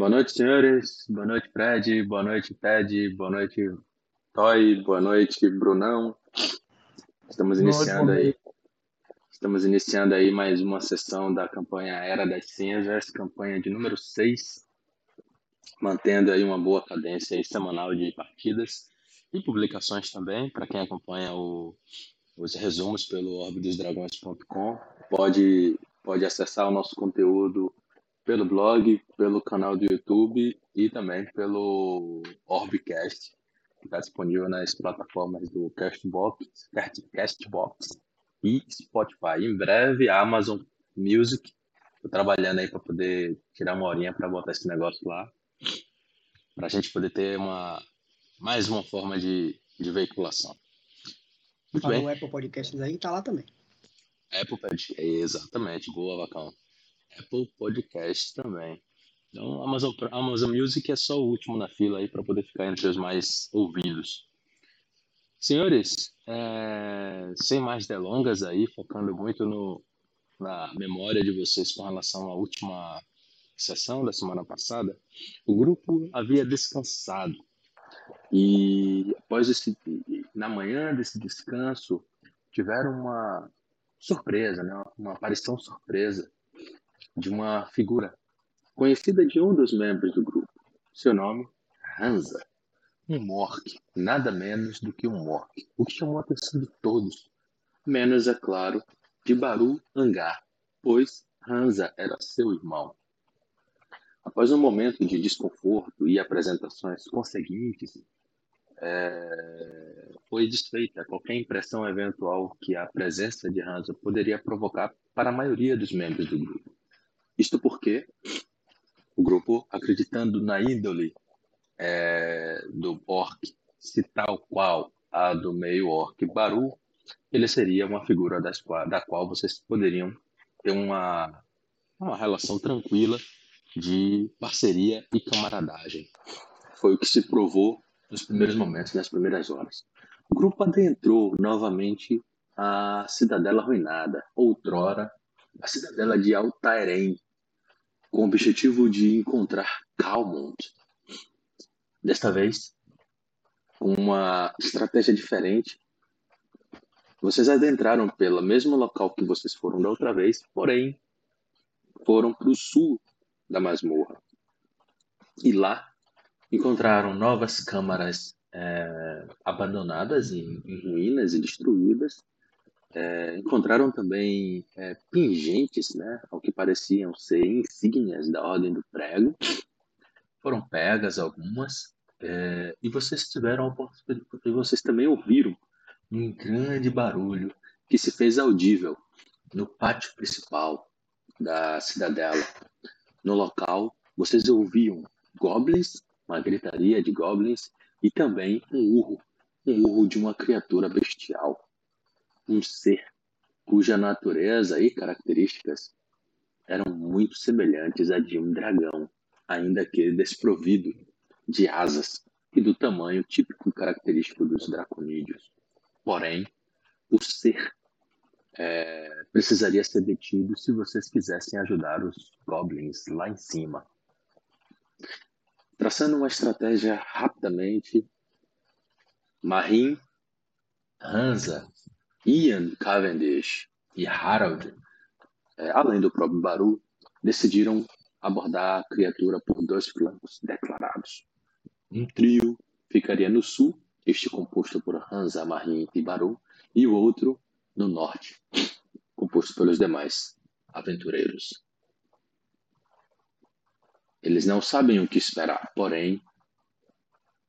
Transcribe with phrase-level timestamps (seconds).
[0.00, 1.04] Boa noite, senhores.
[1.10, 2.02] Boa noite, Fred.
[2.04, 3.10] Boa noite, Ted.
[3.16, 3.70] Boa noite,
[4.32, 4.82] Toy.
[4.82, 6.16] Boa noite, Brunão.
[7.28, 8.34] Estamos iniciando aí.
[9.30, 14.66] Estamos iniciando aí mais uma sessão da campanha Era das Cinzas, campanha de número 6,
[15.82, 18.88] mantendo aí uma boa cadência aí semanal de partidas
[19.34, 21.76] e publicações também, para quem acompanha o,
[22.38, 24.78] os resumos pelo orbidosdragões.com,
[25.10, 27.70] pode pode acessar o nosso conteúdo
[28.30, 33.32] pelo blog, pelo canal do YouTube e também pelo Orbcast,
[33.80, 36.46] que está disponível nas plataformas do Castbox,
[37.12, 37.98] Castbox
[38.44, 39.44] e Spotify.
[39.44, 40.60] Em breve, a Amazon
[40.96, 41.52] Music.
[41.96, 45.28] Estou trabalhando aí para poder tirar uma horinha para botar esse negócio lá,
[46.54, 47.82] para a gente poder ter uma
[48.38, 50.56] mais uma forma de, de veiculação.
[51.72, 52.04] Muito bem.
[52.04, 53.44] O Apple Podcasts aí tá lá também.
[54.32, 56.54] Apple Podcast, exatamente, boa, Vacão.
[57.18, 58.82] Apple Podcast também.
[59.30, 62.86] Então, Amazon, Amazon Music é só o último na fila aí para poder ficar entre
[62.88, 64.26] os mais ouvidos.
[65.38, 69.82] Senhores, é, sem mais delongas aí, focando muito no,
[70.38, 73.00] na memória de vocês com relação à última
[73.56, 74.98] sessão da semana passada,
[75.46, 77.34] o grupo havia descansado.
[78.32, 79.76] E após esse,
[80.34, 82.04] na manhã desse descanso,
[82.52, 83.50] tiveram uma
[83.98, 84.82] surpresa, né?
[84.98, 86.30] uma aparição surpresa
[87.16, 88.14] de uma figura
[88.74, 90.48] conhecida de um dos membros do grupo.
[90.92, 91.46] Seu nome,
[91.98, 92.44] Hansa.
[93.08, 97.28] Um Mork, nada menos do que um Mork, o que chamou a atenção de todos,
[97.84, 98.82] menos, é claro,
[99.24, 100.42] de Baru Angar,
[100.80, 102.94] pois Hansa era seu irmão.
[104.24, 108.00] Após um momento de desconforto e apresentações conseguintes,
[108.80, 115.32] é, foi desfeita qualquer impressão eventual que a presença de Hansa poderia provocar para a
[115.32, 116.79] maioria dos membros do grupo.
[117.40, 118.06] Isto porque
[119.16, 121.14] o grupo, acreditando na índole
[121.78, 123.38] é, do orc,
[123.78, 126.78] se tal qual a do meio orc Baru,
[127.32, 130.14] ele seria uma figura das, da qual vocês poderiam
[130.62, 131.42] ter uma,
[131.98, 133.18] uma relação tranquila
[133.74, 136.10] de parceria e camaradagem.
[136.74, 139.86] Foi o que se provou nos primeiros momentos, nas primeiras horas.
[140.30, 142.22] O grupo adentrou novamente
[142.54, 145.10] a cidadela arruinada, outrora
[145.62, 147.16] a cidadela de Altairém,
[148.10, 150.56] com o objetivo de encontrar Calmont.
[152.02, 152.74] Desta vez,
[153.78, 155.80] com uma estratégia diferente,
[157.20, 160.98] vocês adentraram pelo mesmo local que vocês foram da outra vez, porém
[162.04, 163.00] foram para o sul
[163.48, 164.20] da masmorra.
[165.42, 165.86] E lá
[166.50, 172.24] encontraram novas câmaras é, abandonadas em, em, ruínas e destruídas
[172.92, 179.36] é, encontraram também é, pingentes, né, ao que pareciam ser insígnias da Ordem do Prego.
[180.40, 183.74] Foram pegas algumas, é, e vocês tiveram
[184.44, 185.56] vocês também ouviram
[186.10, 187.54] um grande barulho
[187.88, 188.96] que se fez audível
[189.54, 190.90] no pátio principal
[191.38, 192.42] da cidadela.
[193.22, 195.02] No local, vocês ouviam
[195.38, 197.70] goblins, uma gritaria de goblins,
[198.02, 199.20] e também um urro,
[199.66, 201.69] um urro de uma criatura bestial
[202.50, 203.04] um ser
[203.64, 205.94] cuja natureza e características
[206.66, 209.08] eram muito semelhantes à de um dragão,
[209.46, 210.92] ainda que desprovido
[211.48, 215.52] de asas e do tamanho típico e característico dos draconídeos.
[216.04, 216.44] Porém,
[217.08, 217.72] o ser
[218.58, 223.86] é, precisaria ser detido se vocês quisessem ajudar os goblins lá em cima.
[225.78, 228.04] Traçando uma estratégia rapidamente,
[229.40, 229.98] Marim,
[231.00, 231.70] Hansa
[232.26, 234.74] Ian Cavendish e Harold,
[235.56, 236.82] é, além do próprio Baru,
[237.22, 237.86] decidiram
[238.20, 241.26] abordar a criatura por dois flancos declarados.
[241.90, 242.58] Um trio
[242.90, 246.38] ficaria no sul, este composto por Hansa, Marin e Baru,
[246.74, 247.40] e o outro
[247.74, 248.40] no norte,
[249.16, 250.36] composto pelos demais
[250.72, 251.64] aventureiros.
[254.22, 256.22] Eles não sabem o que esperar, porém,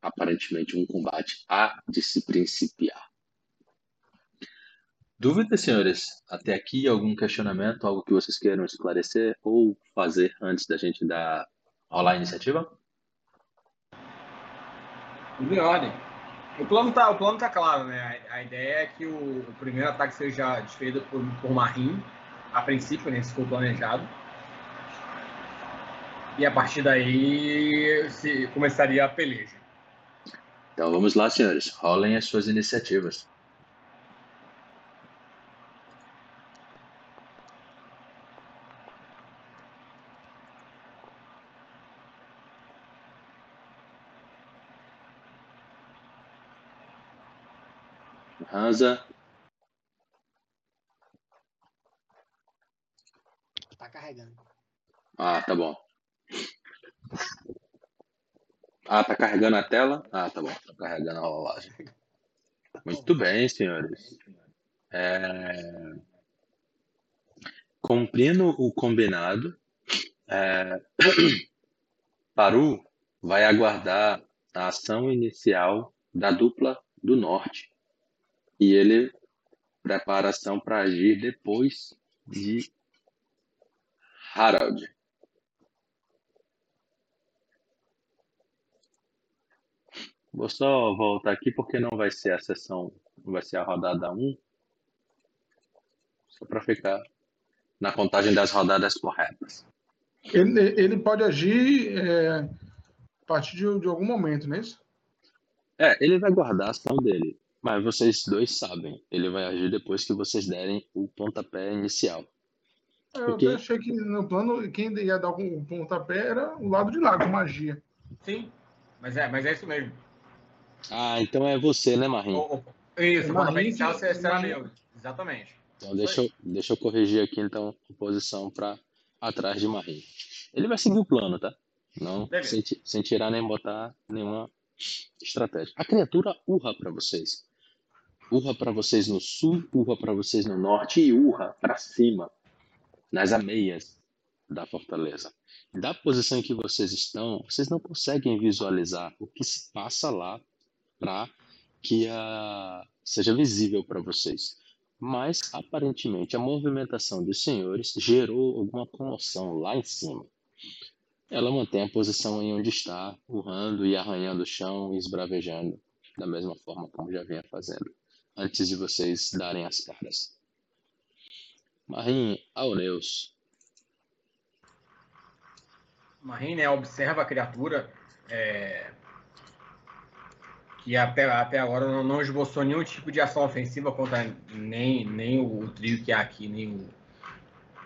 [0.02, 3.11] aparentemente um combate há de se principiar.
[5.22, 6.24] Dúvidas, senhores?
[6.28, 11.46] Até aqui algum questionamento, algo que vocês queiram esclarecer ou fazer antes da gente dar
[11.92, 12.68] rolar a iniciativa?
[15.62, 15.94] Ordem.
[16.60, 18.20] O plano tá, o plano tá claro, né?
[18.32, 22.04] A, a ideia é que o, o, primeiro ataque seja desfeito por, por Marim,
[22.52, 23.24] a princípio, né?
[23.24, 24.10] For planejado.
[26.40, 29.56] E a partir daí se começaria a peleja.
[30.74, 31.70] Então vamos lá, senhores.
[31.76, 33.30] Rolem as suas iniciativas.
[48.72, 49.06] Hansa.
[53.78, 54.32] Tá carregando.
[55.18, 55.76] Ah, tá bom.
[58.88, 60.08] Ah, tá carregando a tela?
[60.10, 60.48] Ah, tá bom.
[60.48, 61.74] Tá carregando a rolagem.
[62.86, 64.18] Muito bem, senhores.
[64.90, 65.94] É...
[67.82, 69.60] Cumprindo o combinado,
[70.30, 70.82] é...
[72.34, 72.82] Paru
[73.22, 74.24] vai aguardar
[74.54, 77.72] a ação inicial da dupla do norte
[78.62, 79.12] e ele
[79.82, 81.98] prepara ação para agir depois
[82.28, 82.72] de
[84.36, 84.88] Harald.
[90.32, 94.38] Vou só voltar aqui porque não vai ser a sessão, vai ser a rodada 1.
[96.28, 97.04] Só para ficar
[97.80, 99.66] na contagem das rodadas corretas.
[100.24, 104.80] Ele, ele pode agir é, a partir de, de, algum momento, não é isso?
[105.80, 107.42] É, ele vai guardar a ação dele.
[107.62, 112.26] Mas vocês dois sabem, ele vai agir depois que vocês derem o pontapé inicial.
[113.14, 113.46] Eu Porque...
[113.46, 117.18] até achei que no plano, quem ia dar o pontapé era o lado de lá,
[117.18, 117.82] com magia.
[118.24, 118.52] Sim,
[119.00, 119.92] mas é, mas é isso mesmo.
[120.90, 122.64] Ah, então é você, né, Marinho?
[122.98, 124.68] Isso, o pontapé inicial será meu.
[124.98, 125.56] Exatamente.
[125.78, 128.80] Então deixa eu, deixa eu corrigir aqui então a posição para
[129.20, 130.04] atrás de Marinho.
[130.54, 131.54] Ele vai seguir o plano, tá?
[132.00, 134.50] Não sem, sem, tirar nem botar nenhuma
[135.22, 135.74] estratégia.
[135.76, 137.44] A criatura urra para vocês.
[138.32, 142.32] Urra para vocês no sul, urra para vocês no norte e urra para cima,
[143.12, 144.00] nas ameias
[144.50, 145.34] da fortaleza.
[145.74, 150.40] Da posição em que vocês estão, vocês não conseguem visualizar o que se passa lá
[150.98, 151.30] para
[151.82, 152.88] que a...
[153.04, 154.56] seja visível para vocês.
[154.98, 160.26] Mas, aparentemente, a movimentação dos senhores gerou alguma comoção lá em cima.
[161.30, 165.78] Ela mantém a posição em onde está, urrando e arranhando o chão e esbravejando,
[166.18, 167.94] da mesma forma como já vinha fazendo
[168.42, 170.36] antes de vocês darem as caras.
[171.88, 173.36] Marim, Auneus.
[176.22, 177.92] Marim, né, observa a criatura
[178.30, 178.92] é,
[180.84, 184.24] que até, até agora não, não, esboçou nenhum tipo de ação ofensiva contra
[184.54, 186.90] nem, nem o, o trio que há aqui, nem o,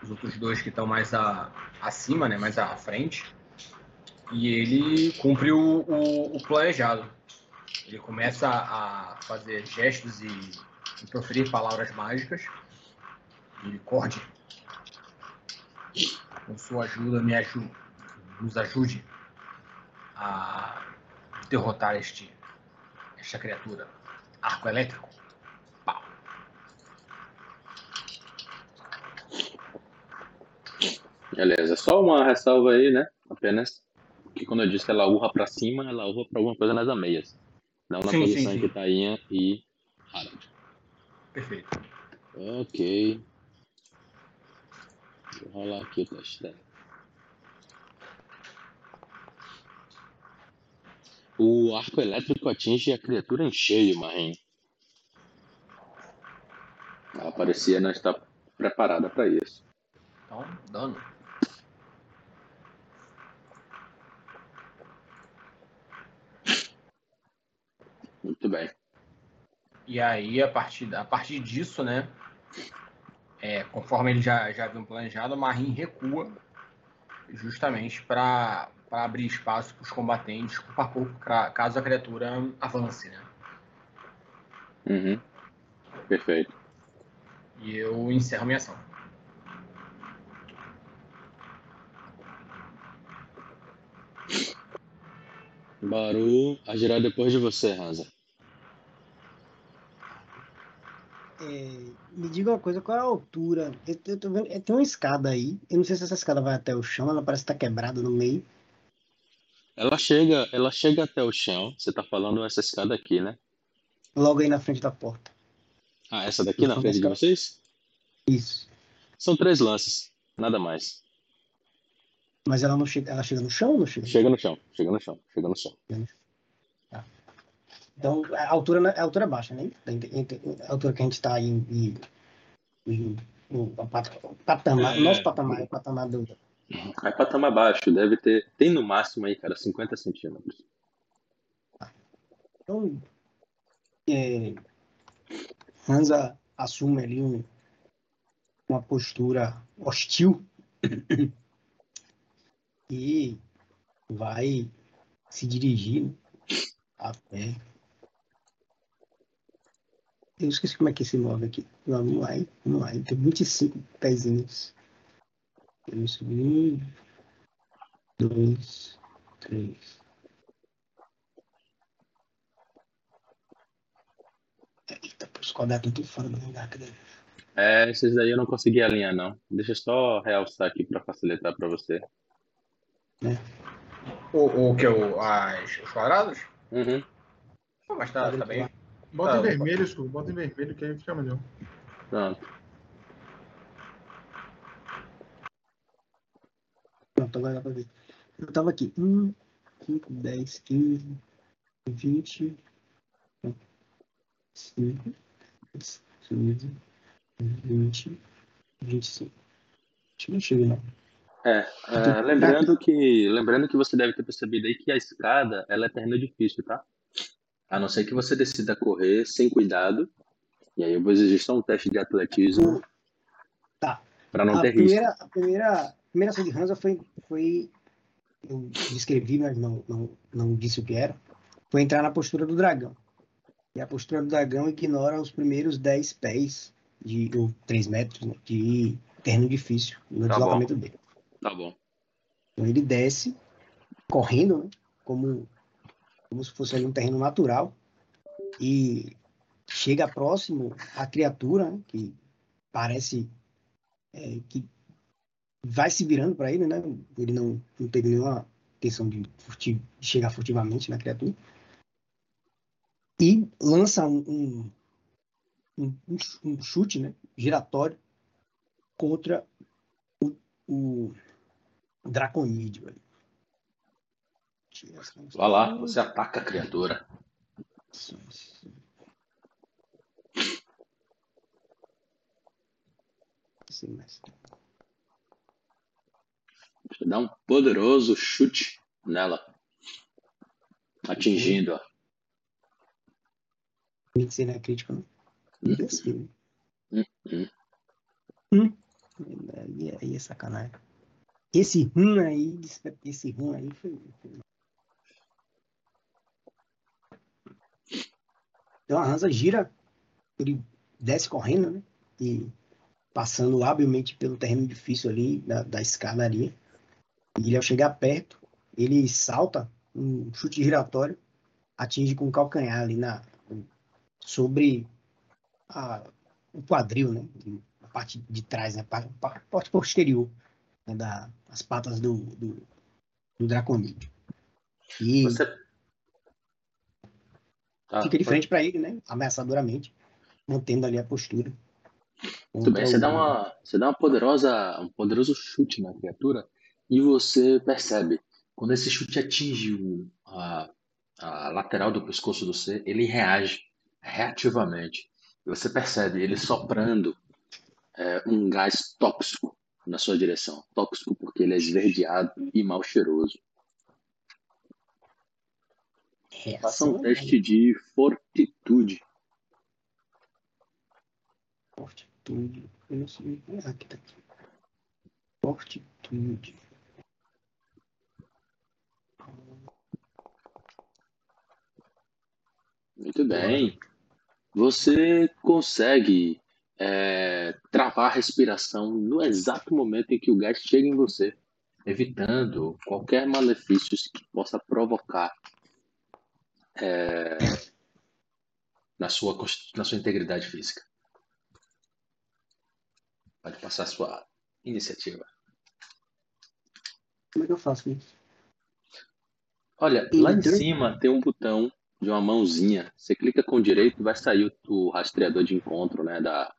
[0.02, 1.50] os outros dois que estão mais a,
[1.80, 3.24] acima, né, mais à frente.
[4.32, 7.15] E ele cumpre o, o, o planejado.
[7.86, 12.44] Ele começa a fazer gestos e, e proferir palavras mágicas.
[13.64, 14.20] E Corde,
[16.46, 17.70] com sua ajuda, me ajude,
[18.40, 19.04] nos ajude
[20.16, 20.82] a
[21.48, 22.32] derrotar este,
[23.18, 23.88] esta criatura.
[24.42, 25.08] Arco elétrico.
[25.84, 26.02] Pau.
[31.32, 33.06] Beleza, só uma ressalva aí, né?
[33.30, 33.82] Apenas
[34.34, 36.88] que quando eu disse que ela urra pra cima, ela urra pra alguma coisa nas
[36.88, 37.38] ameias.
[37.88, 38.60] Não na sim, posição sim, sim.
[38.60, 39.62] que Tainha e
[40.12, 40.48] Harald.
[41.32, 41.68] Perfeito.
[42.34, 43.20] Ok.
[45.42, 46.66] Vou rolar aqui o teste dela.
[51.38, 54.36] O arco elétrico atinge a criatura em cheio, Marinho.
[57.14, 58.14] Ela parecia não estar
[58.56, 59.62] preparada para isso.
[60.24, 61.15] Então, dano.
[68.26, 68.68] Muito bem.
[69.86, 72.08] E aí, a partir, a partir disso, né?
[73.40, 76.28] É, conforme ele já, já havia planejado, o Marim recua
[77.28, 81.12] justamente para abrir espaço para os combatentes, pouco a pouco,
[81.54, 83.20] caso a criatura avance, né?
[84.86, 85.20] Uhum.
[86.08, 86.52] Perfeito.
[87.60, 88.76] E eu encerro minha ação.
[95.80, 98.04] Baru agirá depois de você, Hansa.
[98.04, 98.16] É,
[102.12, 103.72] me diga uma coisa, qual é a altura?
[103.86, 105.58] Eu, eu tô vendo, tem uma escada aí.
[105.70, 108.02] Eu não sei se essa escada vai até o chão, ela parece estar tá quebrada
[108.02, 108.44] no meio.
[109.76, 111.74] Ela chega, ela chega até o chão.
[111.76, 113.36] Você tá falando essa escada aqui, né?
[114.14, 115.30] Logo aí na frente da porta.
[116.10, 117.60] Ah, essa daqui na frente de vocês?
[118.26, 118.68] Isso.
[119.18, 121.02] São três lances, nada mais.
[122.48, 124.06] Mas ela não chega, ela chega no chão ou não chega?
[124.06, 125.76] Chega no chão, chega no chão, chega no chão.
[125.88, 125.96] Tá.
[127.98, 129.70] Então, a altura, a altura é baixa, né?
[130.68, 131.94] A altura que a gente está em, em,
[132.86, 133.16] em,
[133.50, 133.66] em
[134.44, 135.00] patamar, é...
[135.00, 136.26] nosso patamar é o patamar do...
[137.04, 140.64] É patamar baixo, deve ter, tem no máximo aí, cara, 50 centímetros.
[142.60, 143.00] Então,
[144.08, 144.54] é,
[145.88, 147.44] Hansa assume ali um,
[148.68, 150.44] uma postura hostil
[152.90, 153.38] e
[154.08, 154.68] vai
[155.30, 156.10] se dirigir
[156.98, 157.54] até
[160.38, 161.66] Eu esqueci como é que se move aqui.
[161.86, 162.46] Vamos lá, hein?
[162.64, 162.90] Vamos lá.
[162.90, 164.74] Tem 25 pezinhos.
[165.86, 166.78] Temos um,
[168.18, 168.98] dois,
[169.40, 169.98] três.
[174.90, 176.68] Eita, os quadrados estão fora do lugar.
[176.68, 176.86] Cadê?
[177.56, 179.40] É, esses daí eu não consegui alinhar, não.
[179.50, 181.98] Deixa eu só realçar aqui para facilitar para você.
[183.24, 183.38] É.
[184.36, 184.86] O, o que?
[184.86, 186.38] O, as, os quadrados?
[186.70, 187.02] Uhum.
[187.88, 188.68] Pô, mas tá, tá bem.
[189.16, 190.04] Bota Tá, em vermelho, Scu.
[190.04, 191.38] Bota em vermelho que aí fica melhor.
[192.10, 192.46] Pronto.
[197.14, 197.86] Pronto, agora dá pra ver.
[198.38, 198.92] Eu tava aqui.
[198.98, 199.32] 1,
[199.86, 201.18] 5, 10, 15,
[201.88, 202.56] 20,
[204.54, 205.14] 5,
[206.28, 206.70] 15,
[207.40, 208.20] 20,
[208.82, 209.30] 25.
[210.18, 210.82] Acho que não chega, não.
[211.42, 215.86] É, é, lembrando que lembrando que você deve ter percebido aí que a escada ela
[215.86, 216.84] é terreno difícil, tá?
[217.68, 220.08] A não ser que você decida correr sem cuidado.
[220.76, 222.82] E aí eu vou exigir só um teste de atletismo
[223.80, 224.02] Tá.
[224.30, 225.24] para não a ter primeira, risco.
[225.24, 227.70] a primeira, a primeira ação de Hansa foi, foi.
[228.48, 231.16] Eu descrevi, mas não, não, não disse o que era.
[231.70, 232.96] Foi entrar na postura do dragão.
[233.74, 236.72] E a postura do dragão ignora os primeiros 10 pés,
[237.04, 240.38] de, ou 3 metros, né, de terreno difícil no Tá bom.
[240.40, 240.98] deslocamento dele.
[241.42, 241.74] Tá bom.
[242.52, 243.36] Então ele desce,
[244.08, 244.70] correndo, né,
[245.04, 245.46] como,
[246.28, 247.74] como se fosse ali um terreno natural,
[248.60, 249.16] e
[249.68, 252.14] chega próximo à criatura, né, que
[252.72, 253.28] parece
[254.12, 254.64] é, que
[255.64, 256.82] vai se virando para ele, né?
[257.18, 259.22] Ele não, não teve nenhuma intenção de,
[259.58, 261.34] de chegar furtivamente na criatura.
[263.20, 264.70] E lança um,
[265.78, 267.98] um, um- um chute né, giratório
[268.96, 269.44] contra
[270.22, 270.34] o,
[270.68, 271.12] o
[272.04, 272.94] Draconídeo.
[275.34, 277.06] Vai lá, você ataca a criatura.
[277.92, 278.18] Sim,
[283.68, 283.86] Você
[287.04, 289.44] dá um poderoso chute nela,
[291.08, 291.84] atingindo-a.
[294.12, 295.04] tem que ser na crítica, não.
[295.62, 295.76] Hum.
[295.84, 296.28] Assim.
[296.92, 297.48] Hum, hum.
[298.52, 298.76] Hum.
[299.56, 300.72] Aí, aí é sacanagem.
[301.52, 302.60] Esse rum aí,
[303.04, 303.98] esse rum aí foi.
[304.20, 304.45] foi-
[308.86, 309.70] Então a Hansa gira,
[310.38, 310.62] ele
[310.98, 311.82] desce correndo, né?
[312.18, 312.48] E
[313.12, 316.54] passando habilmente pelo terreno difícil ali da, da escadaria.
[317.38, 318.38] E ele, ao chegar perto,
[318.76, 321.18] ele salta um chute giratório,
[321.76, 323.22] atinge com o calcanhar ali na,
[324.20, 324.86] sobre
[325.68, 326.02] a-
[326.52, 327.26] o quadril, né?
[327.82, 328.84] A parte de trás, né?
[328.84, 329.08] Pa-
[329.50, 330.28] parte posterior
[330.86, 330.94] né?
[330.94, 332.62] da, as patas do, do,
[333.38, 334.10] do draconídeo.
[335.00, 335.65] E Você.
[337.88, 338.98] Tá, fica de pode- frente para ele, né?
[339.08, 339.92] Ameaçadoramente,
[340.46, 341.52] mantendo ali a postura.
[342.54, 346.46] Muito bem, você dá uma, você dá uma poderosa, um poderoso chute na criatura
[346.88, 348.20] e você percebe
[348.54, 350.70] quando esse chute atinge o, a,
[351.18, 353.60] a lateral do pescoço do ser, ele reage
[354.00, 355.10] reativamente.
[355.44, 357.14] E você percebe ele soprando
[357.96, 360.64] é, um gás tóxico na sua direção.
[360.74, 363.38] Tóxico porque ele é esverdeado e mal cheiroso.
[366.60, 369.02] Faça um teste de fortitude.
[371.74, 372.70] Fortitude.
[372.90, 373.40] Eu não sei.
[373.48, 374.14] Ah, aqui tá aqui.
[375.44, 376.54] Fortitude.
[382.96, 383.78] Muito bem.
[384.54, 386.40] Você consegue
[386.78, 391.34] é, travar a respiração no exato momento em que o gás chega em você,
[391.84, 395.34] evitando qualquer malefício que possa provocar
[396.80, 397.38] é,
[398.98, 399.36] na, sua,
[399.76, 400.82] na sua integridade física.
[403.42, 404.26] Pode passar a sua
[404.64, 405.24] iniciativa.
[407.32, 408.16] Como é que eu faço isso?
[409.78, 412.92] Olha, lá em cima tem um botão de uma mãozinha.
[412.96, 416.20] Você clica com o direito, vai sair o, o rastreador de encontro, né?
[416.20, 416.54] Da,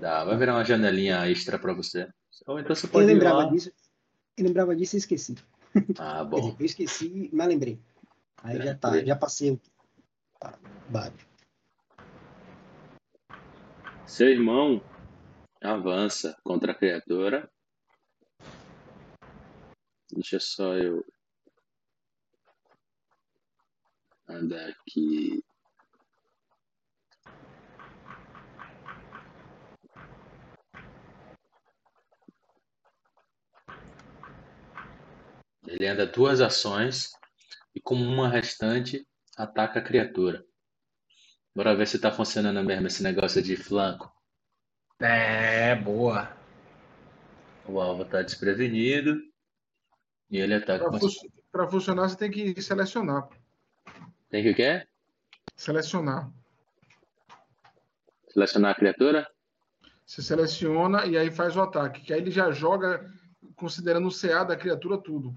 [0.00, 2.08] da, vai virar uma janelinha extra para você.
[2.46, 3.72] Ou então você Eu pode ir lembrava disso.
[4.36, 5.36] Eu lembrava disso e esqueci.
[5.98, 6.40] Ah, bom.
[6.40, 7.78] dizer, eu esqueci, mas lembrei.
[8.42, 9.60] Aí já tá, já passei.
[10.40, 10.58] Tá,
[10.90, 11.14] vale.
[14.04, 14.82] Seu irmão
[15.62, 17.48] avança contra a criatura.
[20.10, 21.04] Deixa só eu
[24.28, 25.42] andar aqui.
[35.66, 37.12] Ele anda duas ações
[37.74, 40.44] e, com uma restante, ataca a criatura.
[41.54, 44.10] Bora ver se tá funcionando mesmo esse negócio de flanco.
[44.98, 46.34] É, boa.
[47.66, 49.20] O alvo tá desprevenido.
[50.30, 50.90] E ele ataca.
[51.50, 53.28] Para fu funcionar, você tem que selecionar.
[54.30, 54.86] Tem que o quê?
[55.54, 56.32] Selecionar.
[58.28, 59.30] Selecionar a criatura?
[60.06, 62.00] Você seleciona e aí faz o ataque.
[62.00, 63.12] Que aí ele já joga
[63.56, 65.34] considerando o CA da criatura tudo.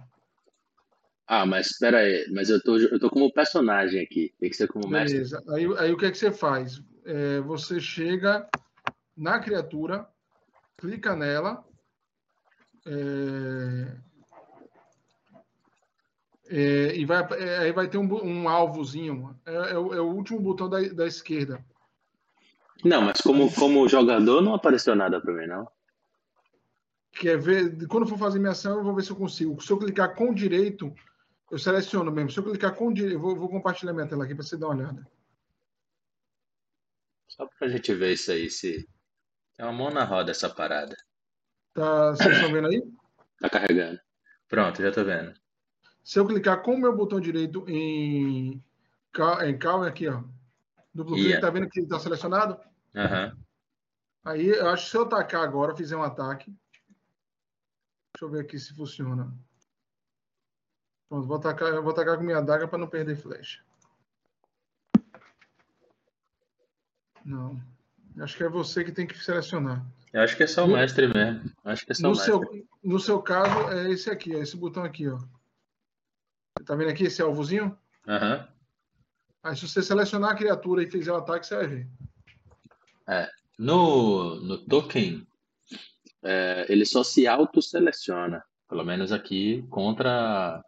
[1.28, 2.28] Ah, mas espera aí.
[2.32, 4.34] Mas eu tô, eu tô como personagem aqui.
[4.40, 5.18] Tem que ser como mestre.
[5.18, 5.44] Beleza.
[5.50, 6.82] Aí, aí o que é que você faz?
[7.06, 8.48] É, você chega
[9.18, 10.08] na criatura,
[10.78, 11.64] clica nela.
[12.86, 13.98] É,
[16.48, 19.36] é, e vai, é, aí vai ter um, um alvozinho.
[19.46, 21.64] É, é, o, é, o, último botão da, da esquerda.
[22.84, 25.68] Não, mas como, como jogador não apareceu nada para mim, não.
[27.14, 27.88] Quer ver?
[27.88, 29.60] Quando for fazer minha ação, eu vou ver se eu consigo.
[29.62, 30.94] Se eu clicar com direito,
[31.52, 32.32] eu seleciono mesmo.
[32.32, 34.68] Se eu clicar com direito, eu vou, vou compartilhar minha tela aqui para você dar
[34.68, 35.08] uma olhada.
[37.28, 38.88] Só para a gente ver isso aí, se.
[39.56, 40.96] Tem uma mão na roda essa parada.
[41.74, 42.84] Tá, vocês estão vendo aí?
[43.40, 44.00] Tá carregando.
[44.48, 45.34] Pronto, já tô vendo.
[46.04, 48.64] Se eu clicar com o meu botão direito em,
[49.44, 50.24] em Cal, aqui, ó.
[50.94, 52.60] Duplo clique, tá vendo que ele tá selecionado?
[52.94, 53.44] Uhum.
[54.24, 56.56] Aí, eu acho que se eu atacar agora, fizer um ataque.
[58.14, 59.34] Deixa eu ver aqui se funciona.
[61.10, 63.62] Pronto, vou atacar, vou atacar com minha adaga para não perder flecha.
[67.24, 67.60] Não.
[68.20, 69.86] Acho que é você que tem que selecionar.
[70.14, 71.52] Eu acho que é só o mestre mesmo.
[71.64, 72.32] Acho que é só no o mestre.
[72.32, 75.20] Seu, no seu caso, é esse aqui, ó, esse botão aqui, ó.
[76.66, 77.78] Tá vendo aqui esse alvozinho?
[78.08, 78.38] Aham.
[78.38, 78.56] Uhum.
[79.44, 81.88] Aí se você selecionar a criatura e fizer o ataque, você vai ver.
[83.08, 83.30] É.
[83.60, 85.26] No, no token,
[86.24, 88.44] é, ele só se auto-seleciona.
[88.68, 90.64] Pelo menos aqui contra.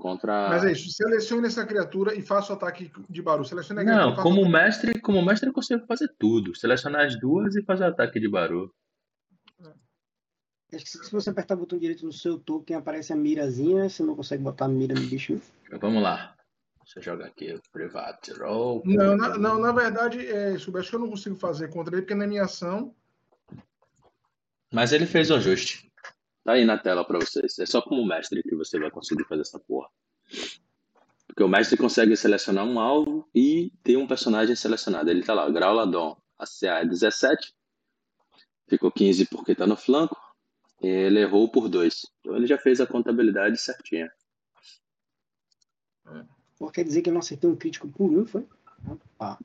[0.00, 0.48] Contra...
[0.48, 3.46] Mas é isso, selecione essa criatura e faça o ataque de barulho.
[3.46, 6.56] Selecione a Não, como mestre, como mestre eu consigo fazer tudo.
[6.56, 8.72] Selecionar as duas e fazer o ataque de barulho.
[10.72, 14.02] Acho que se você apertar o botão direito no seu token, aparece a mirazinha, você
[14.02, 15.40] não consegue botar a mira no bicho.
[15.80, 16.34] Vamos lá.
[16.86, 18.82] Você joga aqui o Private Roll.
[18.84, 22.02] Não, na, não, na verdade, é, isso, acho que eu não consigo fazer contra ele,
[22.02, 22.94] porque na minha ação.
[24.72, 25.89] Mas ele fez o ajuste.
[26.44, 27.58] Tá aí na tela para vocês.
[27.58, 29.88] É só como mestre que você vai conseguir fazer essa porra.
[31.26, 35.10] Porque o mestre consegue selecionar um alvo e ter um personagem selecionado.
[35.10, 36.16] Ele tá lá, Grauladon.
[36.38, 37.54] A CA é 17.
[38.68, 40.16] Ficou 15 porque tá no flanco.
[40.80, 42.06] Ele errou por dois.
[42.20, 44.10] Então ele já fez a contabilidade certinha.
[46.58, 48.46] Pô, quer dizer que ele não acertou um crítico por um, foi?
[49.18, 49.38] Ah.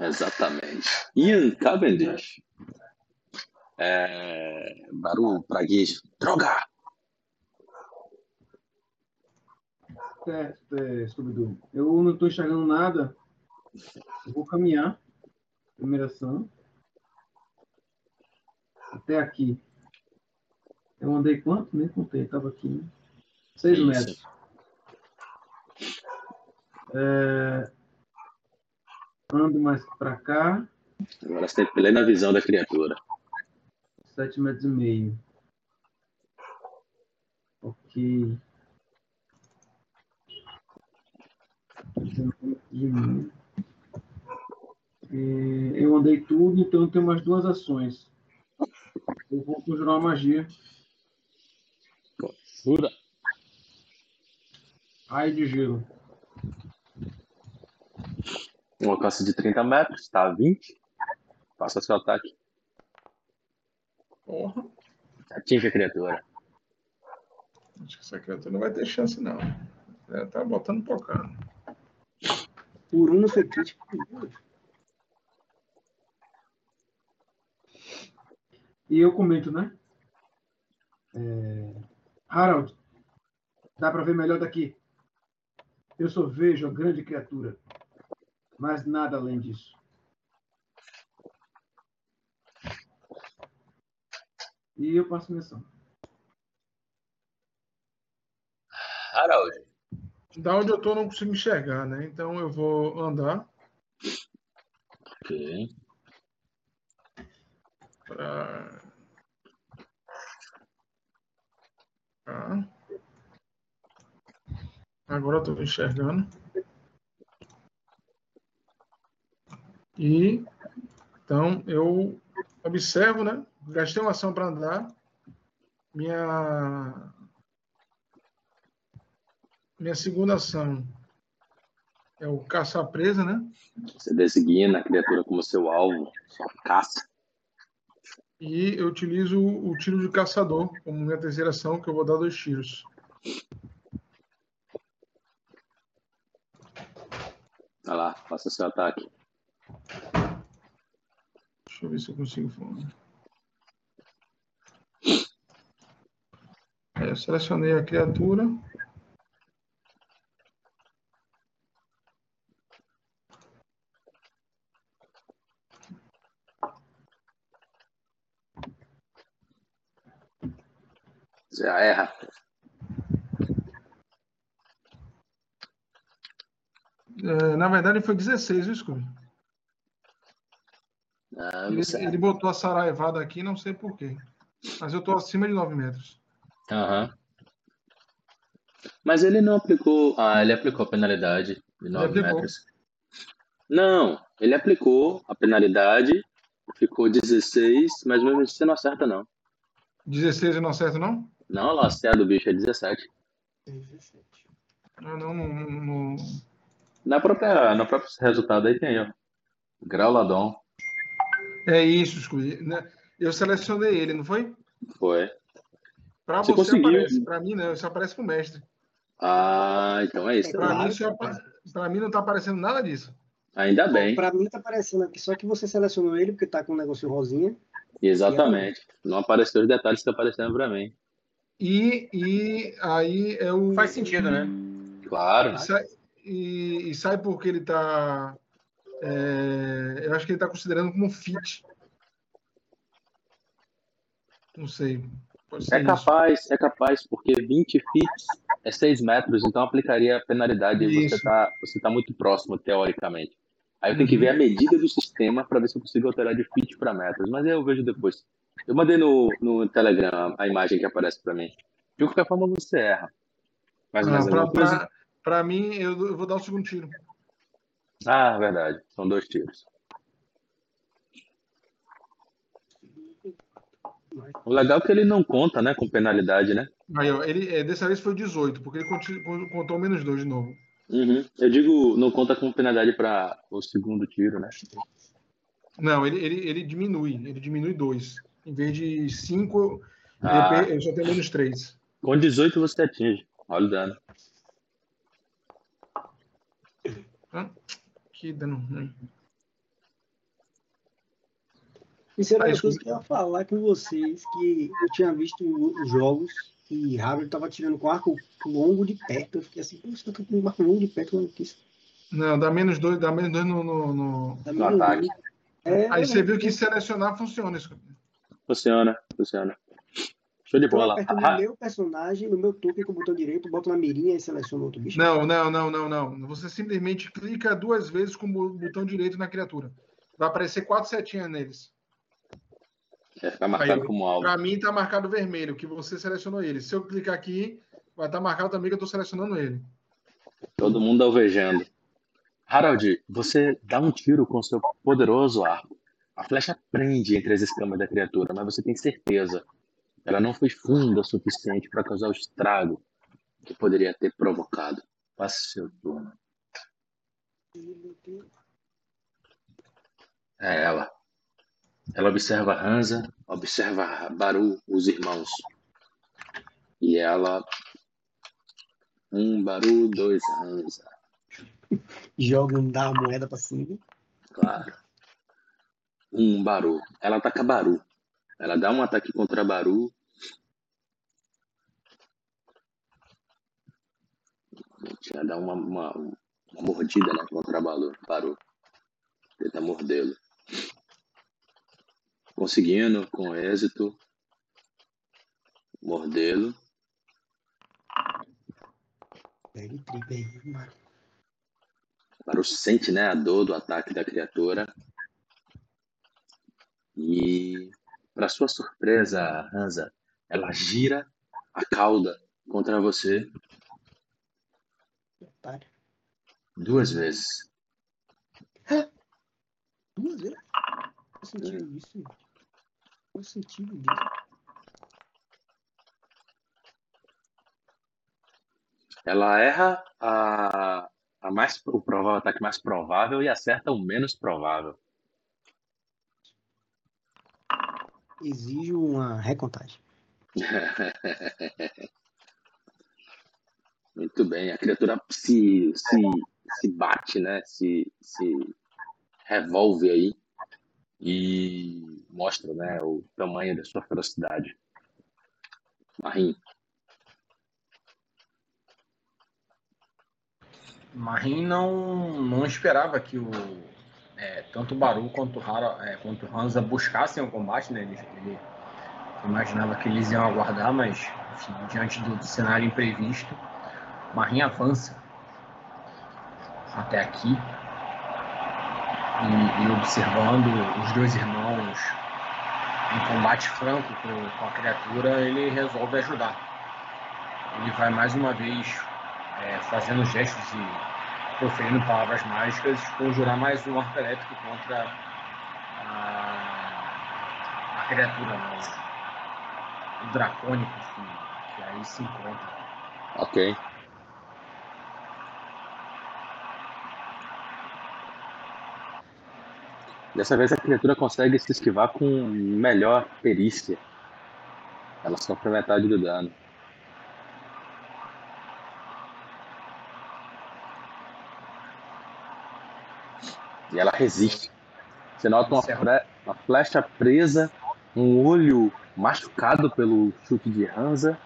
[0.00, 0.88] Exatamente.
[1.14, 2.42] Ian Cavendish.
[3.78, 4.88] É...
[4.92, 6.00] Baru, praguejo.
[6.18, 6.66] Droga!
[10.28, 11.06] É, é,
[11.72, 13.16] Eu não estou enxergando nada.
[14.26, 15.00] Eu vou caminhar.
[15.76, 16.50] Primeira ação.
[18.92, 19.60] Até aqui.
[21.00, 21.76] Eu andei quanto?
[21.76, 22.68] Nem contei, estava aqui.
[22.68, 22.84] Né?
[23.54, 23.86] Seis Isso.
[23.86, 24.26] metros.
[26.94, 27.70] É...
[29.32, 30.66] Ando mais para cá.
[31.22, 32.96] Agora você tem plena visão da criatura.
[34.16, 35.18] Sete metros e meio.
[37.62, 38.38] Ok.
[45.78, 48.10] Eu andei tudo, então eu tenho mais duas ações.
[49.30, 50.48] Eu vou conjurar uma magia
[52.66, 52.90] Jura?
[55.08, 55.86] Ai de gelo.
[58.80, 60.76] Um alcance de 30 metros, está a 20.
[61.56, 62.35] Faça seu ataque.
[64.26, 64.66] Porra.
[65.30, 66.24] Atinge a criatura.
[67.84, 69.38] Acho que essa criatura não vai ter chance, não.
[70.08, 71.30] Ela tá botando pocando.
[72.90, 73.86] Por um foi crítico.
[78.88, 79.76] E eu comento, né?
[81.14, 81.74] É...
[82.28, 82.76] Harold,
[83.78, 84.76] dá para ver melhor daqui.
[85.98, 87.56] Eu só vejo a grande criatura,
[88.58, 89.76] mas nada além disso.
[94.76, 95.64] E eu passo menção.
[99.12, 99.66] Harold.
[100.36, 102.06] Da onde eu tô, não consigo enxergar, né?
[102.06, 103.48] Então eu vou andar.
[105.24, 105.74] Ok.
[108.06, 108.86] Pra
[112.26, 112.68] Tá.
[115.06, 116.26] Agora estou enxergando.
[119.96, 120.44] E
[121.24, 122.20] então eu
[122.64, 123.46] observo, né?
[123.66, 124.88] Gastei uma ação para andar.
[125.94, 127.12] Minha
[129.78, 130.86] minha segunda ação
[132.20, 133.44] É o caça-presa, né?
[133.94, 137.06] Você designa a criatura como seu alvo, sua caça.
[138.40, 142.16] E eu utilizo o tiro de caçador como minha terceira ação, que eu vou dar
[142.16, 142.84] dois tiros.
[147.84, 149.10] Vai lá, faça seu ataque.
[151.66, 153.05] Deixa eu ver se eu consigo falar.
[156.98, 158.44] É, eu selecionei a criatura.
[171.52, 172.12] Já erra.
[177.22, 179.04] É, na verdade, foi 16, viu, Scooby?
[181.38, 184.16] Ah, Ele, ele botou a saraivada aqui, não sei porquê.
[184.80, 186.20] Mas eu tô acima de 9 metros.
[186.70, 187.12] Aham.
[189.04, 190.14] Mas ele não aplicou.
[190.18, 192.34] Ah, ele aplicou a penalidade de 9 aplicou.
[192.34, 192.66] metros.
[193.68, 196.24] Não, ele aplicou a penalidade,
[196.76, 199.26] ficou 16, mas mesmo assim você não acerta, não.
[200.06, 201.28] 16 eu não acerto, não?
[201.48, 203.08] Não, lá, a do bicho é 17.
[204.98, 206.16] Ah, não, não, não, não.
[207.04, 209.10] Na própria, no próprio resultado aí tem, ó.
[209.82, 210.54] Grauladon.
[211.66, 212.62] É isso, Scooby.
[212.62, 212.88] né?
[213.18, 214.54] Eu selecionei ele, não foi?
[214.98, 215.30] Foi.
[216.26, 216.88] Pra Você você, conseguiu.
[216.90, 217.20] aparece.
[217.24, 217.72] Pra mim, não.
[217.72, 218.60] Isso aparece pro mestre.
[219.20, 220.50] Ah, então é isso.
[220.50, 221.88] Pra, claro.
[221.88, 223.14] mim, mim não tá aparecendo nada disso.
[223.54, 224.14] Ainda bem.
[224.14, 227.08] Pra mim tá aparecendo aqui, só que você selecionou ele porque tá com um negócio
[227.08, 227.56] rosinha.
[228.02, 228.86] Exatamente.
[229.02, 230.92] Não apareceu os detalhes que apareceram pra mim.
[231.58, 233.72] E, e aí é o.
[233.72, 234.46] Faz sentido, né?
[235.08, 235.54] Claro.
[235.54, 235.84] E sai,
[236.22, 238.36] e, e sai porque ele tá.
[239.02, 241.64] é, eu acho que ele tá considerando como fit.
[244.54, 245.02] Não sei.
[245.52, 245.86] É isso.
[245.86, 248.26] capaz, é capaz, porque 20 fits
[248.64, 251.22] é 6 metros, então aplicaria a penalidade e você Isso.
[251.22, 253.36] tá, você tá muito próximo, teoricamente.
[253.80, 256.34] Aí eu tenho que ver a medida do sistema para ver se eu consigo alterar
[256.34, 258.24] de feet para metros, mas aí eu vejo depois.
[258.66, 261.48] Eu mandei no, no Telegram a imagem que aparece para mim.
[261.96, 263.12] De qualquer forma, você erra.
[263.92, 264.88] Mas Ah,
[265.22, 266.90] pra mim, eu, eu vou dar o segundo tiro.
[268.04, 268.80] Ah, verdade.
[268.88, 269.64] São dois tiros.
[274.44, 276.68] O legal é que ele não conta, né, com penalidade, né?
[276.96, 279.20] Aí, ó, ele, é, dessa vez foi 18, porque ele conti-
[279.52, 280.54] contou menos 2 de novo.
[280.88, 281.24] Uhum.
[281.38, 284.48] Eu digo, não conta com penalidade para o segundo tiro, né?
[285.78, 287.14] Não, ele, ele, ele diminui.
[287.14, 288.16] Ele diminui 2.
[288.46, 289.82] Em vez de 5,
[290.22, 290.62] Ah.
[290.68, 291.76] eu só tenho menos 3.
[292.00, 293.26] Com 18 você atinge.
[293.48, 293.96] Olha o dano.
[298.12, 298.94] Que dano ruim.
[302.16, 305.44] Isso era uma coisa que eu ia falar com vocês, que eu tinha visto
[305.82, 306.32] os jogos
[306.70, 309.38] e Harold tava tirando com arco longo de perto.
[309.38, 311.56] Eu fiquei assim, pô, você tá com arco longo de perto, não quis.
[312.10, 315.08] Não, dá menos 2 dá menos dois no, no, no- No ataque.
[315.64, 317.58] É, Aí você eu- viu que selecionar funciona.
[317.58, 317.76] Isso.
[318.46, 319.56] Funciona, funciona.
[320.44, 320.92] Show de Então, eu bola.
[320.94, 324.14] aperto Ah, no meu personagem, no meu token com o botão direito, boto na mirinha
[324.14, 324.96] e seleciono outro bicho.
[324.96, 326.26] Não, não, não, não, não.
[326.28, 329.72] Você simplesmente clica duas vezes com o botão direito na criatura.
[330.16, 331.72] Vai aparecer quatro setinhas neles.
[333.22, 334.22] Vai ficar marcado Aí, como alvo.
[334.22, 336.60] Para mim tá marcado vermelho, que você selecionou ele.
[336.60, 337.60] Se eu clicar aqui,
[337.96, 339.62] vai estar marcado também que eu estou selecionando ele.
[340.56, 341.66] Todo mundo alvejando.
[342.46, 345.76] Harold, você dá um tiro com seu poderoso arco.
[346.14, 349.44] A flecha prende entre as escamas da criatura, mas você tem certeza.
[350.04, 352.82] Ela não foi funda o suficiente para causar o estrago
[353.44, 354.82] que poderia ter provocado.
[355.16, 356.12] Passe seu turno.
[360.38, 360.95] É ela.
[361.96, 365.30] Ela observa Hansa, observa Baru, os irmãos.
[366.78, 367.42] E ela.
[369.10, 370.86] Um Baru, dois Hansa.
[372.18, 373.78] Joga um dá a moeda pra cima.
[374.30, 374.74] Claro.
[376.12, 376.82] Um Baru.
[377.00, 377.80] Ela ataca Baru.
[378.38, 379.90] Ela dá um ataque contra Baru.
[385.14, 387.96] Ela dá uma, uma, uma mordida né, contra Baru.
[388.06, 388.38] Baru.
[389.38, 390.14] Tenta mordê-lo.
[392.36, 393.98] Conseguindo, com êxito,
[395.82, 396.54] mordê-lo.
[399.54, 400.72] Pega o triple aí, mano.
[402.26, 404.70] Baru sente né, a dor do ataque da criatura.
[406.94, 407.70] E,
[408.14, 409.90] para sua surpresa, Hansa,
[410.28, 411.10] ela gira
[411.54, 412.20] a cauda
[412.50, 413.30] contra você
[415.20, 415.70] Otário.
[416.54, 417.48] duas vezes.
[419.96, 420.38] Duas vezes?
[420.52, 422.02] Qual o sentido disso?
[422.02, 422.25] Qual
[423.18, 424.26] o sentido disso?
[429.04, 434.76] Ela erra a, a mais, o provável ataque mais provável e acerta o menos provável.
[438.22, 439.80] Exijo uma recontagem.
[443.94, 446.02] Muito bem, a criatura se, se,
[446.60, 447.40] se bate, né?
[447.44, 448.54] Se, se
[449.24, 450.14] revolve aí
[451.00, 454.56] e mostra né, o tamanho da sua ferocidade.
[456.02, 456.34] Marim.
[460.94, 463.30] Marim não, não esperava que o,
[464.16, 467.82] é, tanto o Baru quanto o, Hara, é, quanto o Hansa buscassem o combate, né?
[467.82, 468.38] Ele, ele,
[469.24, 470.98] imaginava que eles iam aguardar, mas
[471.34, 473.34] enfim, diante do, do cenário imprevisto,
[474.14, 474.96] Marim avança
[476.74, 477.36] até aqui
[479.22, 480.46] e, e, observando
[480.80, 481.78] os dois irmãos
[482.94, 486.36] em combate franco com, com, a criatura, ele resolve ajudar.
[487.60, 488.78] Ele vai mais uma vez
[489.42, 494.86] é, fazendo gestos e proferindo palavras mágicas, conjurar mais um arco elétrico contra
[495.86, 496.84] a,
[497.78, 498.58] a criatura, né?
[500.02, 501.02] o dracônico que,
[501.56, 502.56] que aí se encontra.
[503.16, 503.56] Ok.
[510.16, 513.76] Dessa vez a criatura consegue se esquivar com melhor perícia.
[515.04, 516.32] Ela sofre metade do dano.
[523.70, 524.50] E ela resiste.
[525.18, 527.52] Você nota uma, uma flecha presa,
[527.94, 531.18] um olho machucado pelo chute de Hansa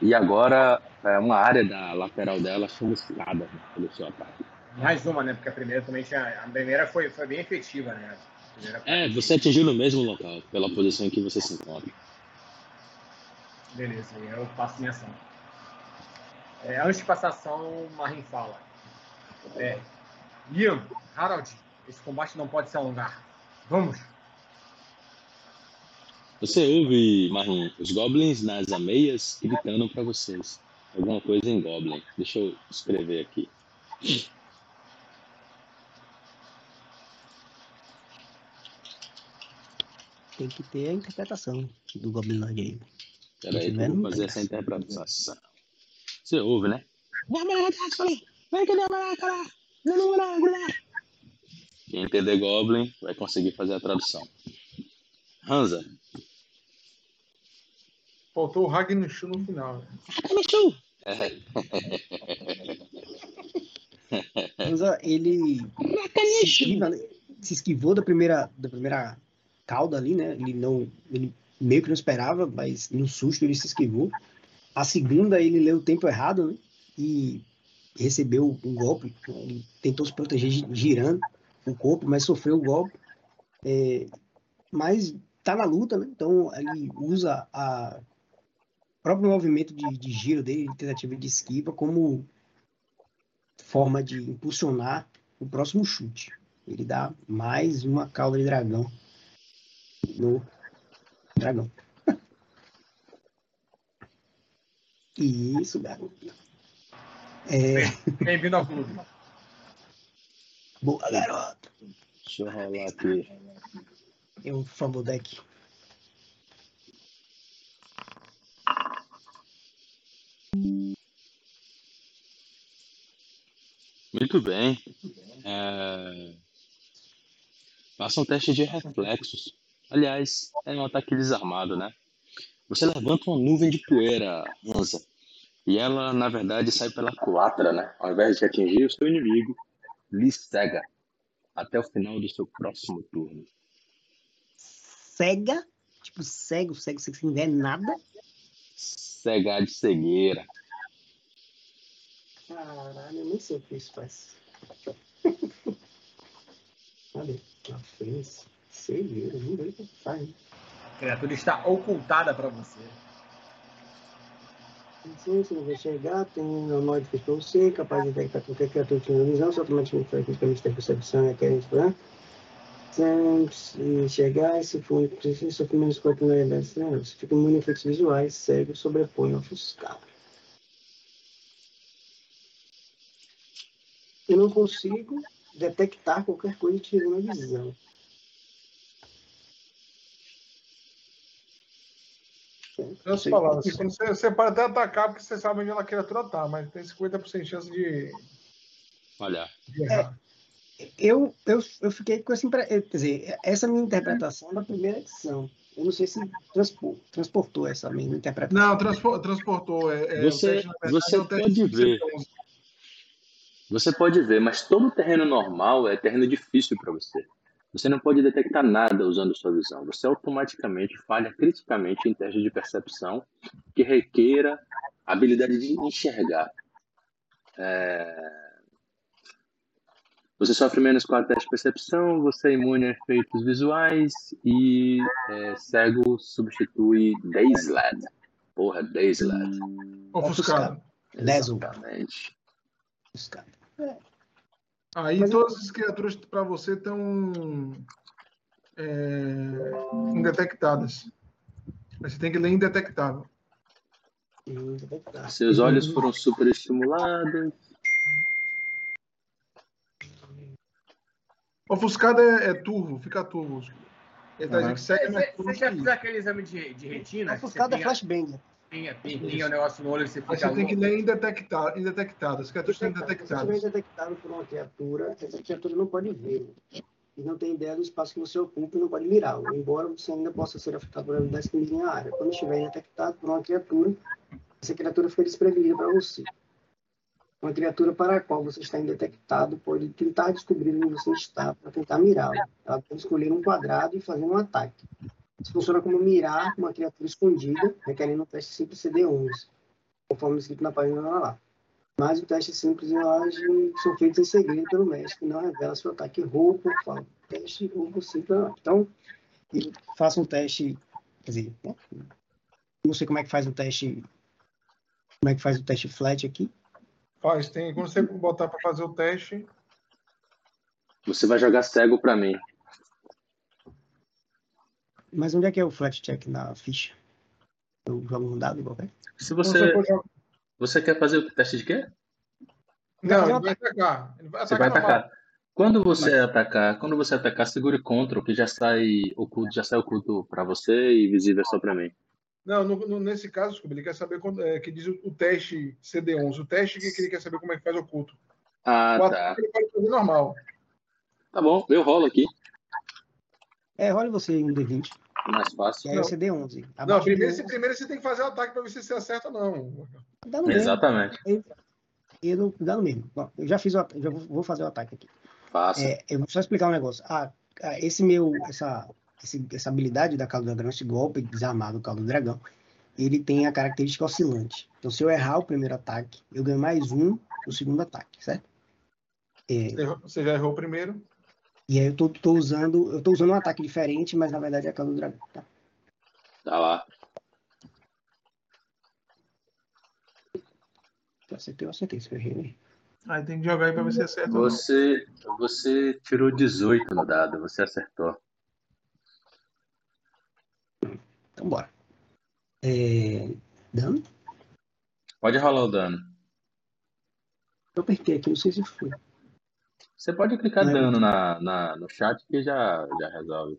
[0.00, 4.44] e agora é, uma área da lateral dela chamuscada pelo seu ataque.
[4.78, 5.34] Mais uma, né?
[5.34, 6.40] Porque a primeira também tinha.
[6.44, 8.16] A primeira foi, foi bem efetiva, né?
[8.86, 11.92] É, você atingiu no mesmo local, pela posição em que você se encontra.
[13.74, 15.08] Beleza, eu passo minha ação.
[16.64, 18.60] É, antes de passar a ação, o Marin fala.
[19.56, 19.78] É,
[20.50, 20.82] Liam,
[21.16, 21.48] Harold,
[21.88, 23.22] esse combate não pode se alongar.
[23.70, 23.98] Vamos!
[26.40, 30.60] Você ouve, Marin, os goblins nas ameias gritando para vocês.
[30.96, 32.02] Alguma coisa em goblin.
[32.16, 33.48] Deixa eu escrever aqui.
[40.38, 42.80] Tem que ter a interpretação do Goblin Lord aí.
[43.40, 45.36] Peraí, vamos fazer essa interpretação.
[46.24, 46.84] Você ouve, né?
[51.90, 54.26] Quem entender Goblin vai conseguir fazer a tradução.
[55.48, 55.84] Hansa.
[58.32, 59.84] Faltou o Ragnarshu no final.
[60.08, 60.76] Ragnarshu!
[64.58, 66.90] Hansa, ele se, esquiva,
[67.40, 69.18] se esquivou da primeira, da primeira
[69.68, 70.32] cauda ali, né?
[70.32, 74.10] Ele não, ele meio que não esperava, mas no susto ele se esquivou.
[74.74, 76.58] A segunda ele leu o tempo errado, né?
[76.96, 77.44] E
[77.94, 79.14] recebeu um golpe.
[79.28, 81.20] Ele tentou se proteger girando
[81.66, 82.98] o corpo, mas sofreu o golpe.
[83.62, 84.06] É,
[84.72, 86.06] mas tá na luta, né?
[86.10, 88.00] Então ele usa a
[89.02, 92.26] próprio movimento de, de giro dele, de tentativa de esquiva, como
[93.62, 95.06] forma de impulsionar
[95.38, 96.30] o próximo chute.
[96.66, 98.90] Ele dá mais uma cauda de dragão
[100.06, 100.44] no
[101.36, 101.70] dragão.
[105.16, 106.32] Isso, garoto.
[107.50, 107.90] É...
[108.22, 109.00] Bem-vindo ao clube.
[110.82, 111.72] Boa, garoto.
[112.24, 113.28] Deixa eu rolar aqui.
[114.44, 115.40] Um fumble deck.
[124.12, 124.82] Muito bem.
[125.44, 126.34] É...
[127.96, 129.54] Faça um teste de reflexos.
[129.90, 131.92] Aliás, é um ataque desarmado, né?
[132.68, 135.02] Você levanta uma nuvem de poeira, Hansa.
[135.66, 137.94] E ela, na verdade, sai pela culatra, né?
[137.98, 139.56] Ao invés de atingir o seu inimigo,
[140.10, 140.82] lhe cega
[141.54, 143.46] até o final do seu próximo turno.
[144.56, 145.66] Cega?
[146.02, 147.96] Tipo, cego, cego, cego, sem ver nada?
[148.76, 150.46] Cegar de cegueira.
[152.46, 154.36] Caralho, eu nem sei o que isso faz.
[157.14, 158.46] Olha, na frente.
[158.78, 160.28] Cegueira, não veio o que faz.
[160.94, 162.80] A criatura está ocultada para você.
[165.24, 169.00] Sim, você não vai chegar, tem um que para você, capaz de detectar qualquer criatura
[169.00, 171.94] que não visão, se automaticamente faz fisicamente ter percepção e querem explorar.
[172.92, 177.84] Se chegar, se for preciso, sofre menos corpo na realidade, você fica imune a efeitos
[177.84, 180.00] visuais, cego, sobrepõe ofuscado.
[184.28, 185.22] Eu não consigo
[185.54, 187.74] detectar qualquer coisa tirando a visão.
[193.30, 196.82] Palavras, você, você, pode até atacar porque você sabe onde a criatura tá, mas tem
[196.82, 198.10] 50% de chance de,
[199.18, 199.50] falhar.
[200.96, 202.80] Eu, eu, eu fiquei com essa impressão.
[202.82, 205.50] Quer dizer, essa minha interpretação da primeira edição.
[205.76, 206.20] Eu não sei se
[206.52, 208.68] transpor, transportou essa minha interpretação.
[208.68, 209.92] Não, transpo- transportou.
[209.92, 211.98] É, é, Você- teste, verdade, você é pode de ver.
[211.98, 212.26] 111.
[213.70, 217.26] Você pode ver, mas todo terreno normal é terreno difícil para você.
[217.72, 219.84] Você não pode detectar nada usando sua visão.
[219.84, 223.22] Você automaticamente falha criticamente em testes de percepção
[223.74, 224.58] que requeira
[225.06, 226.50] a habilidade de enxergar.
[227.58, 228.48] É,
[230.38, 234.12] Você sofre menos com a teste de percepção, você é imune a efeitos visuais
[234.44, 237.74] e é, cego substitui Dazed.
[238.54, 239.30] Porra, Dazed.
[240.12, 240.80] Ofuscado.
[241.14, 241.56] Leso.
[241.56, 242.36] Exatamente.
[243.12, 243.50] Ofuscado.
[245.04, 247.72] Aí Mas eu- todas as criaturas para você estão
[248.76, 248.84] é,
[250.14, 251.08] indetectadas.
[252.00, 253.24] Mas você tem que ler indetectável.
[255.12, 255.28] Tá.
[255.28, 257.52] Seus olhos foram superestimulados.
[261.68, 263.62] Ofuscado é, é turvo, fica turvo.
[264.38, 267.34] Ele tá que segue Você você já fez aquele exame de, de retina?
[267.34, 268.30] Ofuscado é flashbang.
[268.30, 270.88] tem, tem, tem o negócio no olho e você Mas fica você tem que louco?
[270.90, 271.80] ler indetectável.
[271.80, 272.40] indetectável.
[272.40, 273.62] As criaturas estão Se estiver indetectáveis.
[273.62, 276.48] detectado por uma criatura, essa criatura não pode ver.
[277.16, 280.12] E não tem ideia do espaço que você ocupa e não pode mirá-lo, embora você
[280.12, 282.12] ainda possa ser afetado por habilidades que mirem a área.
[282.12, 283.92] Quando estiver detectado por uma criatura,
[284.62, 286.22] essa criatura fica desprevenida para você.
[287.42, 291.70] Uma criatura para a qual você está indetectado pode tentar descobrir onde você está para
[291.70, 292.34] tentar mirá-lo.
[292.64, 294.86] Ela pode escolher um quadrado e fazer um ataque.
[295.40, 299.48] Isso funciona como mirar uma criatura escondida, requerendo um teste simples CD11,
[300.08, 301.38] conforme escrito na página lá.
[302.00, 305.74] Mas o teste simples e rolagem são feitos em segredo pelo mestre, que não revela
[305.74, 306.22] se o ataque
[306.84, 308.52] falta de teste ou por simples.
[308.60, 308.86] Então,
[309.52, 310.78] ele faça um teste,
[311.24, 311.52] quer dizer,
[312.84, 314.02] não sei como é que faz o teste,
[315.20, 316.50] como é que faz o teste flat aqui.
[317.20, 317.74] Faz, tem.
[317.74, 319.44] Quando você botar para fazer o teste,
[321.06, 322.38] Você vai jogar cego pra mim.
[325.12, 326.92] Mas onde é que é o flat check na ficha?
[327.86, 328.90] Eu jogo um dado qualquer?
[329.16, 330.02] Se quando você, jogar-
[330.58, 331.86] você quer fazer o teste de quê?
[333.02, 334.16] Não, ele vai atacar.
[334.18, 334.98] Ele vai Você atacar vai normal.
[334.98, 335.18] atacar.
[335.54, 340.24] Quando você atacar, quando você atacar, segure Ctrl, que já sai oculto, já sai oculto
[340.30, 341.90] pra você e visível só pra mim.
[342.44, 345.10] Não, no- no- nesse caso, desculpa, ele quer saber quando, é, que diz o, o
[345.10, 346.40] teste CD11.
[346.40, 348.16] O teste que, que ele quer saber como é que faz oculto.
[348.64, 349.34] Ah, o tá.
[349.36, 350.34] ele pode fazer normal.
[351.32, 352.24] Tá bom, eu rolo aqui.
[353.78, 354.90] É, rola você um D20,
[355.28, 355.90] Mais fácil.
[355.90, 356.08] aí é Não.
[356.08, 356.62] CD11.
[356.62, 358.82] Não, Abaixo primeiro, do- você, primeiro você tem que fazer o ataque para ver se
[358.82, 359.88] você acerta ou não.
[360.26, 360.62] Dá no mesmo.
[360.62, 361.18] Exatamente.
[362.20, 363.08] Eu não, dá no mesmo.
[363.14, 365.06] Bom, eu já fiz o, já vou, vou fazer o ataque aqui.
[365.52, 365.80] Faça.
[365.86, 367.04] É, eu vou só explicar um negócio.
[367.06, 367.30] Ah,
[367.62, 368.88] ah, esse meu, essa,
[369.22, 372.40] esse- essa habilidade da caldo do dragão, esse golpe desarmado do caldo do dragão,
[372.98, 374.68] ele tem a característica oscilante.
[374.80, 378.48] Então, se eu errar o primeiro ataque, eu ganho mais um no segundo ataque, certo?
[379.48, 381.00] É, Você Você já errou o primeiro.
[381.68, 384.66] E aí eu tô, tô usando, eu tô usando um ataque diferente, mas na verdade
[384.66, 385.18] é a caldo do dragão.
[385.32, 385.44] Tá?
[386.42, 386.86] Tá lá.
[391.30, 392.00] Acertei, eu acertei.
[392.00, 392.56] Se eu errei, errei.
[393.06, 394.30] Aí tem que jogar aí para ver se acerta.
[394.30, 395.06] Você,
[395.38, 398.16] você tirou 18 no dado, você acertou.
[401.32, 401.70] Então, bora.
[402.62, 403.28] É,
[403.72, 404.02] dano?
[405.20, 405.98] Pode rolar o dano.
[407.76, 408.90] Eu apertei aqui, não sei se foi.
[409.98, 413.58] Você pode clicar é dano na, na, no chat que já, já resolve.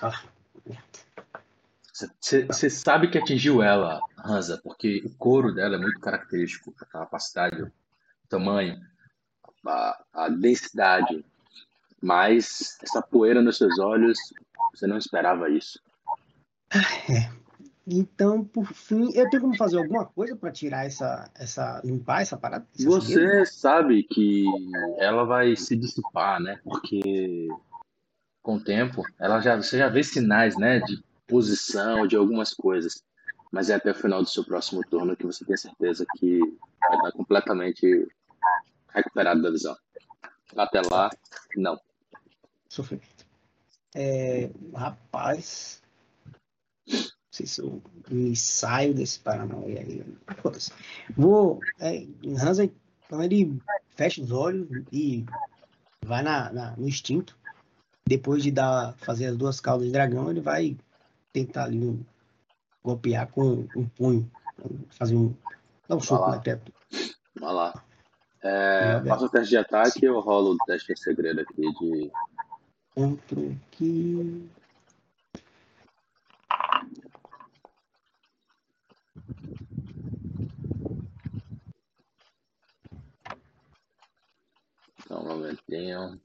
[0.00, 0.22] Ah,
[1.90, 6.72] Você sabe que atingiu ela, Hansa, porque o couro dela é muito característico.
[6.80, 7.72] A capacidade, o
[8.28, 8.80] tamanho,
[9.66, 11.24] a, a densidade.
[12.00, 14.16] Mas essa poeira nos seus olhos,
[14.72, 15.82] você não esperava isso.
[17.88, 22.36] Então, por fim, eu tenho como fazer alguma coisa para tirar essa, essa, limpar essa
[22.36, 22.66] parada?
[22.74, 23.46] essa Você cegueira?
[23.46, 24.44] sabe que
[24.98, 26.60] ela vai se dissipar, né?
[26.64, 27.48] Porque
[28.42, 33.04] com o tempo, ela já, você já vê sinais, né, de posição, de algumas coisas.
[33.52, 36.40] Mas é até o final do seu próximo turno que você tem certeza que
[36.80, 38.08] vai estar completamente
[38.88, 39.76] recuperado da visão.
[40.56, 41.10] Até lá,
[41.56, 41.78] não.
[42.68, 43.26] Sofrimento.
[43.94, 45.82] É, rapaz,
[47.36, 50.02] não sei se eu me saio desse paranoia aí.
[50.40, 50.72] Foda-se.
[51.14, 51.60] Vou.
[51.78, 52.64] É, Hansa,
[53.04, 53.60] então ele
[53.94, 55.24] fecha os olhos e
[56.04, 57.36] vai na, na- no instinto.
[58.08, 60.76] Depois de dar, fazer as duas caudas de dragão, ele vai
[61.32, 62.02] tentar ali um-
[62.82, 64.30] golpear com um punho.
[64.90, 65.34] Fazer um.
[65.88, 66.36] Dar um soco lá.
[66.36, 66.72] na criatura.
[67.38, 67.84] Vai lá.
[68.42, 72.10] É, faça o teste de ataque eu rolo o teste de segredo aqui de.
[72.94, 74.48] Outro aqui.
[85.68, 86.20] Damn.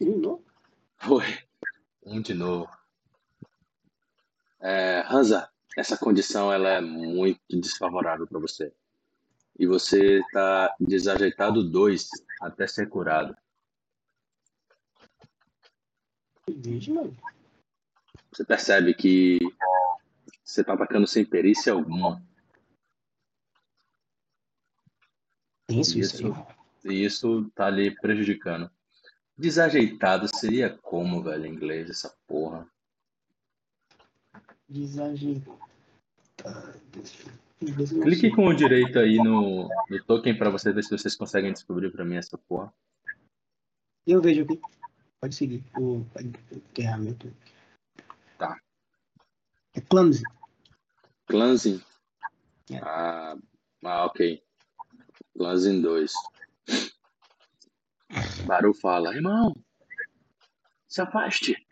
[0.00, 0.42] Não.
[0.98, 1.24] Foi.
[2.04, 2.68] Um de novo.
[4.60, 8.72] É, Hansa, essa condição ela é muito desfavorável para você.
[9.58, 12.08] E você está desajeitado dois
[12.40, 13.36] até ser curado.
[18.32, 19.38] Você percebe que
[20.46, 22.22] você está atacando sem perícia alguma.
[25.68, 26.22] Isso Isso.
[26.84, 28.70] E isso tá ali prejudicando.
[29.36, 32.66] Desajeitado seria como, velho, em inglês, essa porra?
[34.68, 35.58] Desajeitado.
[37.58, 41.90] Clique com o direito aí no, no token pra você ver se vocês conseguem descobrir
[41.90, 42.72] pra mim essa porra.
[44.06, 44.60] Eu vejo aqui.
[45.20, 45.64] Pode seguir.
[45.76, 46.06] O, o
[46.52, 47.34] enterramento.
[48.38, 48.60] Tá.
[49.74, 50.22] É clumsy.
[51.26, 51.82] Cleansing.
[52.70, 52.78] É.
[52.78, 53.36] Ah,
[53.84, 54.42] ah, ok.
[55.36, 56.12] Cleansing 2.
[58.46, 59.54] Baru fala, irmão,
[60.86, 61.66] se afaste.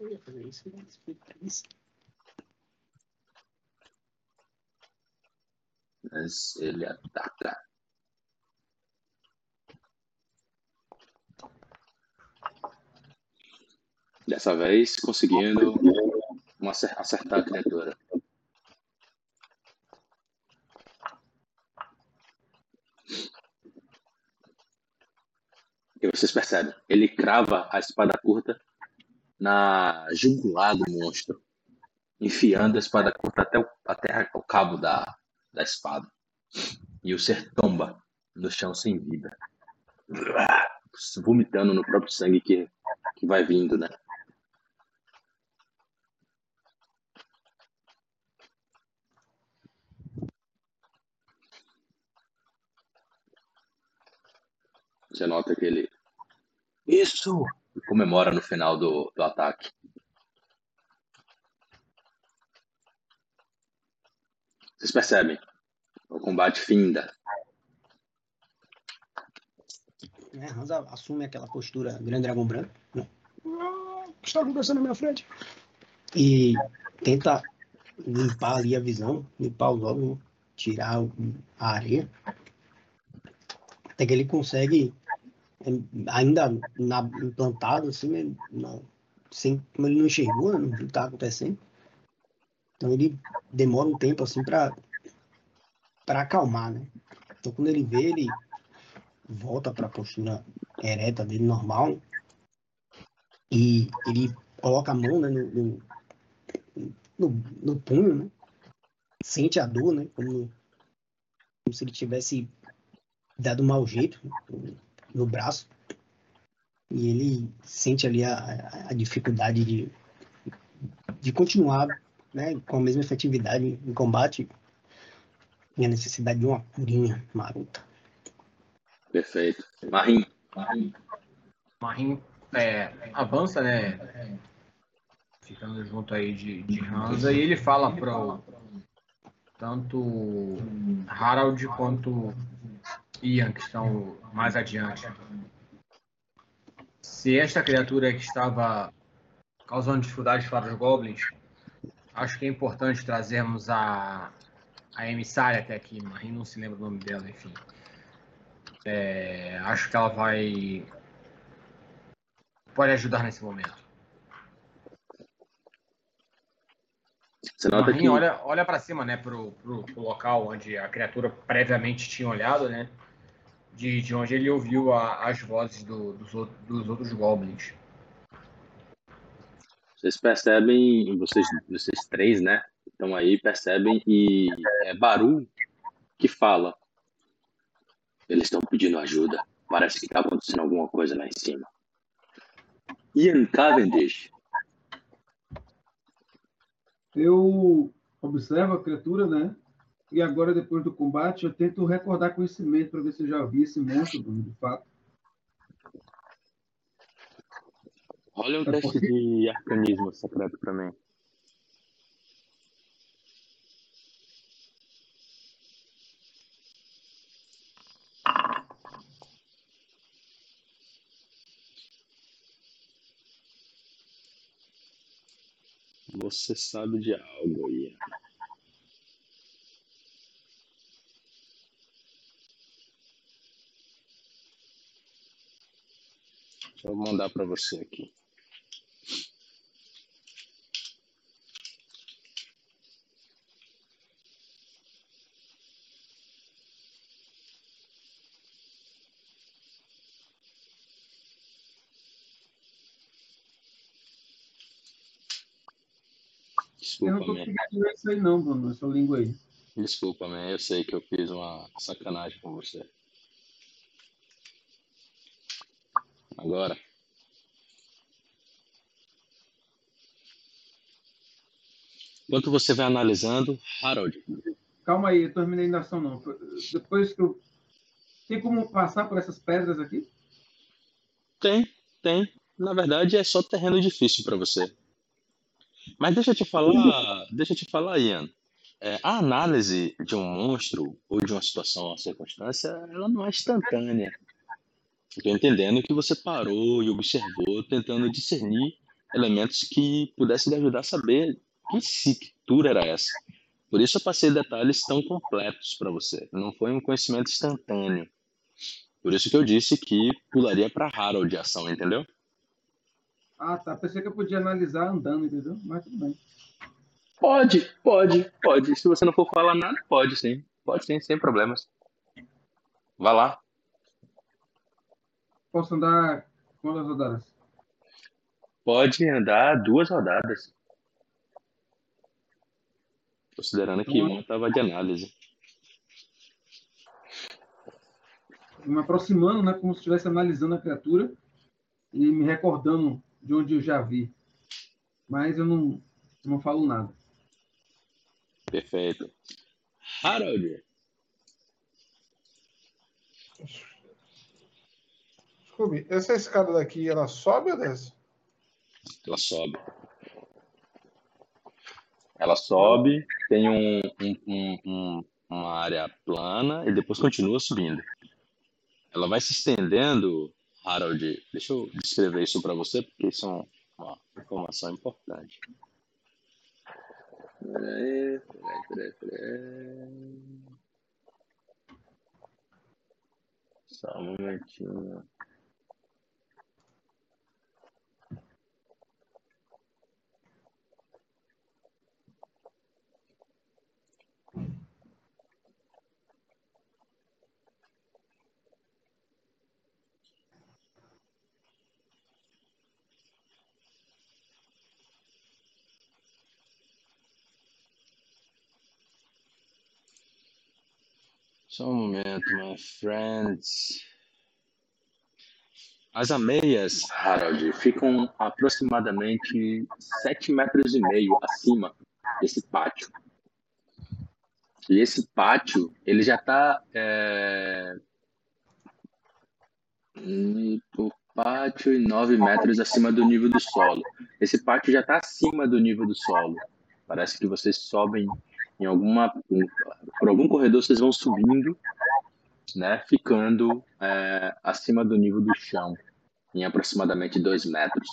[0.00, 1.62] Eu ia fazer isso, eu ia explicar isso.
[6.10, 7.56] Mas ele ataca.
[14.26, 15.74] Dessa vez conseguindo
[16.70, 17.96] acer- acertar a criatura.
[26.00, 28.60] E vocês percebem, ele crava a espada curta
[29.38, 31.40] na jugular do monstro,
[32.20, 35.16] enfiando a espada curta até o, até o cabo da,
[35.52, 36.06] da espada.
[37.04, 38.02] E o ser tomba
[38.34, 39.36] no chão sem vida.
[41.22, 42.68] Vomitando no próprio sangue que,
[43.16, 43.88] que vai vindo, né?
[55.12, 55.90] Você nota que ele.
[56.86, 57.44] Isso!
[57.74, 59.70] E comemora no final do, do ataque.
[64.78, 65.38] Vocês percebem?
[66.08, 67.12] O combate finda.
[70.32, 70.48] né?
[70.50, 73.06] Hansa assume aquela postura grande dragão branco, né?
[73.44, 75.26] Ah, o que está acontecendo na minha frente?
[76.14, 76.54] E
[77.02, 77.42] tenta
[78.06, 80.18] limpar ali a visão, limpar os olhos,
[80.56, 80.98] tirar
[81.58, 82.08] a areia.
[83.84, 84.92] Até que ele consegue,
[86.08, 88.34] ainda na, implantado, assim, né?
[88.50, 88.80] na-
[89.30, 90.58] sem, como ele não enxergou, né?
[90.58, 91.58] não viu o que estava acontecendo.
[92.76, 93.18] Então ele
[93.52, 94.74] demora um tempo assim para
[96.04, 96.86] para acalmar, né?
[97.38, 98.34] Então quando ele vê, ele
[99.28, 100.44] volta para a postura
[100.82, 102.00] ereta dele normal
[103.50, 105.80] e ele coloca a mão né, no,
[107.18, 108.30] no, no, punho, né?
[109.22, 110.06] Sente a dor, né?
[110.16, 110.50] Como,
[111.64, 112.48] como se ele tivesse
[113.38, 114.76] dado um mau jeito no,
[115.14, 115.68] no braço.
[116.90, 119.88] E ele sente ali a, a- dificuldade de,
[121.20, 121.88] de continuar
[122.34, 124.48] né, com a mesma efetividade em combate
[125.76, 127.82] e a necessidade de uma curinha marota.
[129.10, 129.64] Perfeito.
[129.90, 130.26] Marim.
[131.80, 132.20] Marim
[132.54, 134.38] é, avança, né?
[135.44, 138.42] Ficando junto aí de, de Hansa, e ele fala pro
[139.58, 140.56] tanto
[141.06, 142.34] Harald quanto
[143.22, 145.06] Ian, que estão mais adiante.
[147.00, 148.92] Se esta criatura que estava
[149.66, 151.22] causando dificuldades para os goblins,
[152.12, 154.30] acho que é importante trazermos a,
[154.96, 156.02] a emissária até aqui.
[156.02, 157.54] Marim não se lembra o nome dela, enfim.
[158.84, 160.84] É, acho que ela vai
[162.74, 163.80] pode ajudar nesse momento.
[167.56, 170.88] Você nota Marim que olha, olha para cima, né, pro, pro, pro local onde a
[170.88, 172.88] criatura previamente tinha olhado, né,
[173.74, 177.72] de, de onde ele ouviu a- as vozes do- dos, outros, dos outros goblins.
[179.96, 182.62] vocês percebem, vocês, vocês três, né?
[182.86, 184.48] Estão aí, percebem, e
[184.84, 185.46] é Baru
[186.18, 186.74] que fala.
[188.28, 189.42] Eles estão pedindo ajuda.
[189.68, 191.66] Parece que está acontecendo alguma coisa lá em cima.
[193.14, 194.30] Ian Cavendish.
[197.14, 199.54] Eu observo a criatura, né?
[200.12, 203.62] E agora, depois do combate, eu tento recordar conhecimento para ver se eu já vi
[203.62, 204.86] esse monstro, de fato.
[208.34, 209.08] Olha um É teste possível?
[209.08, 210.92] de arcanismo secreto pra mim.
[226.14, 227.96] Você sabe de algo, Ian.
[236.84, 238.12] Eu mandar para você aqui.
[257.00, 259.34] Eu não Desculpa, tô conseguindo isso aí não, Bruno, essa língua aí.
[259.76, 260.50] Desculpa, man.
[260.50, 262.88] Eu sei que eu fiz uma sacanagem com você.
[266.42, 266.76] Agora,
[272.28, 274.18] enquanto você vai analisando, Harold,
[274.84, 276.20] Calma aí, eu terminei ainda ação não.
[276.72, 277.40] Depois que eu...
[278.26, 280.08] Tem como passar por essas pedras aqui?
[281.38, 281.68] tem,
[282.00, 282.32] tem.
[282.58, 284.72] Na verdade, é só terreno difícil para você.
[285.98, 288.28] Mas deixa eu te falar, deixa eu te falar, Ian.
[288.80, 293.28] É, a análise de um monstro ou de uma situação ou circunstância, ela não é
[293.28, 294.12] instantânea.
[295.16, 298.74] Estou entendendo que você parou e observou, tentando discernir
[299.14, 301.38] elementos que pudessem lhe ajudar a saber
[301.70, 303.12] que escritura era essa.
[303.70, 306.28] Por isso eu passei detalhes tão completos para você.
[306.32, 308.08] Não foi um conhecimento instantâneo.
[309.02, 312.06] Por isso que eu disse que pularia para Harold a ação, entendeu?
[313.38, 313.76] Ah, tá.
[313.76, 315.58] Pensei que eu podia analisar andando, entendeu?
[315.64, 316.16] Mas tudo bem.
[317.18, 318.76] Pode, pode, pode.
[318.76, 320.44] Se você não for falar nada, pode sim.
[320.64, 321.68] Pode sim, sem problemas.
[322.96, 323.41] Vá lá.
[325.52, 326.26] Posso andar
[326.62, 327.34] quantas rodadas?
[328.64, 330.54] Pode andar duas rodadas.
[333.36, 335.14] Considerando que uma estava de análise.
[338.64, 339.52] Me aproximando, né?
[339.52, 341.12] Como se estivesse analisando a criatura
[341.92, 344.10] e me recordando de onde eu já vi.
[345.06, 345.82] Mas eu não,
[346.24, 346.90] não falo nada.
[348.50, 349.12] Perfeito.
[350.02, 350.62] Harold,
[355.52, 357.92] Scooby, essa escada daqui, ela sobe ou desce?
[359.06, 359.58] ela sobe.
[362.18, 367.84] Ela sobe, tem um, um- um- um- uma área plana e depois continua subindo.
[368.94, 370.32] Ela vai se estendendo,
[370.64, 371.22] Harold.
[371.32, 373.46] Deixa eu descrever isso para você, porque isso é um-
[373.78, 375.38] uma informação importante.
[377.40, 380.42] Peraí, peraí, peraí, peraí.
[383.66, 385.04] Só um momentinho.
[411.52, 413.84] Só um momento, my friends.
[415.92, 419.68] As ameias, Harold, ficam aproximadamente
[420.02, 421.76] 7 metros e meio acima
[422.22, 422.88] desse pátio.
[424.70, 426.62] E esse pátio, ele já está
[430.78, 433.82] o pátio e 9 metros acima do nível do solo.
[434.18, 436.34] Esse pátio já está acima do nível do solo.
[436.86, 438.08] Parece que vocês sobem
[438.58, 439.12] em alguma
[439.98, 441.56] por algum corredor vocês vão subindo,
[442.54, 445.74] né, ficando é, acima do nível do chão,
[446.34, 447.88] em aproximadamente 2 metros.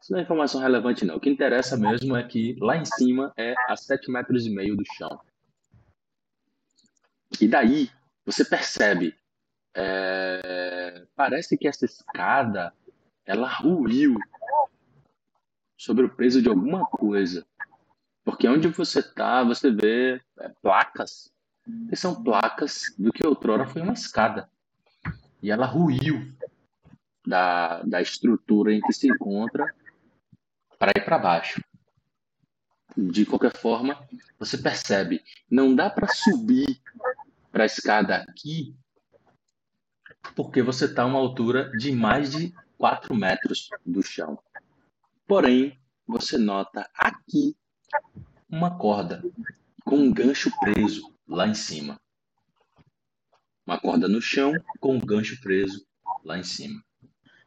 [0.00, 1.16] Isso não é informação relevante não.
[1.16, 4.76] O que interessa mesmo é que lá em cima é a 7 metros e meio
[4.76, 5.20] do chão.
[7.40, 7.90] E daí
[8.24, 9.14] você percebe,
[9.74, 12.72] é, parece que essa escada
[13.24, 14.16] ela ruiu
[15.76, 17.46] sobre o peso de alguma coisa.
[18.28, 21.32] Porque onde você está, você vê é, placas,
[21.88, 24.50] que são placas do que outrora foi uma escada.
[25.42, 26.30] E ela ruiu
[27.26, 29.74] da, da estrutura em que se encontra
[30.78, 31.64] para ir para baixo.
[32.94, 33.98] De qualquer forma,
[34.38, 36.82] você percebe, não dá para subir
[37.50, 38.76] para a escada aqui,
[40.36, 44.38] porque você está a uma altura de mais de 4 metros do chão.
[45.26, 47.56] Porém, você nota aqui
[48.48, 49.22] uma corda
[49.84, 52.00] com um gancho preso lá em cima.
[53.66, 55.86] Uma corda no chão com um gancho preso
[56.24, 56.82] lá em cima.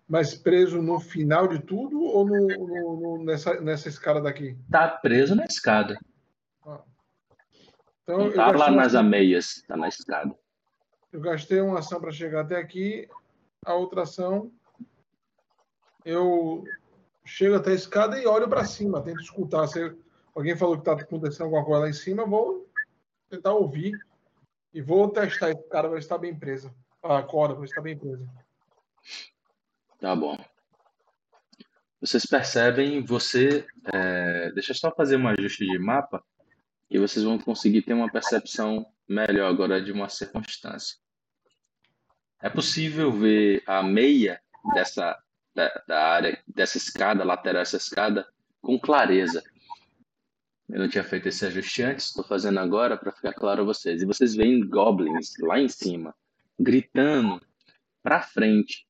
[0.08, 4.58] Mas preso no final de tudo ou no, no- no- nessa, nessa escada daqui?
[4.70, 5.98] Tá preso na escada.
[8.04, 10.36] Então, Não tá lá nas ameias, tá na escada.
[11.14, 13.08] eu gastei uma ação para chegar até aqui.
[13.66, 14.52] A outra ação,
[16.04, 16.64] eu
[17.24, 19.96] chego até a escada e olho para cima, tento escutar se,
[20.36, 22.70] Alguém falou que tá acontecendo alguma coisa lá em cima, vou
[23.30, 24.00] tentar ouvir
[24.74, 26.74] e vou testar esse cara, ver se tá bem presa.
[27.04, 28.28] A corda, ver se tá bem presa.
[30.00, 30.38] Tá bom.
[32.00, 33.66] Vocês percebem, você.
[33.94, 36.24] é, deixa eu só fazer um ajuste de mapa
[36.90, 40.98] e vocês vão conseguir ter uma percepção melhor agora de uma circunstância.
[42.42, 44.42] É possível ver a meia
[44.74, 45.18] dessa
[45.54, 48.28] da, da área, dessa escada, lateral dessa escada,
[48.62, 49.44] com clareza.
[50.72, 54.02] Eu não tinha feito esse ajuste antes, estou fazendo agora para ficar claro a vocês.
[54.02, 56.16] E vocês veem goblins lá em cima,
[56.58, 57.42] gritando
[58.02, 58.88] para frente.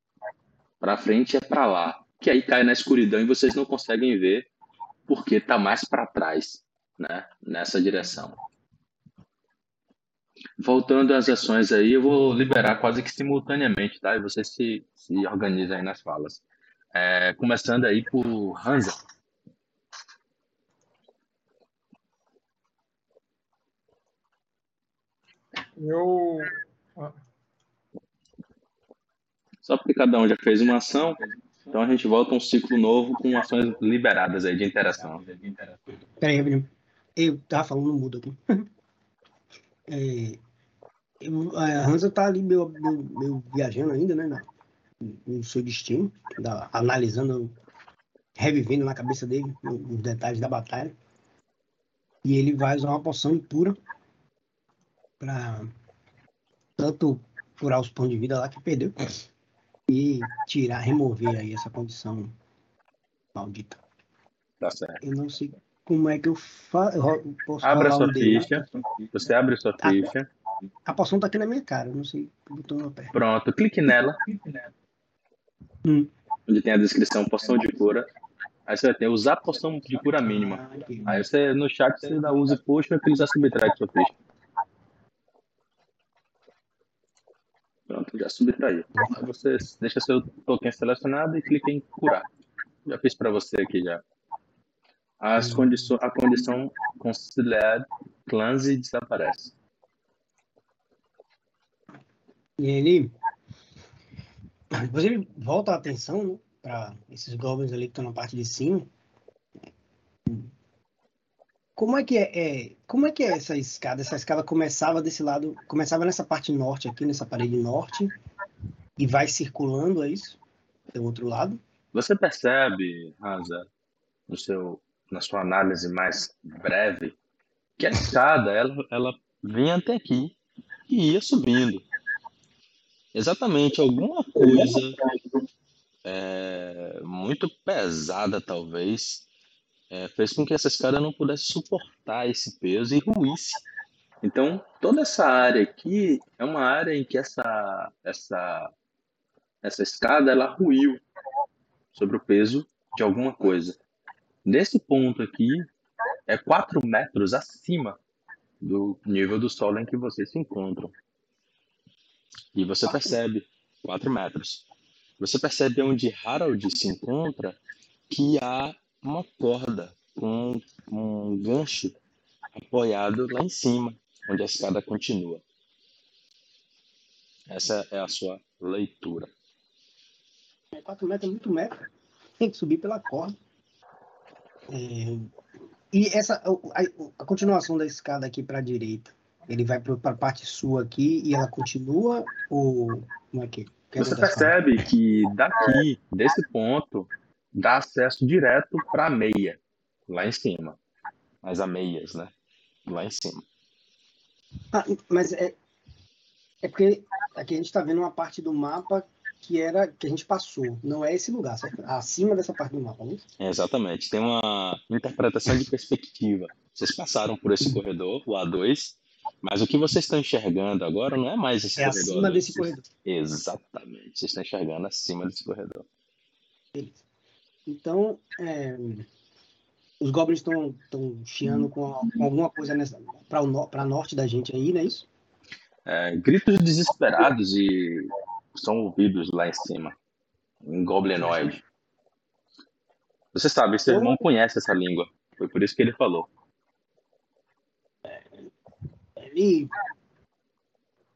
[0.79, 4.47] Para frente é para lá, que aí cai na escuridão e vocês não conseguem ver
[5.07, 6.63] porque está mais para trás,
[6.99, 7.25] né?
[7.41, 8.35] Nessa direção.
[10.57, 14.15] Voltando às ações aí, eu vou liberar quase que simultaneamente, tá?
[14.15, 16.43] E vocês se, se organizam aí nas falas.
[16.93, 19.03] É, começando aí por Hansa.
[25.77, 26.39] Eu.
[29.61, 31.15] Só porque cada um já fez uma ação,
[31.65, 35.23] então a gente volta um ciclo novo com ações liberadas aí de interação.
[36.19, 36.65] Peraí.
[37.15, 38.33] Eu tava falando mudo aqui.
[39.93, 40.37] É,
[41.19, 44.25] eu- a Hansa tá ali meu, meu, meu viajando ainda, né?
[44.25, 44.45] na-
[45.27, 46.09] no seu destino,
[46.39, 47.51] da- analisando,
[48.37, 50.95] revivendo na cabeça dele os detalhes da batalha.
[52.23, 53.75] E ele vai usar uma poção impura
[55.21, 55.61] para
[56.75, 57.21] tanto
[57.59, 58.91] curar os pontos de vida lá que perdeu
[59.87, 62.27] e tirar, remover aí essa condição
[63.35, 63.77] maldita.
[64.59, 65.03] Tá certo.
[65.03, 65.53] Eu não sei
[65.85, 66.97] como é que eu faço.
[66.97, 68.65] Eu posso Abra sua um dele ficha.
[69.13, 69.89] Você abre sua Tá.
[69.89, 70.27] ficha.
[70.85, 73.11] A poção tá aqui na minha cara, eu não sei que botão eu aperto.
[73.11, 74.15] Pronto, clique nela.
[75.85, 76.07] Hum.
[76.49, 78.07] Onde tem a descrição poção de cura.
[78.65, 80.69] Aí você vai ter usar poção de cura mínima.
[81.05, 81.11] Ah.
[81.11, 84.13] Aí você no chat você dá use push e utilizar subtrai sua ficha.
[87.91, 88.85] Pronto, já subtraiu.
[89.17, 92.23] Aí você deixa seu token selecionado e clica em curar.
[92.87, 94.01] Já fiz para você aqui já.
[95.19, 97.85] As condições, a condição conciliar
[98.29, 99.53] clãs e desaparece.
[102.57, 103.11] E ele.
[104.69, 108.45] Depois ele volta a atenção né, para esses goblins ali que estão na parte de
[108.45, 108.87] cima.
[111.81, 114.01] Como é que é, é- como é que é essa escada?
[114.01, 118.07] Essa escada começava desse lado, começava nessa parte norte aqui, nessa parede norte,
[118.99, 120.37] e vai circulando, é isso?
[120.93, 121.59] Do outro lado?
[121.91, 123.65] Você percebe, Hansa,
[124.29, 124.79] no seu,
[125.11, 127.15] na sua análise mais breve,
[127.79, 130.37] que a escada ela, ela vinha até aqui
[130.87, 131.81] e ia subindo.
[133.11, 134.95] Exatamente, alguma coisa
[136.03, 139.27] é, muito pesada, talvez,
[139.91, 143.51] é, fez com que essa escada não pudesse suportar esse peso e ruísse.
[144.23, 148.73] Então, toda essa área aqui é uma área em que essa, essa,
[149.61, 150.97] essa escada ela ruiu
[151.91, 152.65] sobre o peso
[152.95, 153.77] de alguma coisa.
[154.45, 155.49] Nesse ponto aqui,
[156.25, 157.99] é 4 metros acima
[158.61, 160.89] do nível do solo em que vocês se encontram.
[162.55, 163.45] E você percebe,
[163.83, 164.65] 4 metros.
[165.19, 167.57] Você percebe onde Harold se encontra
[168.09, 168.73] que há
[169.03, 171.93] uma corda com um gancho
[172.53, 173.95] apoiado lá em cima,
[174.29, 175.41] onde a escada continua.
[177.47, 179.27] Essa é a sua leitura.
[180.83, 181.79] 4 metros é muito metro.
[182.39, 183.37] Tem que subir pela corda.
[184.69, 185.17] É,
[185.91, 189.11] E essa, a, a continuação da escada aqui para a direita,
[189.49, 193.65] ele vai para a parte sua aqui e ela continua ou como é que?
[193.93, 197.05] Você percebe que daqui, desse ponto,
[197.51, 199.59] dá acesso direto para a meia,
[200.07, 200.77] lá em cima.
[201.41, 202.31] As ameias, né?
[202.85, 203.41] Lá em cima.
[204.71, 205.55] Ah, mas é,
[206.61, 207.03] é porque
[207.35, 209.05] aqui a gente está vendo uma parte do mapa
[209.39, 210.77] que era que a gente passou.
[210.83, 211.81] Não é esse lugar, certo?
[211.85, 213.45] Acima dessa parte do mapa, não é?
[213.45, 214.09] É, exatamente.
[214.09, 216.45] Tem uma interpretação de perspectiva.
[216.73, 218.95] Vocês passaram por esse corredor, o A2,
[219.41, 222.11] mas o que vocês estão enxergando agora não é mais esse É corredor.
[222.11, 222.31] acima né?
[222.31, 222.83] desse corredor.
[223.03, 224.19] Exatamente.
[224.19, 225.85] Vocês estão enxergando acima desse corredor.
[227.65, 228.75] Então, é,
[229.99, 230.75] os goblins estão
[231.25, 232.73] chiando com, com alguma coisa
[233.29, 235.07] para no, norte da gente aí, não é isso?
[235.85, 238.07] É, gritos desesperados e
[238.55, 239.95] são ouvidos lá em cima,
[240.63, 241.63] em goblinoide.
[243.33, 245.07] Você sabe, seu irmão conhece essa língua.
[245.37, 246.27] Foi por isso que ele falou.
[249.15, 249.69] Ele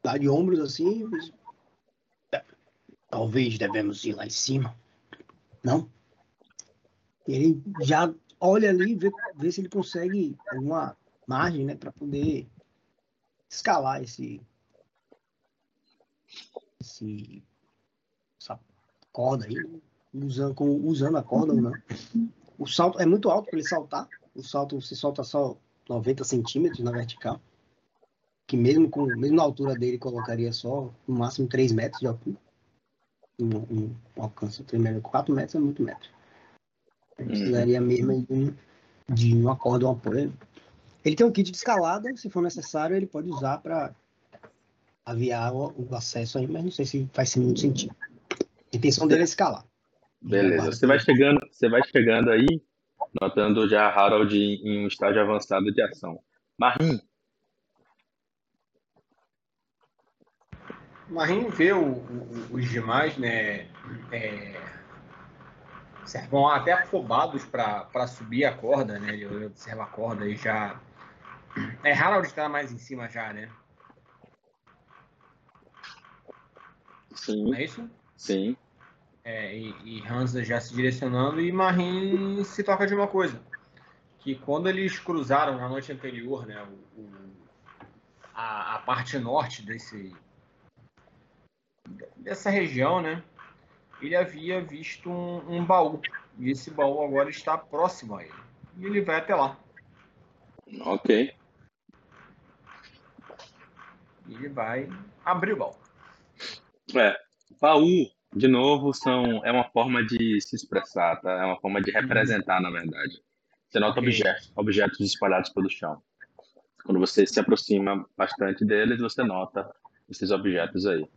[0.01, 1.09] dá de ombros assim.
[2.31, 2.43] "É,
[3.09, 4.75] Talvez devemos ir lá em cima.
[5.63, 5.89] Não?
[7.27, 10.95] Ele já olha ali e vê, vê se ele consegue alguma
[11.27, 12.47] margem, né, para poder
[13.49, 14.41] escalar esse,
[16.79, 17.43] esse
[18.39, 18.59] essa
[19.11, 19.55] corda aí,
[20.13, 21.73] usando, usando a corda ou não.
[22.57, 24.07] O salto é muito alto para ele saltar.
[24.35, 25.57] O salto se solta só
[25.89, 27.41] 90 centímetros na vertical.
[28.47, 32.37] Que mesmo, com, mesmo na altura dele colocaria só no máximo 3 metros de altura.
[33.39, 35.03] Um, um, um alcance 3 metros.
[35.03, 36.14] 4 metros é muito metro.
[37.17, 38.53] Ele precisaria mesmo de, um,
[39.09, 40.33] de corda, um apoio.
[41.03, 43.93] Ele tem um kit de escalada, se for necessário, ele pode usar para
[45.05, 47.95] aviar o, o, acesso aí, mas não sei se faz muito sentido.
[48.73, 49.63] A intenção dele é escalar.
[50.19, 50.71] Beleza.
[50.71, 52.47] Você vai chegando, você vai chegando aí,
[53.21, 56.19] notando já Harold em um estágio avançado de ação.
[56.57, 56.99] Marim.
[61.07, 63.67] Marim vê o, o, os demais, né?
[64.11, 64.59] É,
[66.29, 69.13] vão até afobados para subir a corda, né?
[69.13, 70.79] Ele observa a corda e já.
[71.83, 73.49] É, Harold está mais em cima já, né?
[77.13, 77.45] Sim.
[77.45, 77.89] Não é isso?
[78.17, 78.55] Sim.
[79.23, 83.41] É, e, e Hansa já se direcionando e Marim se toca de uma coisa.
[84.19, 86.61] Que quando eles cruzaram na noite anterior, né?
[86.63, 87.35] O, o,
[88.33, 90.13] a, a parte norte desse,
[92.17, 93.23] dessa região, né?
[94.01, 96.01] Ele havia visto um, um baú.
[96.37, 98.33] E esse baú agora está próximo a ele.
[98.77, 99.57] E ele vai até lá.
[100.81, 101.33] Ok.
[104.27, 104.89] E ele vai
[105.23, 105.75] abrir o baú.
[106.93, 107.15] É,
[107.59, 111.31] baú, de novo, são, é uma forma de se expressar, tá?
[111.31, 113.21] É uma forma de representar, na verdade.
[113.69, 114.03] Você nota Ok.
[114.03, 116.01] objetos, objetos espalhados pelo chão.
[116.83, 119.73] Quando você se aproxima bastante deles, você nota
[120.09, 121.09] esses objetos aí.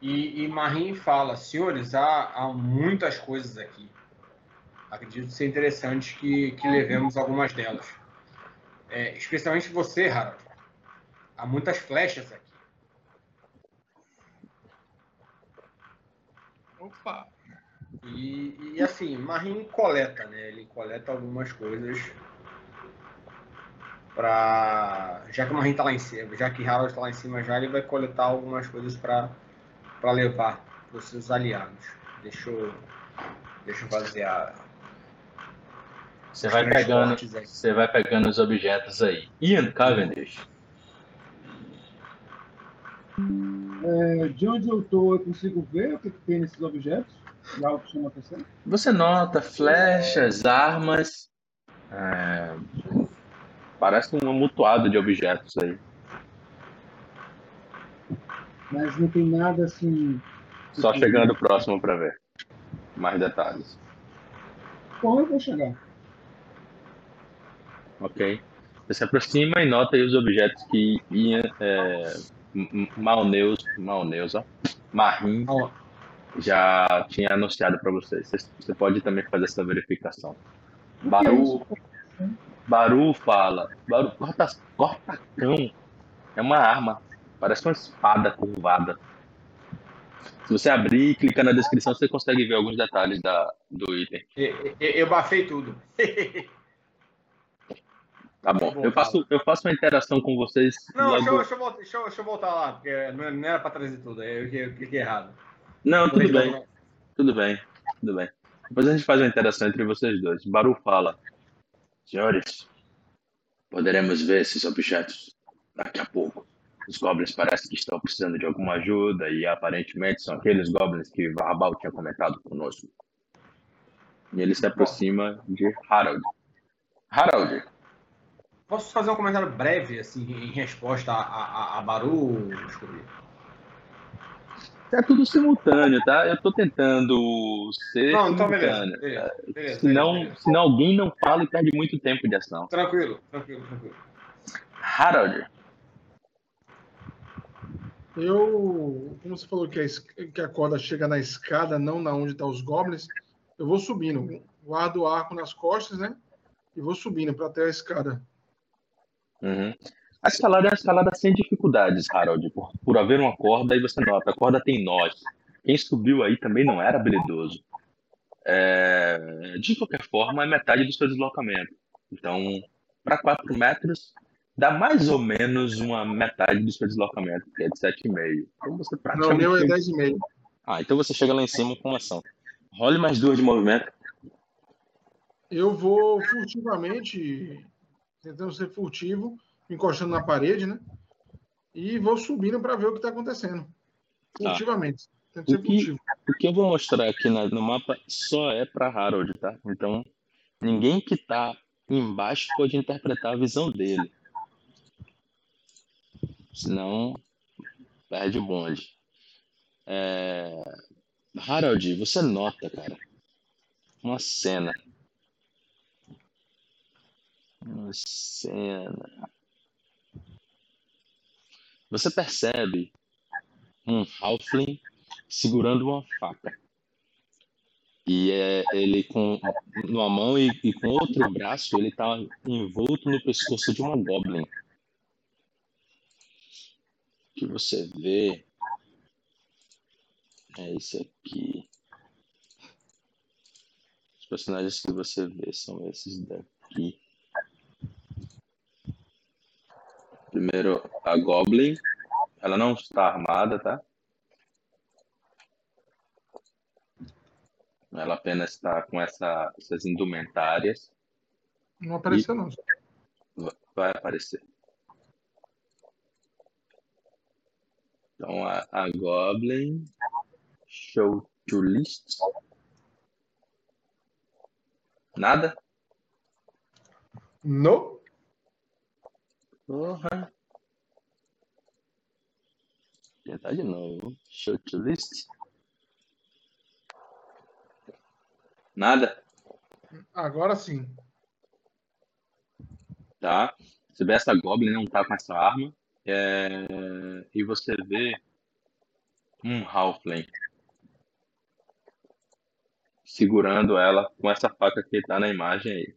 [0.00, 3.90] E, e Marim fala, senhores, há, há muitas coisas aqui.
[4.90, 7.86] Acredito ser interessante que, que levemos algumas delas.
[8.88, 10.42] É, especialmente você, Harold.
[11.36, 12.52] Há muitas flechas aqui.
[16.78, 17.26] Opa!
[18.04, 20.48] E, e assim, Marim coleta, né?
[20.48, 21.98] Ele coleta algumas coisas
[24.14, 27.12] para já que o Marim tá lá em cima, já que Harold tá lá em
[27.12, 29.30] cima já, ele vai coletar algumas coisas para
[30.00, 31.86] para levar para os seus aliados.
[32.22, 32.72] Deixa eu
[33.64, 34.54] deixa eu fazer a
[36.32, 39.28] Você vai pegando, você vai pegando os objetos aí.
[39.40, 40.46] Ian Cavendish.
[43.84, 47.12] É, de onde eu tô, eu consigo ver o que, que tem nesses objetos?
[47.58, 48.38] E algo que chama atenção?
[48.66, 51.28] Você nota flechas, armas.
[51.90, 52.56] é,
[53.78, 55.78] Parece um amontoado de objetos aí.
[58.70, 60.20] Mas não tem nada assim.
[60.72, 62.20] Só chegando próximo para ver
[62.98, 63.78] mais detalhes.
[65.02, 65.74] Bom, eu vou chegar.
[68.00, 68.40] Ok?
[68.86, 72.14] Você se aproxima e nota aí os objetos que Ian, é,
[72.96, 74.44] Malneus, Malneus, ó,
[74.92, 75.70] Marim Ó,
[76.38, 78.30] já tinha anunciado para vocês.
[78.58, 80.34] Você, pode também fazer essa verificação.
[81.02, 81.66] Baru,
[82.66, 85.70] Baru fala, Baru, corta, corta-cão
[86.34, 87.00] é uma arma,
[87.38, 88.98] parece uma espada curvada.
[90.46, 94.24] Se você abrir e clicar na descrição, você consegue ver alguns detalhes da, do item.
[94.36, 95.74] eu, eu, eu bafei tudo.
[98.40, 98.72] Tá bom.
[98.82, 101.38] Eu faço, eu faço uma interação com vocês Não, deixa eu, logo.
[101.38, 104.22] deixa, eu voltar, deixa, eu, deixa eu voltar lá, porque não, era para trazer tudo,
[104.22, 105.34] eu, cliquei errado.
[105.84, 106.64] Não, tudo bem,
[107.16, 107.60] tudo bem,
[108.00, 108.28] tudo bem.
[108.68, 110.44] Depois a gente faz uma interação entre vocês dois.
[110.44, 111.18] Baru fala:
[112.06, 112.68] Senhores,
[113.70, 115.34] poderemos ver esses objetos
[115.74, 116.46] daqui a pouco.
[116.88, 121.28] Os goblins parecem que estão precisando de alguma ajuda e aparentemente são aqueles goblins que
[121.34, 122.88] Varbal tinha comentado conosco.
[124.32, 126.22] E ele se aproxima de Harold.
[127.10, 127.62] Harold,
[128.66, 132.50] Posso fazer um comentário breve, assim, em resposta a, a, a Baru,
[134.92, 136.26] é tudo simultâneo, tá?
[136.26, 138.72] Eu tô tentando ser Não, então beleza.
[138.72, 139.00] simultâneo.
[139.00, 140.36] Beleza, beleza, Senão, beleza.
[140.36, 142.66] senão alguém não fala e perde muito tempo de ação.
[142.68, 143.94] Tranquilo, tranquilo, tranquilo.
[144.80, 145.46] Harold,
[148.20, 149.86] Eu, como você falou que a,
[150.26, 153.06] que a corda chega na escada, não na onde estão os goblins,
[153.58, 154.42] eu vou subindo.
[154.64, 156.16] Guardo o arco nas costas, né?
[156.76, 158.22] E vou subindo para até a escada.
[159.42, 159.74] Uhum.
[160.22, 164.00] A escalada é uma escalada sem dificuldades, Harold, por, por haver uma corda e você
[164.00, 165.14] nota, a corda tem nós.
[165.64, 167.62] Quem subiu aí também não era habilidoso.
[168.44, 171.74] É, de qualquer forma, é metade do seu deslocamento.
[172.10, 172.42] Então,
[173.04, 174.12] para 4 metros,
[174.58, 178.46] dá mais ou menos uma metade do seu deslocamento, que é de 7,5.
[178.56, 179.38] Então você Não, o praticamente.
[179.40, 180.18] meu é 10,5.
[180.66, 182.22] Ah, então você chega lá em cima com ação.
[182.74, 183.90] Role mais duas de movimento.
[185.50, 187.64] Eu vou furtivamente,
[188.20, 189.38] tentando ser furtivo,
[189.70, 190.78] encostando na parede, né?
[191.74, 193.62] E vou subindo para ver o que está acontecendo.
[194.38, 194.50] Tá.
[194.50, 195.04] Furtivamente.
[195.32, 198.88] Ser O que, o que eu vou mostrar aqui na- no mapa só é para
[198.88, 199.56] Harold, tá?
[199.66, 200.04] Então,
[200.60, 201.56] ninguém que tá
[201.88, 204.10] embaixo pode interpretar a visão dele.
[206.52, 207.20] Senão,
[208.08, 208.94] perde o bonde.
[209.86, 210.52] É...
[211.36, 212.98] Harold, você nota, cara,
[214.02, 214.72] uma cena.
[217.60, 219.30] Uma cena.
[221.90, 222.92] Você percebe
[223.86, 224.80] um Halfling
[225.28, 226.58] segurando uma faca.
[228.06, 229.38] E é ele com
[229.84, 234.46] numa mão e, e com outro braço ele tá envolto no pescoço de uma goblin.
[237.38, 238.44] Que você vê
[240.58, 241.70] é esse aqui.
[244.18, 247.00] Os personagens que você vê são esses daqui.
[250.32, 251.74] Primeiro, a Goblin.
[252.40, 253.80] Ela não está armada, tá?
[257.92, 260.92] Ela apenas está com essa, essas indumentárias.
[261.80, 262.48] Não apareceu, não.
[263.36, 264.42] Va- Vai aparecer.
[268.18, 269.84] Então, a, a Goblin.
[270.66, 272.18] Show to list.
[275.16, 275.56] Nada?
[277.44, 278.00] Não.
[279.64, 280.32] Porra.
[283.24, 284.16] Tentar de novo.
[284.28, 285.28] Show to list.
[288.74, 289.22] Nada?
[290.12, 290.92] Agora sim.
[293.20, 293.54] tá?
[294.00, 295.72] Vê essa Goblin não tá com essa arma.
[296.04, 296.48] É,
[297.34, 298.14] E você vê
[299.44, 300.26] um Halfling
[303.04, 305.94] segurando ela com essa faca que tá na imagem aí.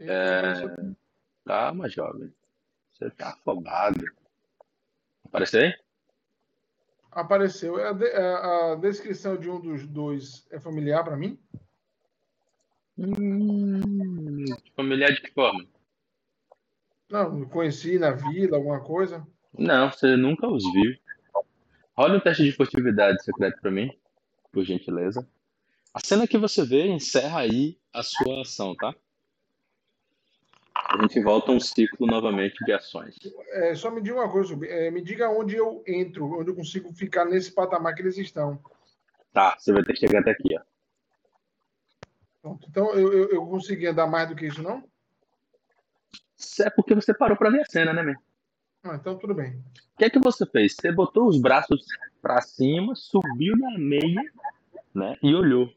[0.00, 0.38] É.
[0.38, 0.96] Apareceu.
[1.44, 2.34] Calma, jovem.
[2.92, 4.04] Você tá afobado.
[5.26, 5.74] Apareceu aí?
[7.10, 7.76] Apareceu.
[7.76, 11.38] A, de- a- a descrição de um dos dois é familiar para mim?
[12.96, 14.44] Hum,
[14.76, 15.64] familiar de que forma?
[17.14, 19.24] Não, conheci na vila, alguma coisa.
[19.56, 20.96] Não, você nunca os viu.
[21.96, 23.88] Rola um teste de furtividade secreto pra mim,
[24.50, 25.24] por gentileza.
[25.94, 28.92] A cena que você vê encerra aí a sua ação, tá?
[30.74, 33.14] A gente volta um ciclo novamente de ações.
[33.52, 36.92] É, só me diga uma coisa, é, me diga onde eu entro, onde eu consigo
[36.92, 38.60] ficar nesse patamar que eles estão.
[39.32, 40.62] Tá, você vai ter que chegar até aqui, ó.
[42.42, 42.66] Pronto.
[42.68, 44.82] Então eu, eu, eu consegui andar mais do que isso, não?
[46.60, 48.16] É porque você parou pra ver a cena, né, meu?
[48.84, 49.52] Ah, então tudo bem.
[49.94, 50.74] O que é que você fez?
[50.74, 51.84] Você botou os braços
[52.20, 54.22] pra cima, subiu na meia,
[54.94, 55.16] né?
[55.22, 55.72] E olhou.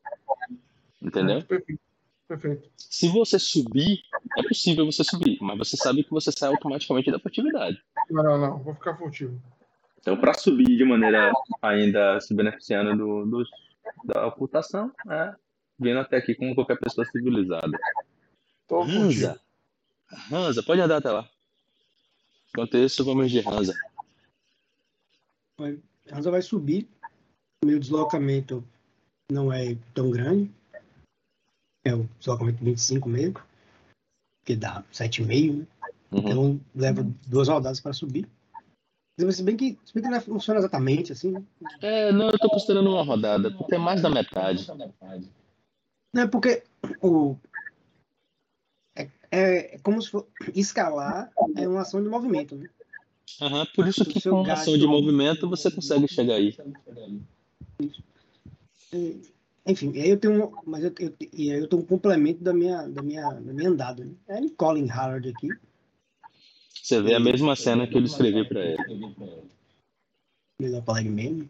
[1.02, 1.42] Entendeu?
[1.44, 1.82] Perfeito.
[2.28, 2.70] Perfeito.
[2.76, 4.02] Se você subir,
[4.38, 7.82] é possível você subir, mas você sabe que você sai automaticamente da furtividade.
[8.10, 8.58] Não, não, não.
[8.64, 9.42] Vou ficar furtivo.
[10.00, 11.32] Então, para subir de maneira
[11.62, 13.46] ainda se beneficiando do, do-
[14.04, 15.34] da ocultação, é
[15.80, 17.78] vindo até aqui como qualquer pessoa civilizada.
[18.68, 19.40] Tô furtivo.
[20.32, 21.30] Hansa, pode andar até lá.
[22.50, 23.74] Enquanto isso, vamos de Hansa.
[26.12, 26.88] Hansa vai subir.
[27.64, 28.64] Meu deslocamento
[29.32, 30.52] não é tão grande.
[31.86, 33.42] É o deslocamento 25 mesmo.
[34.46, 35.68] Que dá 7,5, né?
[36.12, 36.20] Uhum.
[36.20, 38.28] Então leva duas rodadas para subir.
[39.20, 41.44] Se bem que, se bem que não funciona exatamente assim, né?
[41.82, 44.72] É, não, eu tô considerando uma rodada, porque é mais da metade.
[46.14, 46.64] Não é porque
[47.02, 47.36] o.
[49.32, 50.28] É, é como se for.
[50.56, 52.68] Escalar é uma ação de movimento, né?
[53.42, 56.58] Aham, por isso que com gasto- ação de movimento você consegue chegar aí.
[58.94, 59.22] E,
[59.66, 60.46] Enfim, aí eu tenho.
[60.46, 63.54] um- Mas eu, eu, e aí eu tenho um complemento da minha, da minha, da
[63.54, 64.06] minha andada.
[64.06, 64.12] Né?
[64.30, 65.50] É ele Colin Howard aqui.
[66.82, 69.14] Você vê a mesma cena que eu descrevi para ele.
[70.62, 71.50] Melhor colega mesmo.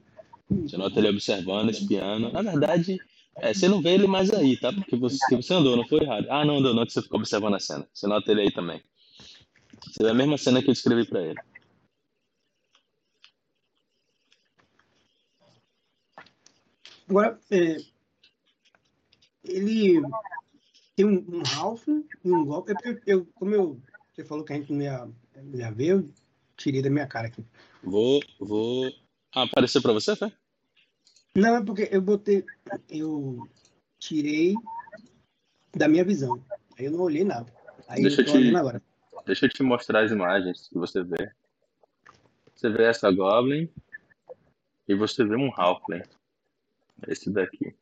[0.49, 2.31] Você nota ele observando, espiando.
[2.31, 2.99] Na verdade,
[3.39, 4.73] é, você não vê ele mais aí, tá?
[4.73, 6.27] Porque você, que você andou, não foi errado.
[6.29, 7.87] Ah, não andou, não, que você ficou observando a cena.
[7.93, 8.81] Você nota ele aí também.
[9.85, 11.39] Você vê a mesma cena que eu descrevi para ele.
[17.09, 17.77] Agora, é,
[19.43, 20.01] ele
[20.95, 22.71] tem um, um Ralph e um golpe.
[22.71, 23.81] É porque eu, como eu,
[24.13, 26.09] você falou que a gente não ia, não ia ver, eu
[26.57, 27.45] tirei da minha cara aqui.
[27.83, 28.91] Vou, vou.
[29.33, 30.31] Ah, apareceu para você, Fé?
[31.37, 32.43] Não, é porque eu botei.
[32.89, 33.47] Eu
[33.99, 34.55] tirei
[35.71, 36.43] da minha visão.
[36.75, 37.53] Aí eu não olhei nada.
[37.87, 38.81] Aí Deixa eu te- olhando agora.
[39.23, 41.31] Deixa eu te mostrar as imagens que você vê.
[42.55, 43.71] Você vê essa Goblin
[44.87, 46.01] e você vê um Halfling.
[47.07, 47.75] Esse daqui.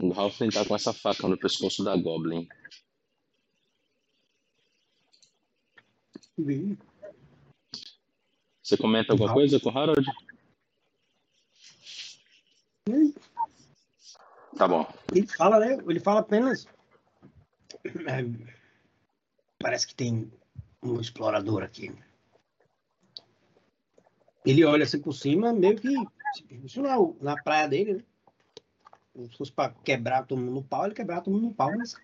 [0.00, 2.48] O Halfling tá com essa faca no pescoço da Goblin.
[6.38, 6.78] Bem,
[8.72, 10.10] Você comenta alguma coisa com o Harold?
[14.56, 14.90] Tá bom.
[15.14, 15.78] Ele fala, né?
[15.86, 16.66] Ele fala apenas.
[17.84, 18.24] é,
[19.58, 20.32] parece que tem
[20.82, 21.94] um explorador aqui.
[24.42, 25.94] Ele olha assim por cima, meio que.
[26.64, 28.02] Isso na, na praia dele, né?
[29.28, 31.94] Se fosse pra quebrar todo mundo no pau, ele quebrar todo mundo no pau, mas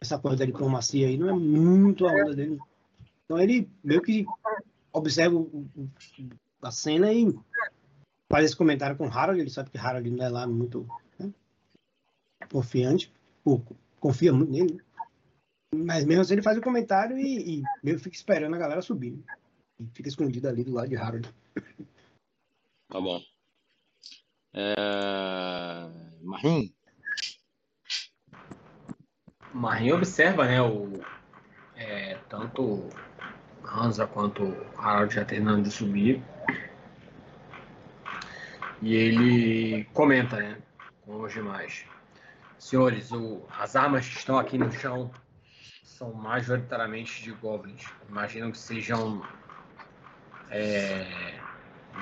[0.00, 2.60] essa coisa da diplomacia aí não é muito a onda dele.
[3.24, 4.24] Então ele meio que
[4.92, 5.90] observa o- o-
[6.62, 7.26] a cena e
[8.30, 9.40] faz esse comentário com o Harold.
[9.40, 10.86] Ele sabe que Harold não é lá muito
[11.18, 11.32] né,
[12.50, 13.12] confiante,
[13.44, 13.62] ou
[13.98, 14.80] confia muito nele.
[15.74, 18.82] Mas mesmo assim ele faz o comentário e, e meio que fica esperando a galera
[18.82, 19.12] subir.
[19.12, 19.22] né?
[19.80, 21.28] E fica escondido ali do lado de Harold.
[22.88, 23.20] Tá bom.
[24.54, 24.74] É...
[26.22, 26.74] Marim,
[29.54, 30.92] Marinho observa, né, o,
[31.74, 32.88] é, tanto
[33.72, 36.22] Hansa quanto Harald já terminando de subir.
[38.80, 40.58] E ele comenta, né,
[41.02, 41.84] com os demais.
[42.58, 45.10] Senhores, o- as armas que estão aqui no chão
[45.84, 47.84] são majoritariamente de goblins.
[48.08, 49.22] Imagino que sejam
[50.54, 51.06] é,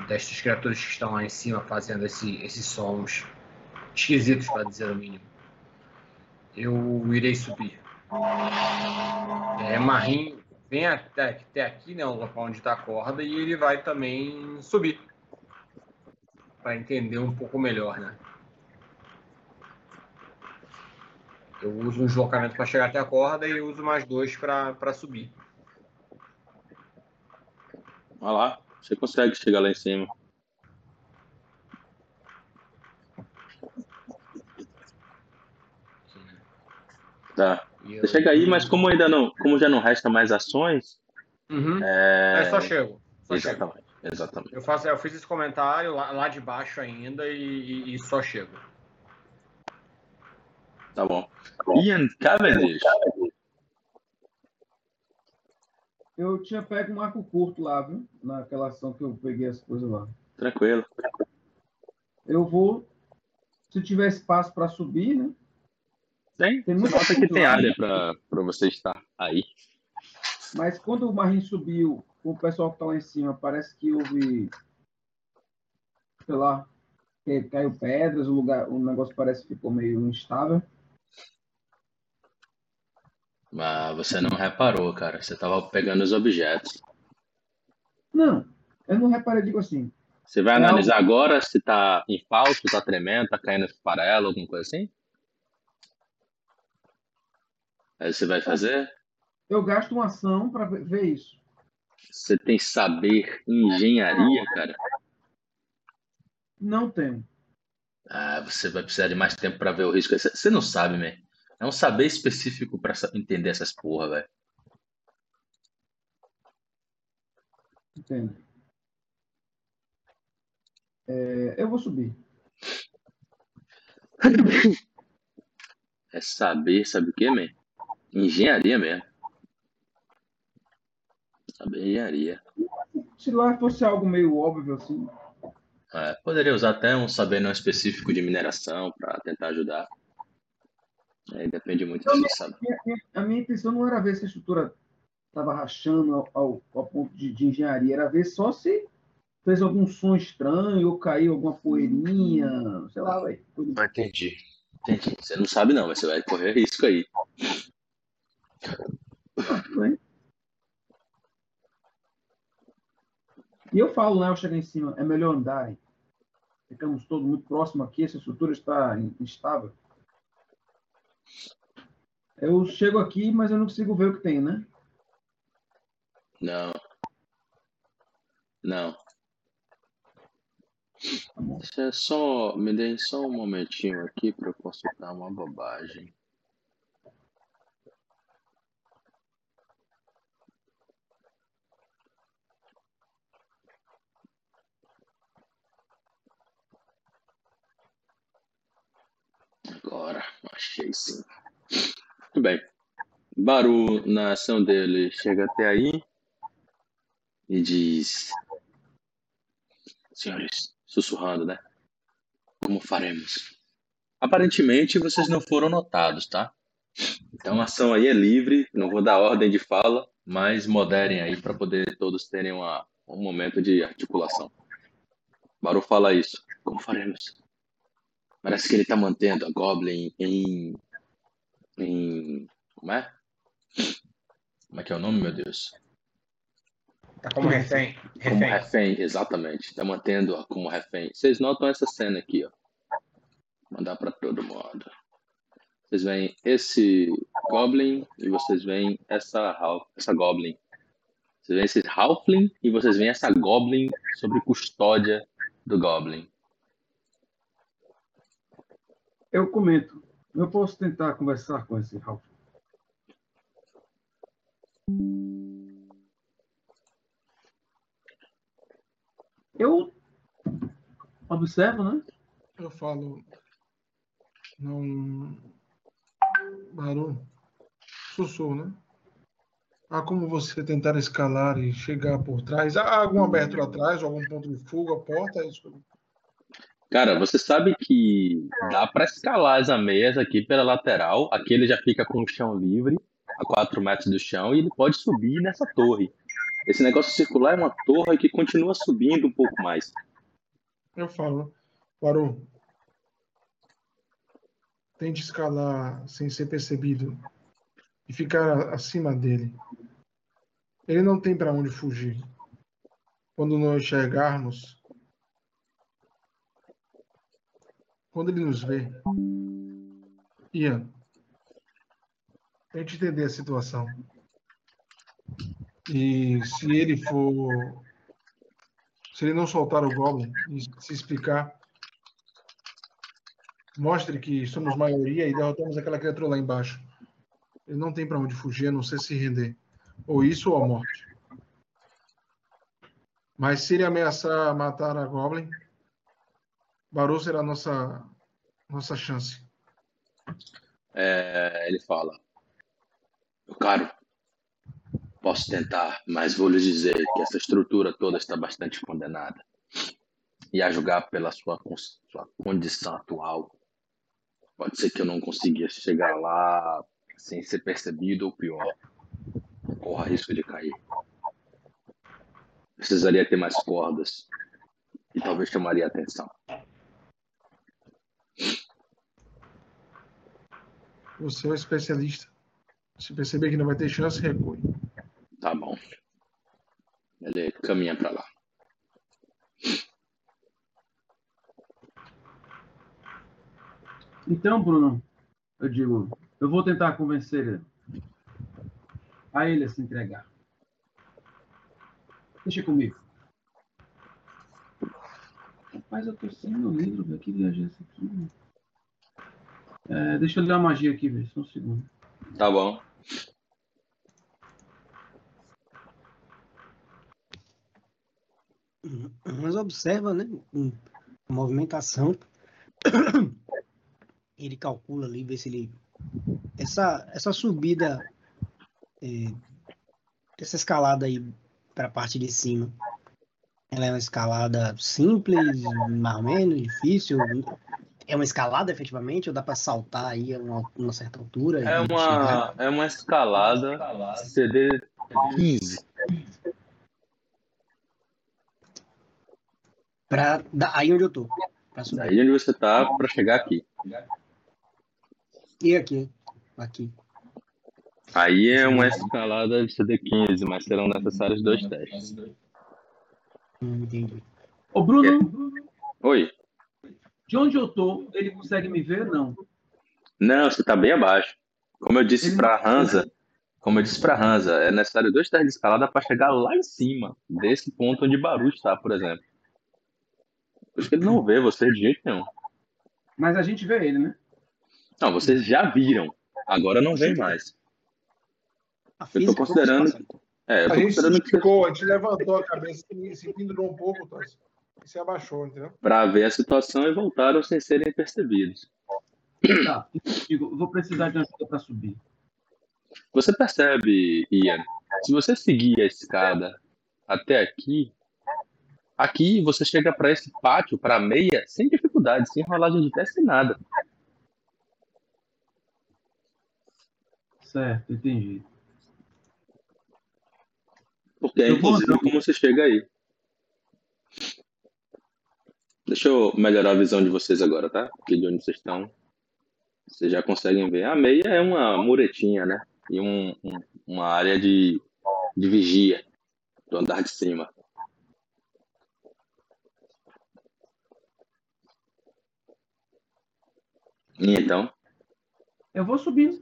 [0.09, 3.25] destas criaturas que estão lá em cima fazendo esse- esses sons
[3.95, 5.23] esquisitos, para dizer o mínimo.
[6.55, 7.79] Eu irei subir.
[9.61, 10.30] É, Marim
[10.71, 14.61] vem até, até aqui, né, o local onde está a corda, e ele vai também
[14.61, 15.01] subir.
[16.63, 18.17] Para entender um pouco melhor, né?
[21.61, 25.29] Eu uso um deslocamento para chegar até a corda e uso mais dois para subir.
[28.17, 28.61] vai lá.
[28.81, 30.07] Você consegue chegar lá em cima.
[37.35, 37.70] Tá.
[37.83, 40.99] Você chega aí, mas como ainda não, como já não resta mais ações,
[41.49, 41.83] Uhum.
[41.83, 42.41] é...
[42.41, 43.01] É, só chego.
[43.23, 43.55] Só chego.
[43.55, 44.55] Exatamente, exatamente.
[44.55, 48.21] Eu, faço, eu fiz esse comentário lá, lá de baixo ainda e, e- e só
[48.21, 48.51] chego.
[50.95, 51.29] Tá bom.
[51.83, 52.81] Ian Cavendish.
[56.17, 58.05] Eu tinha pego um arco curto lá, viu?
[58.21, 60.07] Naquela ação que eu peguei as coisas lá.
[60.37, 60.85] Tranquilo.
[62.25, 62.87] Eu vou.
[63.69, 65.31] Se tiver espaço para subir, né?
[66.37, 66.63] Tem?
[66.63, 69.43] Tem Você muita nota que tem área pra, pra você estar aí.
[70.55, 73.91] Mas quando o Marinho subiu, com o pessoal que tá lá em cima, parece que
[73.91, 74.49] houve.
[76.25, 76.67] Sei lá.
[77.23, 80.61] que Caiu pedras, o lugar, o negócio parece que ficou meio instável.
[83.51, 85.21] Mas você não reparou, cara.
[85.21, 86.81] Você tava pegando os objetos.
[88.13, 88.45] Não,
[88.87, 89.91] eu não reparei, digo assim.
[90.25, 90.69] Você vai Não.
[90.69, 94.89] analisar agora se tá em falso, tá tremendo, tá caindo farelo, alguma coisa assim?
[98.01, 98.91] Aí você vai fazer?
[99.47, 101.39] Eu gasto uma ação para ver isso.
[102.11, 104.75] Você tem saber em engenharia, cara?
[106.59, 107.23] Não tenho.
[108.09, 110.17] Ah, você vai precisar de mais tempo pra ver o risco.
[110.17, 111.15] Você não sabe, man.
[111.59, 114.29] É um saber específico pra sa- entender essas porra, velho.
[117.95, 118.35] Entendo.
[121.07, 122.15] É, eu vou subir.
[126.11, 127.47] É saber, sabe o que, man?
[128.13, 129.03] Engenharia mesmo.
[131.55, 132.41] Saber engenharia.
[133.17, 135.07] Se lá fosse algo meio óbvio assim,
[135.93, 139.87] É, poderia usar até um saber não específico de mineração pra tentar ajudar.
[141.33, 142.55] Aí depende muito do que você sabe.
[143.13, 144.73] a minha intenção não era ver se a estrutura
[145.27, 148.87] estava rachando ao, ao- ao ponto de, de engenharia, era ver só se
[149.45, 152.49] fez algum som estranho ou caiu alguma poeirinha,
[152.91, 153.45] sei lá, velho.
[153.57, 154.37] Entendi.
[154.87, 155.15] Entendi.
[155.19, 157.05] Você não sabe não, mas você vai correr risco aí.
[163.73, 165.77] E eu falo, né, eu chego em cima, é melhor andarem.
[166.67, 169.73] Ficamos todos muito próximos aqui, essa estrutura está instável.
[172.37, 174.65] Eu chego aqui, mas eu não consigo ver o que tem, né?
[176.41, 176.73] Não.
[178.63, 178.93] Não.
[181.33, 181.57] Tá bom.
[181.59, 182.55] Deixa eu só.
[182.57, 186.13] Me dê só um momentinho aqui para eu consultar uma bobagem.
[199.83, 200.23] Agora,
[200.53, 201.23] achei sim.
[201.71, 202.61] Muito bem.
[203.35, 206.03] Baru, na ação dele, chega até aí
[207.49, 208.31] e diz:
[210.13, 211.57] Senhores, sussurrando, né?
[212.63, 213.57] Como faremos?
[214.19, 216.53] Aparentemente vocês não foram notados, tá?
[217.33, 221.41] Então a ação aí é livre, não vou dar ordem de fala, mas moderem aí
[221.41, 224.51] para poder todos terem uma, um momento de articulação.
[225.61, 226.43] Baru fala isso.
[226.63, 227.41] Como faremos?
[228.41, 230.75] Parece que ele está mantendo a Goblin em.
[231.77, 232.47] em.
[232.75, 233.11] Como é?
[234.67, 235.73] Como é que é o nome, meu Deus?
[237.21, 237.95] Tá como refém.
[238.23, 238.49] Como refém.
[238.49, 239.67] refém, exatamente.
[239.67, 241.11] Está mantendo-a como refém.
[241.13, 242.49] Vocês notam essa cena aqui, ó.
[243.69, 244.89] Vou mandar para todo mundo.
[245.87, 247.13] Vocês veem esse
[247.49, 250.57] Goblin e vocês veem essa, essa Goblin.
[251.41, 255.27] Vocês veem esse Halfling e vocês veem essa Goblin sobre custódia
[255.65, 256.27] do Goblin.
[259.31, 260.03] Eu comento.
[260.35, 262.23] Eu posso tentar conversar com esse Ralph.
[269.57, 269.93] Eu
[271.29, 272.03] observo, né?
[272.59, 273.23] Eu falo.
[274.59, 275.37] Não.
[276.73, 277.25] Barulho.
[278.15, 278.73] Sussurro, né?
[279.89, 282.75] Há como você tentar escalar e chegar por trás?
[282.75, 285.41] Há alguma abertura atrás, algum ponto de fuga, porta?
[285.41, 285.81] É isso.
[286.91, 291.29] Cara, você sabe que dá para escalar as ameias aqui pela lateral.
[291.31, 292.99] Aqui ele já fica com o chão livre,
[293.39, 296.11] a 4 metros do chão, e ele pode subir nessa torre.
[296.67, 299.93] Esse negócio circular é uma torre que continua subindo um pouco mais.
[300.93, 301.53] Eu falo?
[302.01, 302.45] Baru.
[304.99, 307.17] Tente escalar sem ser percebido
[308.07, 309.55] e ficar acima dele.
[310.85, 312.21] Ele não tem para onde fugir.
[313.33, 314.80] Quando nós enxergarmos,
[318.11, 318.91] quando ele nos vê,
[320.53, 320.87] Ian,
[322.71, 323.85] tente entender a situação.
[325.89, 327.81] E se ele for
[329.21, 331.53] se ele não soltar o Goblin e se explicar,
[333.77, 336.81] mostre que somos maioria e derrotamos aquela criatura lá embaixo.
[337.67, 339.55] Ele não tem para onde fugir, a não ser se render.
[340.07, 341.07] Ou isso ou a morte.
[343.37, 345.47] Mas se ele ameaçar matar a Goblin,
[346.91, 348.03] Baru será a nossa,
[348.69, 349.41] nossa chance.
[350.93, 352.19] É, ele fala:
[353.47, 353.89] Meu caro,
[355.21, 359.41] posso tentar, mas vou lhes dizer que essa estrutura toda está bastante condenada.
[360.51, 361.57] E a julgar pela sua,
[362.11, 363.55] sua condição atual,
[364.57, 366.83] pode ser que eu não consiga chegar lá
[367.17, 368.75] sem ser percebido ou pior,
[369.79, 370.73] corra risco de cair.
[372.75, 374.27] Precisaria ter mais cordas
[375.15, 376.29] e talvez chamaria atenção.
[381.21, 382.27] Você é um especialista.
[382.97, 384.57] Se perceber que não vai ter chance, recue.
[385.39, 385.77] Tá bom.
[387.21, 388.25] Ele caminha para lá.
[394.27, 395.01] Então, Bruno,
[395.59, 397.61] eu digo, eu vou tentar convencer
[399.31, 400.25] a ele a se entregar.
[402.43, 402.99] Deixa comigo.
[405.71, 407.19] Rapaz, eu tô sem meu livro, velho.
[407.19, 408.09] Que viagem é essa aqui?
[409.91, 411.27] É, deixa eu ler a magia aqui, velho.
[411.33, 411.83] Só um segundo.
[412.37, 412.81] Tá bom.
[419.41, 420.29] Mas observa, né?
[421.27, 422.17] A movimentação.
[424.37, 425.71] Ele calcula ali, vê se ele.
[426.57, 428.03] Essa, essa subida,
[429.01, 429.25] é,
[430.39, 431.21] essa escalada aí
[431.75, 432.71] para a parte de cima,
[433.69, 437.19] ela é uma escalada simples, mais ou menos, difícil?
[438.11, 439.29] É uma escalada efetivamente?
[439.29, 441.59] Ou dá para saltar aí a uma, uma certa altura?
[441.59, 442.53] É e chegar?
[442.53, 443.79] uma, é uma escalada
[444.17, 444.81] CD
[445.37, 445.85] 15.
[450.09, 451.25] Pra, da- aí onde eu tô.
[451.93, 453.65] Daí onde você tá para chegar aqui.
[455.63, 456.09] E aqui?
[456.57, 456.91] Aqui.
[458.13, 462.11] Aí é uma escalada de CD 15, mas serão necessários dois testes.
[463.61, 464.21] Hum, entendi.
[464.73, 465.53] Ô, Bruno,
[466.03, 466.29] Oi.
[467.31, 469.05] De onde eu tô, ele consegue me ver?
[469.05, 469.33] Não.
[470.19, 471.33] Não, você tá bem abaixo.
[471.79, 473.09] Como eu disse pra Hansa,
[473.61, 476.61] como eu disse pra Hansa, é necessário dois testes de escalada para chegar lá em
[476.61, 479.23] cima, desse ponto onde Baru está, por exemplo.
[480.73, 482.25] Por isso que ele não vê você de jeito nenhum.
[483.17, 484.15] Mas a gente vê ele, né?
[484.99, 486.13] Não, vocês já viram.
[486.45, 487.55] Agora não vem mais.
[488.99, 490.05] A Eu tô considerando.
[490.47, 493.15] É, eu A tô gente se considerando que esticou, a gente levantou a cabeça e
[493.15, 494.37] se pendurou um pouco, Tócio,
[494.83, 495.71] e se abaixou, entendeu?
[495.81, 498.69] Para ver a situação e voltaram sem serem percebidos.
[499.65, 499.87] Tá,
[500.29, 501.95] eu vou precisar de ajuda para subir.
[503.11, 504.63] Você percebe, Ian,
[505.03, 506.59] se você seguir a escada
[507.07, 507.91] até aqui,
[508.97, 513.15] aqui você chega para esse pátio, para a meia, sem dificuldade, sem rolagem de teste,
[513.15, 513.59] sem nada.
[517.41, 518.43] Certo, entendi.
[521.19, 522.85] Porque é impossível como você chega aí.
[525.91, 527.89] Deixa eu melhorar a visão de vocês agora, tá?
[528.01, 528.89] Aqui de onde vocês estão.
[529.85, 530.85] Vocês já conseguem ver.
[530.85, 532.61] A meia é uma muretinha, né?
[532.89, 534.81] E um, um- uma área de,
[535.35, 536.01] de vigia
[536.69, 537.49] do andar de cima.
[544.19, 544.71] E então,
[545.73, 546.39] Eu vou subindo.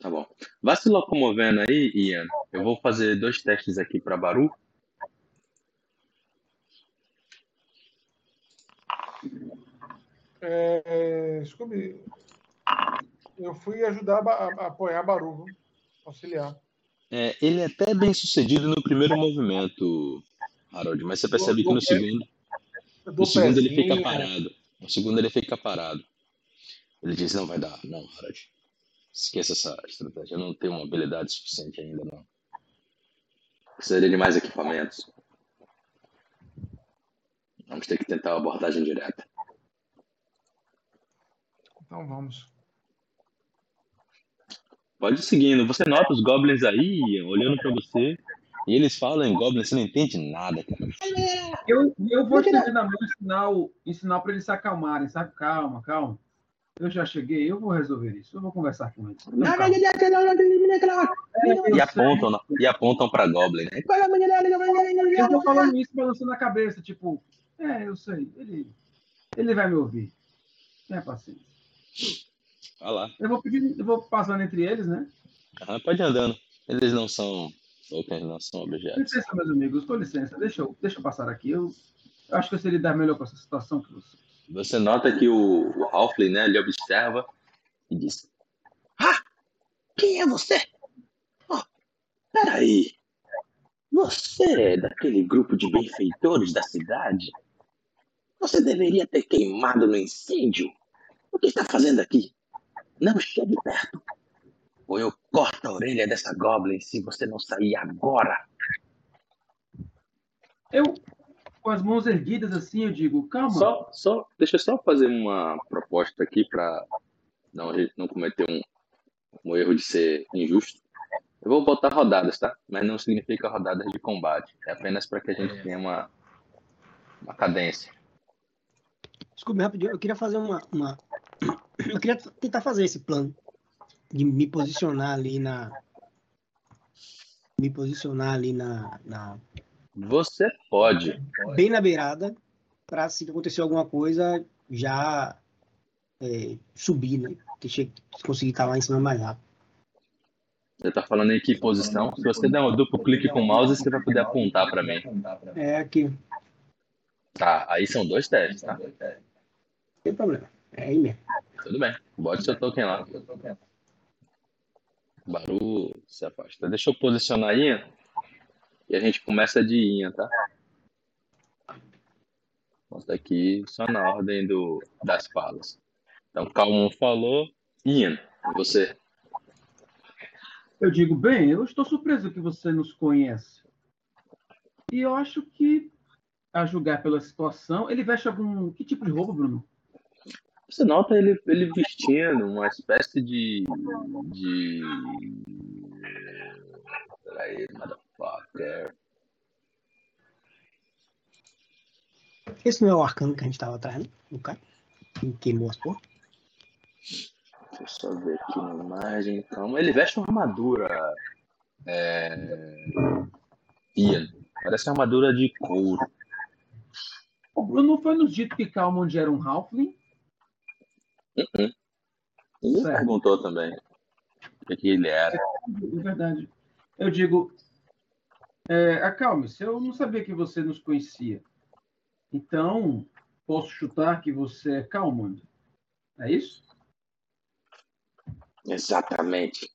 [0.00, 0.26] tá bom.
[0.62, 2.26] Vá se locomovendo aí, Ian.
[2.52, 4.50] Eu vou fazer dois testes aqui para Baru.
[10.40, 12.00] É, Scooby,
[13.38, 15.44] eu fui ajudar a, a- a apoiar Baru,
[16.04, 16.56] auxiliar.
[17.10, 20.22] É, ele é até bem sucedido no primeiro movimento,
[20.72, 22.26] Harold, mas você percebe que no segundo,
[23.06, 24.54] no segundo ele fica parado.
[24.80, 26.04] No segundo ele fica parado.
[27.02, 28.50] Ele diz, não vai dar, não, Harold.
[29.12, 32.24] Esqueça essa estratégia, eu não tenho uma habilidade suficiente ainda, não.
[33.76, 35.10] Precisaria de mais equipamentos.
[37.66, 39.26] Vamos ter que tentar uma abordagem direta.
[41.88, 42.46] Então vamos.
[44.98, 45.66] Pode ir seguindo.
[45.66, 48.18] Você nota os goblins aí, olhando pra você,
[48.66, 50.90] e eles falam em goblin, você não entende nada, cara.
[51.66, 52.42] Eu, eu vou
[52.84, 55.32] mão e ensinar, o- ensinar para eles se acalmarem, sabe?
[55.34, 56.18] Calma, calma.
[56.78, 58.36] Eu já cheguei, eu vou resolver isso.
[58.36, 59.24] Eu vou conversar com eles.
[59.26, 59.74] Não, calma.
[61.36, 63.82] É, E apontam, e apontam pra goblin, né?
[65.22, 67.22] Eu tô falando isso balançando a cabeça, tipo,
[67.58, 68.70] é, eu sei, ele,
[69.36, 70.12] ele vai me ouvir.
[70.86, 71.47] Tenha paciência.
[72.80, 73.10] Vai lá.
[73.18, 75.08] Eu vou pedir, eu vou passando entre eles, né?
[75.62, 76.36] Aham, pode ir andando.
[76.68, 77.52] Eles não são
[77.88, 78.98] tokens, não são Com objetos.
[79.02, 81.50] licença, meus amigos, com licença, deixa eu, deixa eu passar aqui.
[81.50, 81.74] Eu,
[82.28, 84.16] eu acho que eu sei lidar melhor com essa situação que você.
[84.50, 87.26] Você nota que o, o Halfling, né, ele observa
[87.90, 88.30] e diz:
[88.98, 89.22] Ah,
[89.96, 90.62] quem é você?
[91.48, 91.62] Oh,
[92.32, 92.92] peraí.
[93.90, 97.30] Você é daquele grupo de benfeitores da cidade?
[98.38, 100.70] Você deveria ter queimado no incêndio.
[101.32, 102.34] O que está fazendo aqui?
[103.00, 104.02] Não chegue perto.
[104.86, 108.44] Ou eu corto a orelha dessa goblin se você não sair agora.
[110.72, 110.82] Eu,
[111.60, 113.50] com as mãos erguidas assim, eu digo, calma.
[113.50, 116.84] Só, só, deixa eu só fazer uma proposta aqui para
[117.52, 118.60] não, não cometer um,
[119.44, 120.80] um erro de ser injusto.
[121.42, 122.56] Eu vou botar rodadas, tá?
[122.68, 124.54] Mas não significa rodadas de combate.
[124.66, 126.10] É apenas para que a gente tenha uma,
[127.22, 127.92] uma cadência.
[129.38, 130.98] Desculpe, rapidinho, eu queria fazer uma, uma.
[131.78, 133.32] Eu queria tentar fazer esse plano
[134.12, 135.70] de me posicionar ali na.
[137.60, 138.98] Me posicionar ali na.
[139.04, 139.38] na
[139.94, 141.22] Você pode.
[141.54, 142.34] bem na beirada,
[142.84, 145.38] para se acontecer alguma coisa, já
[146.20, 147.36] é, subir, né?
[148.26, 149.44] Conseguir estar lá em cima mais rápido.
[150.80, 152.12] Você tá falando em que posição?
[152.16, 155.00] Se você der um duplo clique com o mouse, você vai poder apontar para mim.
[155.54, 156.10] É aqui,
[157.38, 158.76] Tá, aí são dois testes, tá?
[160.08, 160.50] Tem problema.
[160.72, 161.20] É aí mesmo.
[161.62, 161.94] Tudo bem.
[162.16, 163.04] Bote seu token lá.
[165.26, 166.68] Baru se afasta.
[166.68, 167.86] Deixa eu posicionar Ian.
[168.88, 170.28] E a gente começa de Ian, tá?
[172.88, 175.78] Vamos aqui só na ordem do, das falas.
[176.30, 177.46] Então, Calmon falou.
[177.84, 178.18] Ian,
[178.54, 178.96] você.
[180.80, 183.62] Eu digo, bem, eu estou surpreso que você nos conhece.
[184.90, 185.92] E eu acho que,
[186.50, 188.72] a julgar pela situação, ele veste algum.
[188.72, 189.68] Que tipo de roupa, Bruno?
[190.70, 193.64] Você nota ele, ele vestindo uma espécie de.
[194.26, 194.82] de.
[197.24, 198.94] Peraí, motherfucker.
[202.64, 204.08] Esse não é o arcano que a gente tava atrás, né?
[204.30, 204.58] O cara
[205.18, 206.10] que queimou as portas.
[207.70, 209.42] Deixa eu só ver aqui na imagem.
[209.42, 211.14] Calma, ele veste uma armadura.
[211.86, 212.36] É...
[213.96, 214.28] Ian.
[214.62, 216.06] Parece uma armadura de couro.
[217.54, 219.97] O Bruno foi nos dito que Calmond era um Halfling.
[222.62, 222.96] Ninguém Certo.
[222.96, 223.76] perguntou também
[224.70, 225.36] o que, ele era.
[225.36, 226.48] É verdade.
[226.98, 227.52] Eu digo,
[228.68, 231.42] é, acalme-se, eu não sabia que você nos conhecia.
[232.32, 233.06] Então,
[233.46, 235.42] posso chutar que você é Calmond.
[236.18, 236.62] É isso?
[238.66, 239.70] Exatamente.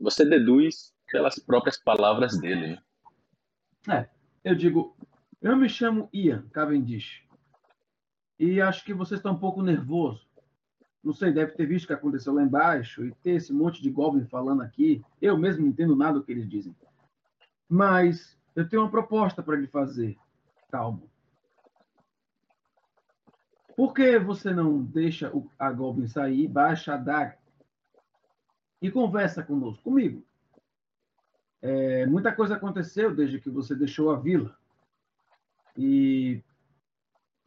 [0.00, 2.78] Você deduz pelas próprias palavras dele,
[3.86, 4.10] né?
[4.42, 4.96] Eu digo,
[5.40, 7.22] eu me chamo Ian Cavendish.
[8.38, 10.26] E acho que você está um pouco nervoso.
[11.04, 13.90] Não sei, deve ter visto o que aconteceu lá embaixo e ter esse monte de
[13.90, 15.04] goblin falando aqui.
[15.20, 16.74] Eu mesmo não entendo nada do que eles dizem.
[17.68, 20.16] Mas eu tenho uma proposta para lhe fazer.
[20.70, 21.02] Calma.
[23.76, 27.36] Por que você não deixa a goblin sair, baixa a daga
[28.80, 30.24] e conversa conosco, comigo.
[31.60, 34.56] É, muita coisa aconteceu desde que você deixou a vila.
[35.76, 36.42] E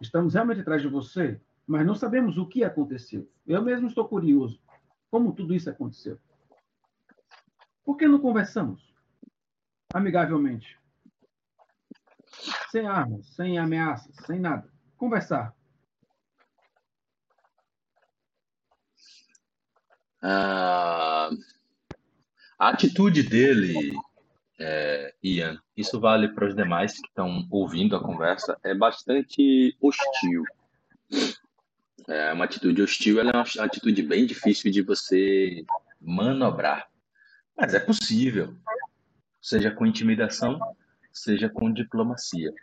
[0.02, 3.30] estamos realmente atrás de você, mas não sabemos o que aconteceu.
[3.46, 4.60] Eu mesmo estou curioso.
[5.12, 6.18] Como tudo isso aconteceu?
[7.84, 8.82] Por que não conversamos?
[9.94, 10.80] Amigavelmente.
[12.72, 14.72] Sem armas, sem ameaças, sem nada.
[14.98, 15.54] Conversar.
[20.22, 21.30] Ah,
[22.58, 23.96] a atitude dele,
[24.60, 30.44] é, Ian, isso vale para os demais que estão ouvindo a conversa, é bastante hostil.
[32.08, 35.66] É uma atitude hostil, ela é uma atitude bem difícil de você
[36.00, 36.90] manobrar.
[37.56, 38.56] Mas é possível,
[39.42, 40.58] seja com intimidação,
[41.12, 42.54] seja com diplomacia.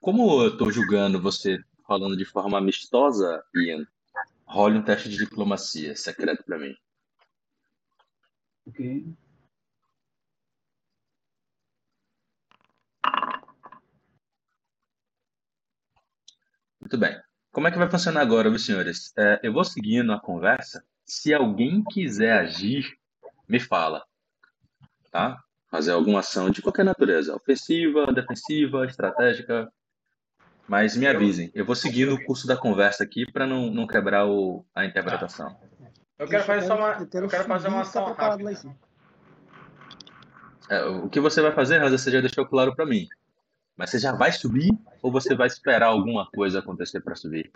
[0.00, 3.86] Como eu estou julgando você falando de forma amistosa, Ian,
[4.44, 6.76] role um teste de diplomacia secreto para mim.
[8.66, 9.06] Ok.
[16.80, 17.25] Muito bem.
[17.56, 19.14] Como é que vai funcionar agora, meus senhores?
[19.16, 20.84] É, eu vou seguindo a conversa.
[21.06, 22.84] Se alguém quiser agir,
[23.48, 24.04] me fala,
[25.10, 25.42] tá?
[25.70, 29.72] Fazer alguma ação de qualquer natureza, ofensiva, defensiva, estratégica,
[30.68, 31.50] mas me avisem.
[31.54, 35.56] Eu vou seguir no curso da conversa aqui para não, não quebrar o, a interpretação.
[36.18, 38.52] Eu quero fazer só uma, eu quero, fazer uma ação rápida.
[40.68, 43.08] É, o que você vai fazer, Rosa, você já deixou claro para mim.
[43.76, 44.70] Mas você já vai subir
[45.02, 47.52] ou você vai esperar alguma coisa acontecer para subir?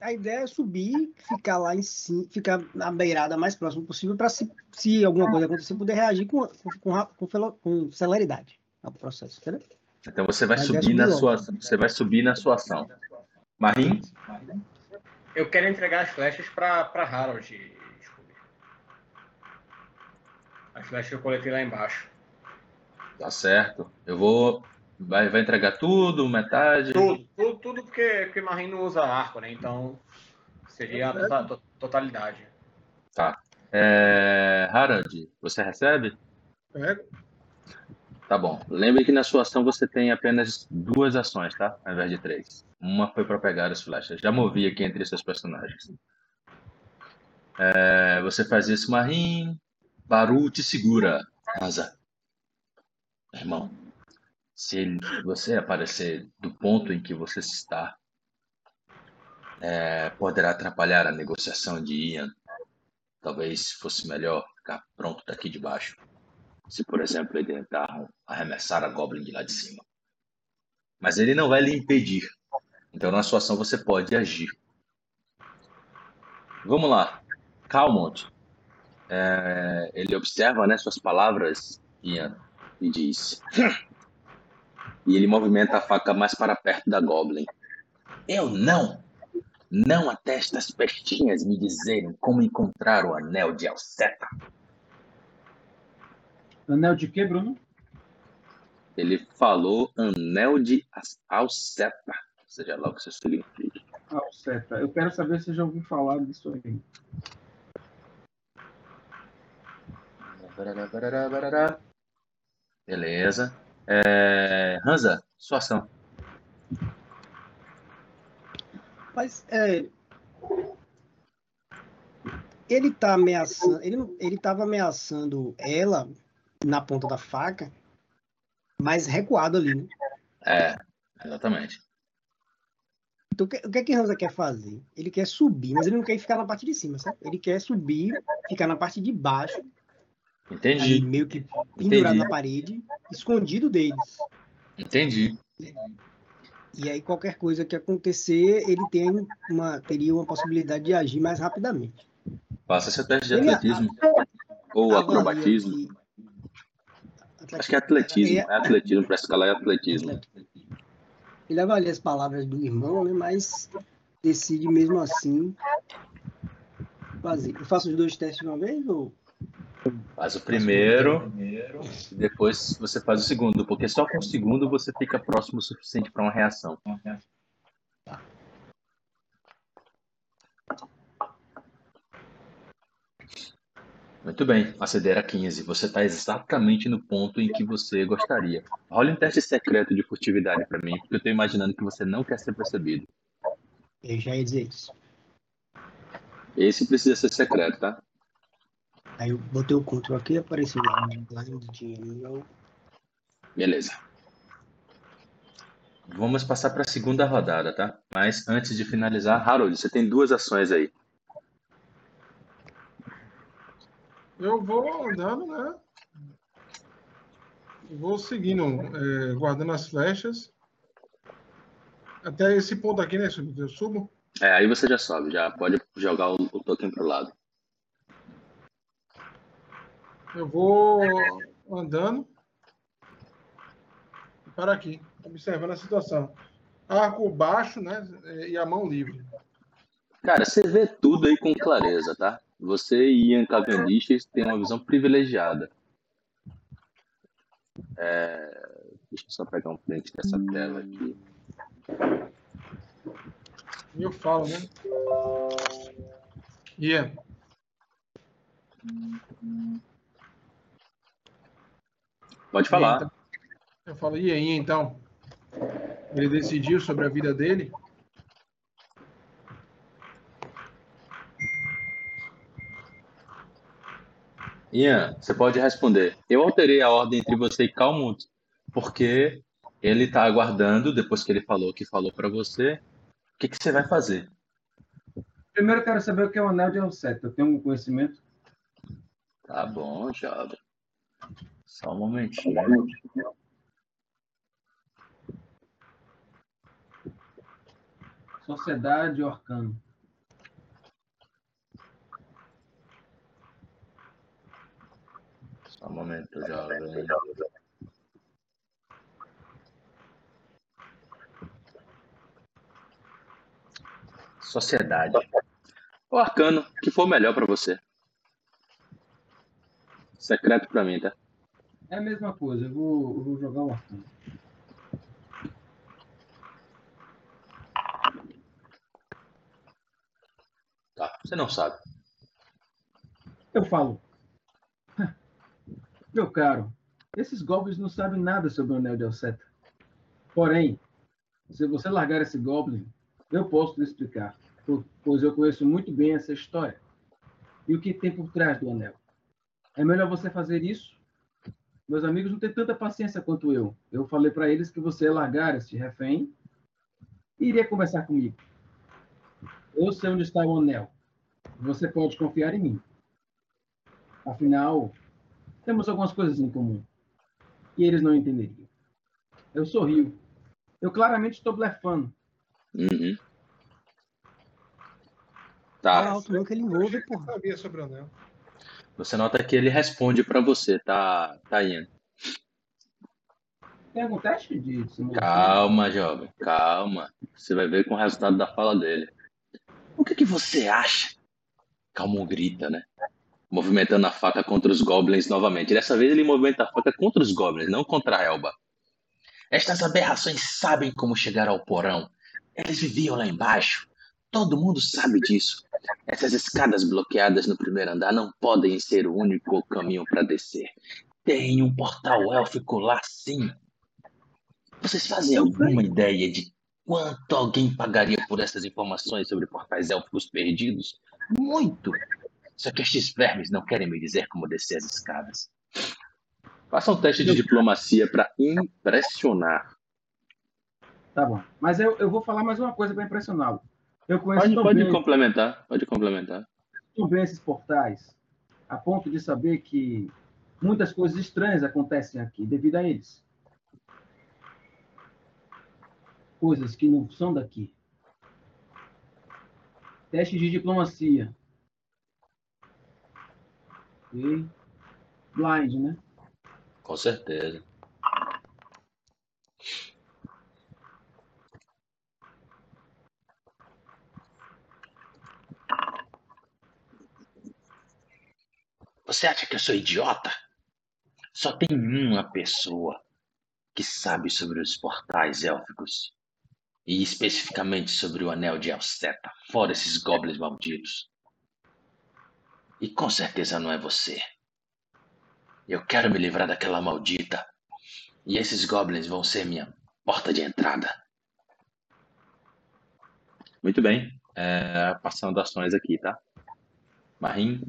[0.00, 4.28] a ideia é subir, ficar lá em cima, ficar na beirada mais próximo possível para
[4.28, 6.46] se, se alguma coisa acontecer, poder reagir com,
[6.80, 9.62] com, com, com celeridade ao processo, entendeu?
[10.06, 12.88] Então você vai Mas subir na sua você vai subir na sua ação.
[13.58, 14.00] Marim?
[15.34, 17.76] Eu quero entregar as flechas para Harold.
[20.74, 22.08] As flechas eu coletei lá embaixo.
[23.18, 23.90] Tá certo.
[24.04, 24.64] Eu vou
[24.98, 26.92] Vai, vai entregar tudo, metade?
[26.92, 29.52] Tudo, tudo, tudo porque, porque Marim não usa arco, né?
[29.52, 29.98] Então
[30.68, 32.46] seria a tota, totalidade.
[33.14, 33.38] Tá.
[33.70, 36.16] É, Harald, você recebe?
[36.74, 36.98] É.
[38.26, 38.60] Tá bom.
[38.68, 41.76] Lembre que na sua ação você tem apenas duas ações, tá?
[41.84, 42.64] Ao invés de três.
[42.80, 44.20] Uma foi para pegar as flechas.
[44.20, 45.92] Já movi aqui entre seus personagens.
[47.58, 49.58] É, você faz isso, Marim.
[50.06, 51.20] Baru te segura.
[51.60, 51.95] Asa.
[53.36, 53.70] Irmão,
[54.54, 57.94] se você aparecer do ponto em que você está,
[59.60, 62.34] é, poderá atrapalhar a negociação de Ian.
[63.20, 65.96] Talvez fosse melhor ficar pronto daqui de baixo.
[66.68, 69.84] Se, por exemplo, ele tentar arremessar a Goblin de lá de cima.
[70.98, 72.26] Mas ele não vai lhe impedir.
[72.92, 74.48] Então, na sua ação, você pode agir.
[76.64, 77.22] Vamos lá.
[77.68, 78.26] Calmont.
[79.10, 82.34] É, ele observa né, suas palavras, Ian,
[82.80, 83.42] e diz:
[85.06, 87.46] e ele movimenta a faca mais para perto da Goblin.
[88.26, 89.04] Eu não!
[89.70, 94.28] Não até estas pestinhas me dizerem como encontrar o anel de Alceta.
[96.68, 97.56] Anel de quê, Bruno?
[98.96, 100.84] Ele falou anel de
[101.28, 102.14] Alceta,
[102.46, 103.80] seja lá o que isso significa.
[104.10, 104.76] Alceta.
[104.76, 106.80] Eu quero saber se já ouviu falar disso aí.
[112.86, 113.54] Beleza.
[113.86, 114.78] É...
[114.84, 115.88] Hansa, sua ação.
[119.14, 119.86] Mas é,
[122.68, 126.08] ele tá ameaçando, ele ele estava ameaçando ela
[126.64, 127.72] na ponta da faca,
[128.80, 129.74] mas recuado ali.
[129.74, 129.88] Né?
[130.44, 130.76] É,
[131.24, 131.80] exatamente.
[133.32, 134.82] Então, o que, é que Hansa quer fazer?
[134.96, 137.18] Ele quer subir, mas ele não quer ficar na parte de cima, sabe?
[137.22, 138.12] Ele quer subir,
[138.48, 139.62] ficar na parte de baixo
[140.50, 140.82] Entendi.
[140.82, 141.44] Ali, meio que
[141.76, 142.18] pendurado Entendi.
[142.18, 143.96] na parede, escondido deles.
[144.78, 145.36] Entendi.
[146.74, 151.40] E aí qualquer coisa que acontecer, ele tem uma, teria uma possibilidade de agir mais
[151.40, 152.06] rapidamente.
[152.66, 153.96] Passa esse teste de ele atletismo.
[154.74, 155.88] Ou acrobatismo.
[157.52, 158.38] Acho que é atletismo.
[158.38, 160.20] É, é atletismo, para escalar é atletismo.
[161.48, 163.70] Ele avalia as palavras do irmão, né, mas
[164.22, 165.54] decide mesmo assim
[167.22, 167.54] fazer.
[167.56, 169.14] Eu faço os dois testes de uma vez ou...
[170.14, 174.92] Faz o primeiro, e depois você faz o segundo, porque só com o segundo você
[174.98, 176.78] fica próximo o suficiente para uma reação.
[184.24, 185.62] Muito bem, aceder a 15.
[185.62, 188.64] Você está exatamente no ponto em que você gostaria.
[188.90, 192.24] Olha um teste secreto de furtividade para mim, porque eu estou imaginando que você não
[192.24, 193.06] quer ser percebido.
[194.02, 194.92] Eu já ia dizer isso.
[196.56, 198.02] Esse precisa ser secreto, tá?
[199.18, 202.44] Aí eu botei o control aqui e apareceu lá um de dinheiro.
[203.54, 203.92] Beleza.
[206.08, 207.98] Vamos passar para a segunda rodada, tá?
[208.14, 210.92] Mas antes de finalizar, Harold, você tem duas ações aí.
[214.38, 215.74] Eu vou andando, né?
[217.90, 220.52] Vou seguindo, é, guardando as flechas.
[222.22, 223.28] Até esse ponto aqui, né?
[223.56, 224.10] Eu subo.
[224.40, 227.32] É, aí você já sobe, já pode jogar o, o token pro lado.
[230.36, 231.00] Eu vou
[231.72, 232.28] andando.
[234.54, 236.34] Para aqui, observando a situação.
[236.86, 238.06] Arco baixo, né?
[238.46, 239.24] E a mão livre.
[240.22, 242.38] Cara, você vê tudo aí com clareza, tá?
[242.60, 245.70] Você e Ian Cavendish têm uma visão privilegiada.
[247.96, 248.66] É...
[249.10, 251.16] Deixa eu só pegar um print dessa tela aqui.
[253.94, 254.56] E eu falo, né?
[256.78, 257.12] Ian.
[262.56, 262.96] Pode falar.
[262.96, 263.10] Então,
[263.84, 264.98] eu falo, e aí, então?
[266.14, 267.70] Ele decidiu sobre a vida dele?
[274.72, 276.16] Ian, você pode responder.
[276.30, 278.26] Eu alterei a ordem entre você e Calmut,
[278.72, 279.42] porque
[279.82, 282.80] ele está aguardando, depois que ele falou que falou para você,
[283.34, 284.32] o que, que você vai fazer?
[285.52, 287.28] Primeiro eu quero saber o que é o anel de Alceta.
[287.28, 288.22] Tem algum conhecimento?
[289.46, 290.58] Tá bom, jovem.
[291.66, 292.96] Só um momentinho.
[298.46, 299.76] Sociedade Orcano.
[305.66, 306.78] Só um momento, jovem.
[314.40, 315.18] Sociedade.
[316.08, 317.78] O arcano, que for melhor para você.
[320.16, 321.12] Secreto para mim, tá?
[321.88, 324.04] É a mesma coisa, eu vou, eu vou jogar o arcano.
[330.96, 331.78] Tá, você não sabe.
[333.54, 334.00] Eu falo.
[336.12, 336.72] Meu caro,
[337.16, 339.44] esses goblins não sabem nada sobre o anel de Alceta.
[340.34, 340.80] Porém,
[341.50, 342.86] se você largar esse goblin,
[343.30, 344.36] eu posso lhe explicar,
[345.04, 346.80] pois eu conheço muito bem essa história
[347.68, 348.94] e o que tem por trás do anel.
[349.76, 350.95] É melhor você fazer isso.
[351.88, 353.76] Meus amigos não têm tanta paciência quanto eu.
[353.92, 356.32] Eu falei para eles que você ia largar este refém
[357.38, 358.36] e iria conversar comigo.
[359.74, 360.90] Eu sei onde está o anel.
[361.60, 362.82] Você pode confiar em mim.
[364.26, 364.92] Afinal,
[365.64, 366.82] temos algumas coisas em comum.
[367.78, 368.66] E eles não entenderiam.
[369.54, 370.18] Eu sorrio.
[370.80, 372.12] Eu claramente estou blefando.
[372.74, 373.16] Uhum.
[375.82, 376.10] Fala Tá.
[376.10, 377.26] alto não que ele envolve, Eu porra.
[377.26, 378.10] sabia sobre o anel.
[378.96, 381.86] Você nota que ele responde para você, tá, tá Ian?
[383.92, 385.20] Tem algum teste de simulação?
[385.20, 387.12] Calma, jovem, calma.
[387.34, 389.08] Você vai ver com o resultado da fala dele.
[389.96, 391.14] O que, que você acha?
[391.94, 392.82] Calmo grita, né?
[393.50, 395.72] Movimentando a faca contra os goblins novamente.
[395.72, 398.52] Dessa vez ele movimenta a faca contra os goblins, não contra a Elba.
[399.50, 402.10] Estas aberrações sabem como chegar ao porão.
[402.54, 403.88] Eles viviam lá embaixo.
[404.36, 405.64] Todo mundo sabe disso.
[406.06, 410.68] Essas escadas bloqueadas no primeiro andar não podem ser o único caminho para descer.
[411.24, 413.50] Tem um portal élfico lá sim.
[414.82, 416.52] Vocês fazem alguma ideia de
[416.84, 421.00] quanto alguém pagaria por essas informações sobre portais élficos perdidos?
[421.30, 421.90] Muito!
[422.58, 425.48] Só que estes vermes não querem me dizer como descer as escadas.
[426.68, 429.74] Faça um teste de diplomacia para impressionar.
[431.14, 431.42] Tá bom.
[431.58, 433.62] Mas eu, eu vou falar mais uma coisa para impressioná-lo.
[434.08, 435.66] Eu conheço Pode, pode bem, complementar.
[435.66, 436.48] Pode complementar.
[437.08, 438.16] bem esses portais,
[438.68, 440.10] a ponto de saber que
[440.62, 443.24] muitas coisas estranhas acontecem aqui devido a eles.
[446.38, 447.72] Coisas que não são daqui.
[450.10, 451.34] Teste de diplomacia.
[454.06, 454.46] Ok.
[455.34, 455.96] Blind, né?
[456.82, 457.62] Com certeza.
[469.06, 470.34] Você acha que eu sou idiota?
[471.32, 473.00] Só tem uma pessoa
[473.72, 476.12] que sabe sobre os portais élficos.
[476.84, 481.10] E especificamente sobre o anel de Alceta, fora esses goblins malditos.
[482.80, 484.20] E com certeza não é você.
[485.68, 487.46] Eu quero me livrar daquela maldita.
[488.24, 489.72] E esses goblins vão ser minha
[490.04, 490.92] porta de entrada.
[493.62, 494.10] Muito bem.
[494.34, 496.18] É, passando ações aqui, tá?
[497.20, 497.60] Marim?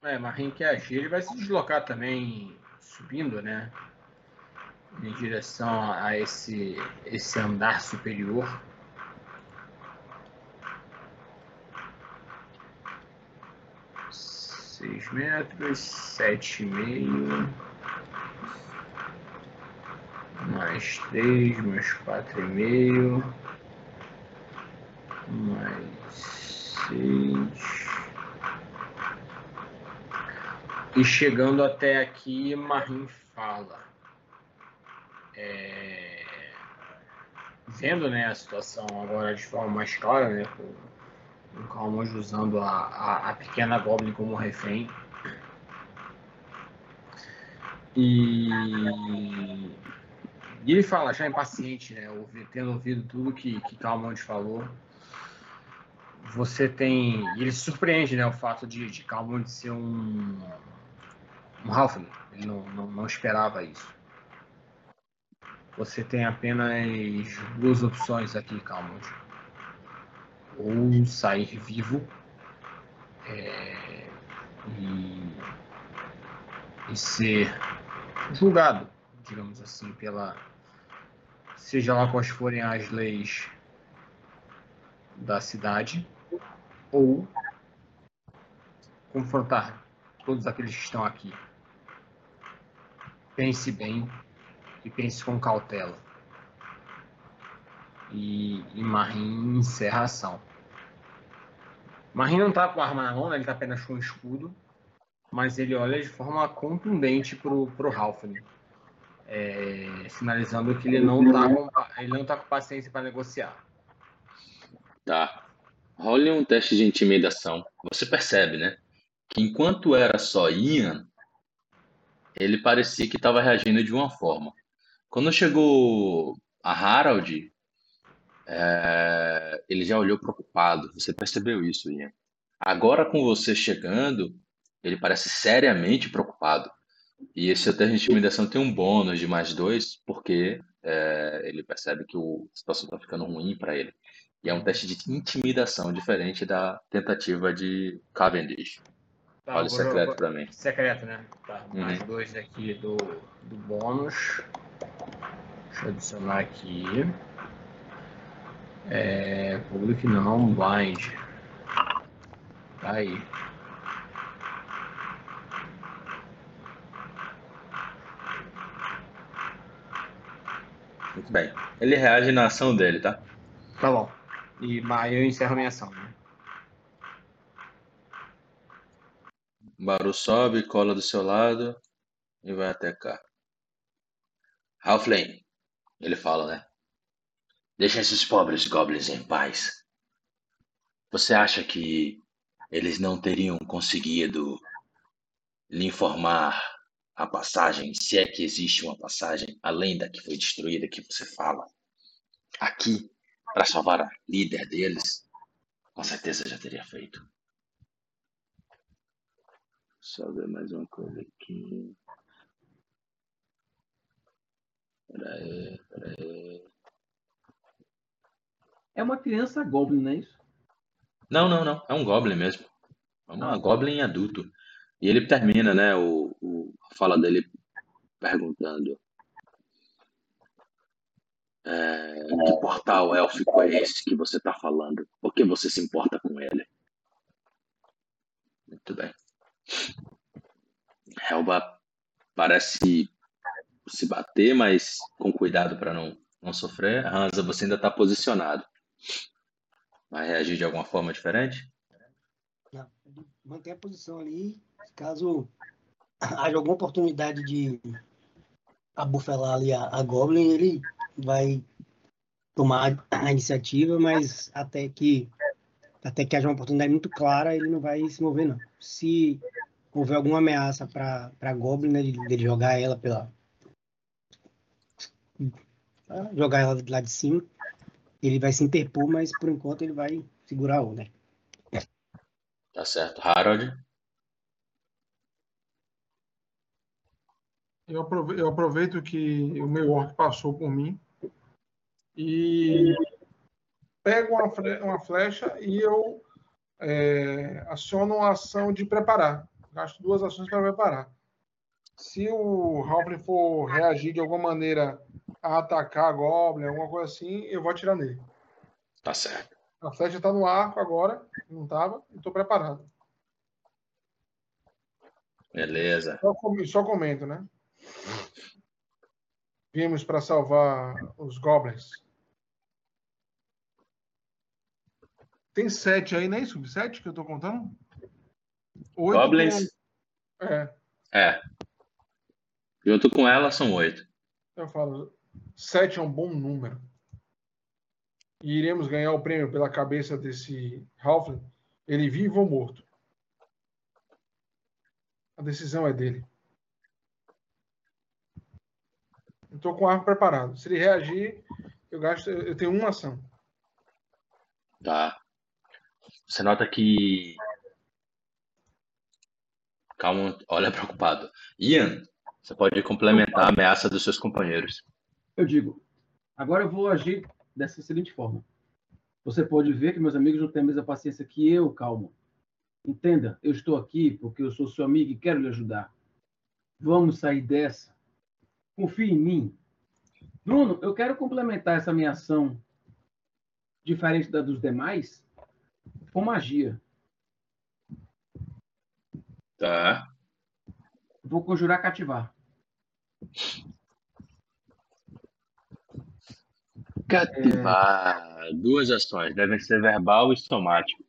[0.00, 0.16] É,
[0.52, 3.68] quer agir, ele vai se deslocar também subindo, né?
[5.02, 8.48] Em direção a esse, esse andar superior.
[14.12, 17.48] Seis metros, sete e meio.
[20.52, 23.34] Mais três, mais quatro e meio.
[25.26, 26.14] Mais
[26.86, 27.87] seis.
[30.96, 33.80] E chegando até aqui, Marim fala.
[35.36, 36.24] É...
[37.68, 40.64] Vendo né, a situação agora de forma mais clara, né, com
[41.60, 44.88] o Calmonge usando a, a, a, pequena Goblin como refém.
[47.94, 48.48] E,
[50.64, 52.08] e ele fala, já impaciente, né,
[52.52, 54.64] tendo ouvido tudo que, que Calmonge falou,
[56.34, 57.24] você tem.
[57.38, 58.26] Ele surpreende, né?
[58.26, 60.38] O fato de, de Calmonde ser um,
[61.64, 62.06] um.
[62.32, 63.94] Ele não, não, não esperava isso.
[65.76, 69.06] Você tem apenas duas opções aqui, Calmont.
[70.58, 72.06] Ou sair vivo
[73.26, 74.06] é,
[74.76, 75.32] e,
[76.90, 77.54] e ser
[78.32, 78.88] julgado,
[79.22, 80.36] digamos assim, pela
[81.56, 83.48] seja lá quais forem as leis
[85.16, 86.08] da cidade,
[86.90, 87.28] ou
[89.12, 89.84] confrontar
[90.24, 91.32] todos aqueles que estão aqui
[93.38, 94.10] pense bem
[94.84, 95.96] e pense com cautela.
[98.10, 100.40] E, e Marim encerra a ação.
[102.12, 103.36] Marim não está com a arma na mão, né?
[103.36, 104.52] ele está apenas com um escudo,
[105.30, 108.42] mas ele olha de forma contundente pro, pro Halfling,
[109.28, 113.64] é, sinalizando que ele não está com, ele não tá com paciência para negociar.
[115.04, 115.46] Tá.
[115.94, 117.64] Role um teste de intimidação.
[117.92, 118.78] Você percebe, né?
[119.28, 121.07] Que enquanto era só Ian,
[122.38, 124.52] ele parecia que estava reagindo de uma forma.
[125.08, 127.52] Quando chegou a Harold,
[128.46, 130.92] é, ele já olhou preocupado.
[130.94, 132.12] Você percebeu isso, Ian?
[132.60, 134.34] Agora com você chegando,
[134.82, 136.70] ele parece seriamente preocupado.
[137.34, 142.04] E esse teste de intimidação tem um bônus de mais dois, porque é, ele percebe
[142.04, 143.92] que o, a situação está ficando ruim para ele.
[144.42, 148.80] E é um teste de intimidação, diferente da tentativa de Cavendish.
[149.48, 150.46] Tá, Olha o secreto para mim.
[150.52, 151.24] Secreto, né?
[151.46, 151.80] Tá, uhum.
[151.80, 154.42] mais dois aqui do, do bônus.
[155.70, 156.84] Deixa eu adicionar aqui.
[158.90, 161.14] É, public não, blind.
[162.82, 163.22] Tá aí.
[171.14, 171.54] Muito bem.
[171.80, 173.18] Ele reage na ação dele, tá?
[173.80, 174.12] Tá bom.
[174.60, 176.07] E aí eu encerro a minha ação, né?
[179.88, 181.74] Baru sobe, cola do seu lado
[182.44, 183.18] e vai até cá.
[184.84, 185.42] Halfling,
[185.98, 186.66] ele fala, né?
[187.78, 189.82] Deixa esses pobres goblins em paz.
[191.10, 192.22] Você acha que
[192.70, 194.60] eles não teriam conseguido
[195.70, 196.62] lhe informar
[197.16, 201.24] a passagem, se é que existe uma passagem além da que foi destruída que você
[201.34, 201.66] fala,
[202.60, 203.10] aqui,
[203.54, 205.26] para salvar a líder deles?
[205.94, 207.26] Com certeza já teria feito.
[210.08, 211.94] Só ver mais uma coisa aqui.
[215.06, 216.64] Pera aí, pera aí.
[218.94, 220.38] É uma criança Goblin, não é isso?
[221.30, 221.84] Não, não, não.
[221.90, 222.64] É um Goblin mesmo.
[223.28, 223.58] É uma ah.
[223.58, 224.50] Goblin adulto.
[224.98, 227.46] E ele termina, né, o, o, a fala dele
[228.18, 228.98] perguntando
[231.66, 235.06] é, que portal élfico é esse que você está falando?
[235.20, 236.66] Por que você se importa com ele?
[238.66, 239.12] Muito bem.
[241.30, 241.78] Helba
[242.34, 243.10] parece
[243.88, 247.06] se bater, mas com cuidado para não, não sofrer.
[247.06, 248.64] Hansa, você ainda está posicionado.
[250.10, 251.70] Vai reagir de alguma forma diferente?
[252.72, 252.90] Não,
[253.44, 254.60] mantém a posição ali.
[254.94, 255.48] Caso
[256.20, 257.80] haja alguma oportunidade de
[258.94, 260.82] abufelar ali a, a Goblin, ele
[261.16, 261.62] vai
[262.54, 265.28] tomar a iniciativa, mas até que
[266.02, 268.58] até que haja uma oportunidade muito clara, ele não vai se mover, não.
[268.78, 269.40] Se
[269.92, 273.32] houver alguma ameaça para a Goblin, né, de, de, jogar ela pela.
[276.34, 277.44] jogar ela lá de cima,
[278.22, 281.06] ele vai se interpor, mas por enquanto ele vai segurar a onda.
[282.72, 283.20] Tá certo.
[283.22, 283.76] Harold?
[287.88, 291.00] Eu aproveito, eu aproveito que o meu orc passou por mim
[292.14, 292.94] e
[294.08, 294.50] pego uma,
[294.84, 296.22] uma flecha e eu
[296.80, 299.46] é, aciono a ação de preparar.
[299.70, 301.12] Gasto duas ações para preparar.
[301.94, 304.98] Se o Halfling for reagir de alguma maneira
[305.42, 308.18] a atacar a Goblin, alguma coisa assim, eu vou atirar nele.
[309.02, 309.54] Tá certo.
[309.82, 312.88] A flecha tá no arco agora, não tava, e tô preparado.
[315.52, 316.18] Beleza.
[316.20, 317.44] Só, com- só comento, né?
[319.72, 322.07] Vimos para salvar os Goblins.
[325.58, 326.64] Tem sete aí, não é isso?
[326.68, 327.68] Sete que eu tô contando?
[328.94, 329.74] Oito Goblins,
[330.38, 330.72] com- É,
[331.12, 331.42] é.
[332.86, 334.06] Junto com ela são oito.
[334.54, 335.12] eu falo.
[335.56, 336.80] Sete é um bom número.
[338.40, 341.44] E iremos ganhar o prêmio pela cabeça desse Halfling,
[341.88, 342.86] ele vivo ou morto.
[345.36, 346.24] A decisão é dele.
[349.50, 350.56] Eu tô com o arco preparado.
[350.56, 351.44] Se ele reagir,
[351.90, 352.30] eu gasto.
[352.30, 353.20] Eu tenho uma ação.
[354.84, 355.20] Tá.
[356.28, 357.36] Você nota que.
[359.96, 361.30] Calma, olha preocupado.
[361.58, 362.02] Ian,
[362.42, 364.84] você pode complementar a ameaça dos seus companheiros.
[365.36, 365.82] Eu digo,
[366.36, 367.26] agora eu vou agir
[367.56, 368.44] dessa seguinte forma.
[369.24, 372.12] Você pode ver que meus amigos não têm a mesma paciência que eu, calmo.
[372.84, 375.92] Entenda, eu estou aqui porque eu sou seu amigo e quero lhe ajudar.
[376.78, 377.94] Vamos sair dessa.
[378.76, 379.58] Confie em mim.
[380.44, 382.58] Bruno, eu quero complementar essa minha ação,
[383.84, 385.22] diferente da dos demais,
[386.12, 386.80] com magia.
[389.56, 390.08] Tá.
[391.24, 392.32] Vou conjurar cativar.
[397.08, 398.50] Cativar.
[398.54, 399.34] Duas ações.
[399.34, 401.04] Devem ser verbal e somático.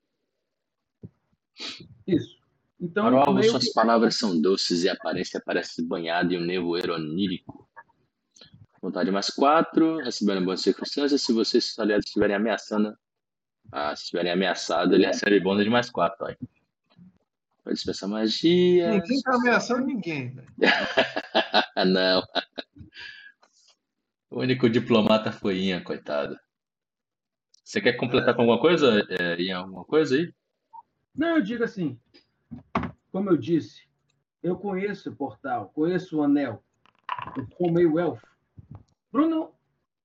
[2.08, 2.40] Isso.
[2.80, 6.94] Então, meio suas que- palavras são doces e a aparência parece banhada em um nevoeiro
[6.96, 7.70] onírico.
[8.82, 11.22] Vontade mais quatro, recebendo boas circunstâncias.
[11.22, 12.98] Se vocês seus aliados estiverem ameaçando,
[13.72, 16.26] ah, se estiverem ameaçados, ele recebe bônus de mais quatro.
[16.26, 16.34] Ó.
[17.64, 18.92] Pode dispensar magia.
[18.92, 20.48] Ninguém tá ameaçando ninguém, velho.
[21.88, 22.24] Não.
[24.30, 26.38] O único diplomata foi Ian, coitado.
[27.64, 29.60] Você quer completar com alguma coisa, é, Ian?
[29.60, 30.34] Alguma coisa aí?
[31.16, 32.00] Não, eu digo assim,
[33.12, 33.88] como eu disse,
[34.42, 36.64] eu conheço o portal, conheço o anel,
[37.36, 38.26] eu sou meio elfo.
[39.12, 39.54] Bruno,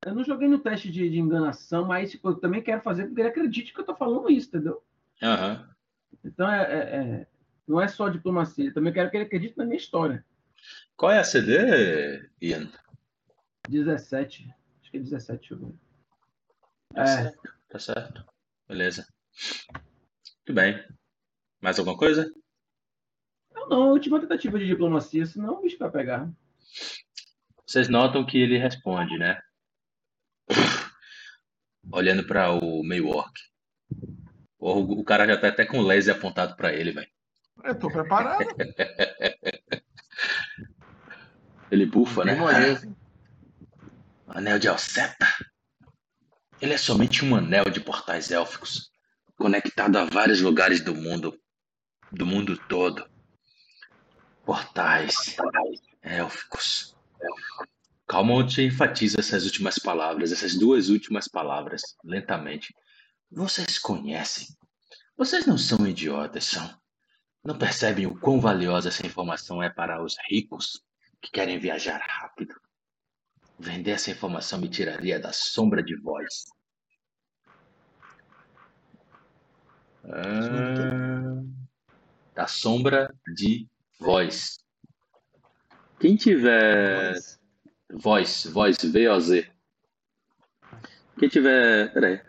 [0.04, 3.20] eu não joguei no teste de, de enganação, mas tipo, eu também quero fazer porque
[3.20, 4.82] ele acredite que eu tô falando isso, entendeu?
[5.22, 5.68] Aham.
[6.24, 7.26] Então, é, é- é-
[7.66, 10.24] não é só diplomacia, eu também quero que ele acredite na minha história.
[10.96, 12.70] Qual é a CD, Ian?
[13.68, 15.74] 17, acho que é 17, deixa eu ver.
[16.94, 18.24] Tá É, certo, tá certo.
[18.68, 19.06] Beleza.
[19.72, 20.84] Muito bem.
[21.60, 22.30] Mais alguma coisa?
[23.54, 26.30] não, não, a última tentativa de diplomacia, senão o bicho vai pegar.
[27.66, 29.40] Vocês notam que ele responde, né?
[31.92, 33.32] Olhando para o meio orc.
[34.58, 37.08] O, o cara já tá até com o laser apontado para ele, velho.
[37.62, 38.44] Eu tô preparado.
[41.70, 42.34] Ele bufa, né?
[42.34, 42.94] Moleza.
[44.28, 45.26] Anel de Alceta.
[46.60, 48.92] Ele é somente um anel de portais élficos,
[49.36, 51.36] conectado a vários lugares do mundo,
[52.12, 53.04] do mundo todo.
[54.44, 55.36] Portais
[56.00, 56.96] élficos.
[58.14, 62.72] Calmonte enfatiza essas últimas palavras, essas duas últimas palavras, lentamente.
[63.28, 64.46] Vocês conhecem.
[65.16, 66.80] Vocês não são idiotas, são.
[67.42, 70.80] Não percebem o quão valiosa essa informação é para os ricos
[71.20, 72.54] que querem viajar rápido.
[73.58, 76.44] Vender essa informação me tiraria da sombra de voz.
[80.04, 81.42] Ah,
[82.32, 83.68] da sombra de
[83.98, 84.56] voz.
[85.98, 87.16] Quem tiver
[87.92, 88.76] Mas, voz, voz.
[91.18, 91.92] Quem tiver.
[91.92, 92.20] Peraí.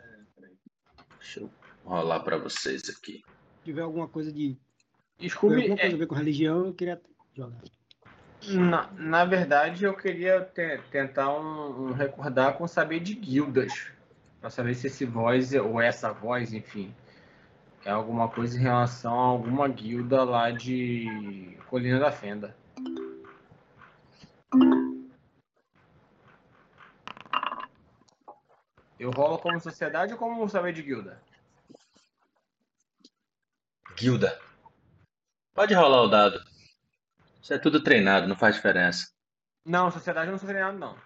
[1.20, 1.50] Deixa eu
[1.84, 3.24] rolar para vocês aqui.
[3.58, 4.58] se tiver alguma coisa de.
[5.18, 7.02] Desculpe, alguma coisa é, a ver com religião, eu queria
[7.34, 7.58] jogar.
[8.50, 13.92] na, na verdade eu queria te- tentar um, um recordar com saber de guildas.
[14.42, 16.94] Pra saber se esse voz, ou essa voz, enfim,
[17.84, 22.56] é alguma coisa em relação a alguma guilda lá de Colina da Fenda.
[29.00, 31.22] Eu rolo como sociedade ou como saber de guilda?
[33.96, 34.40] Guilda.
[35.54, 36.42] Pode rolar o dado.
[37.42, 39.12] Isso é tudo treinado, não faz diferença.
[39.66, 40.98] Não, sociedade eu não sou treinado, não.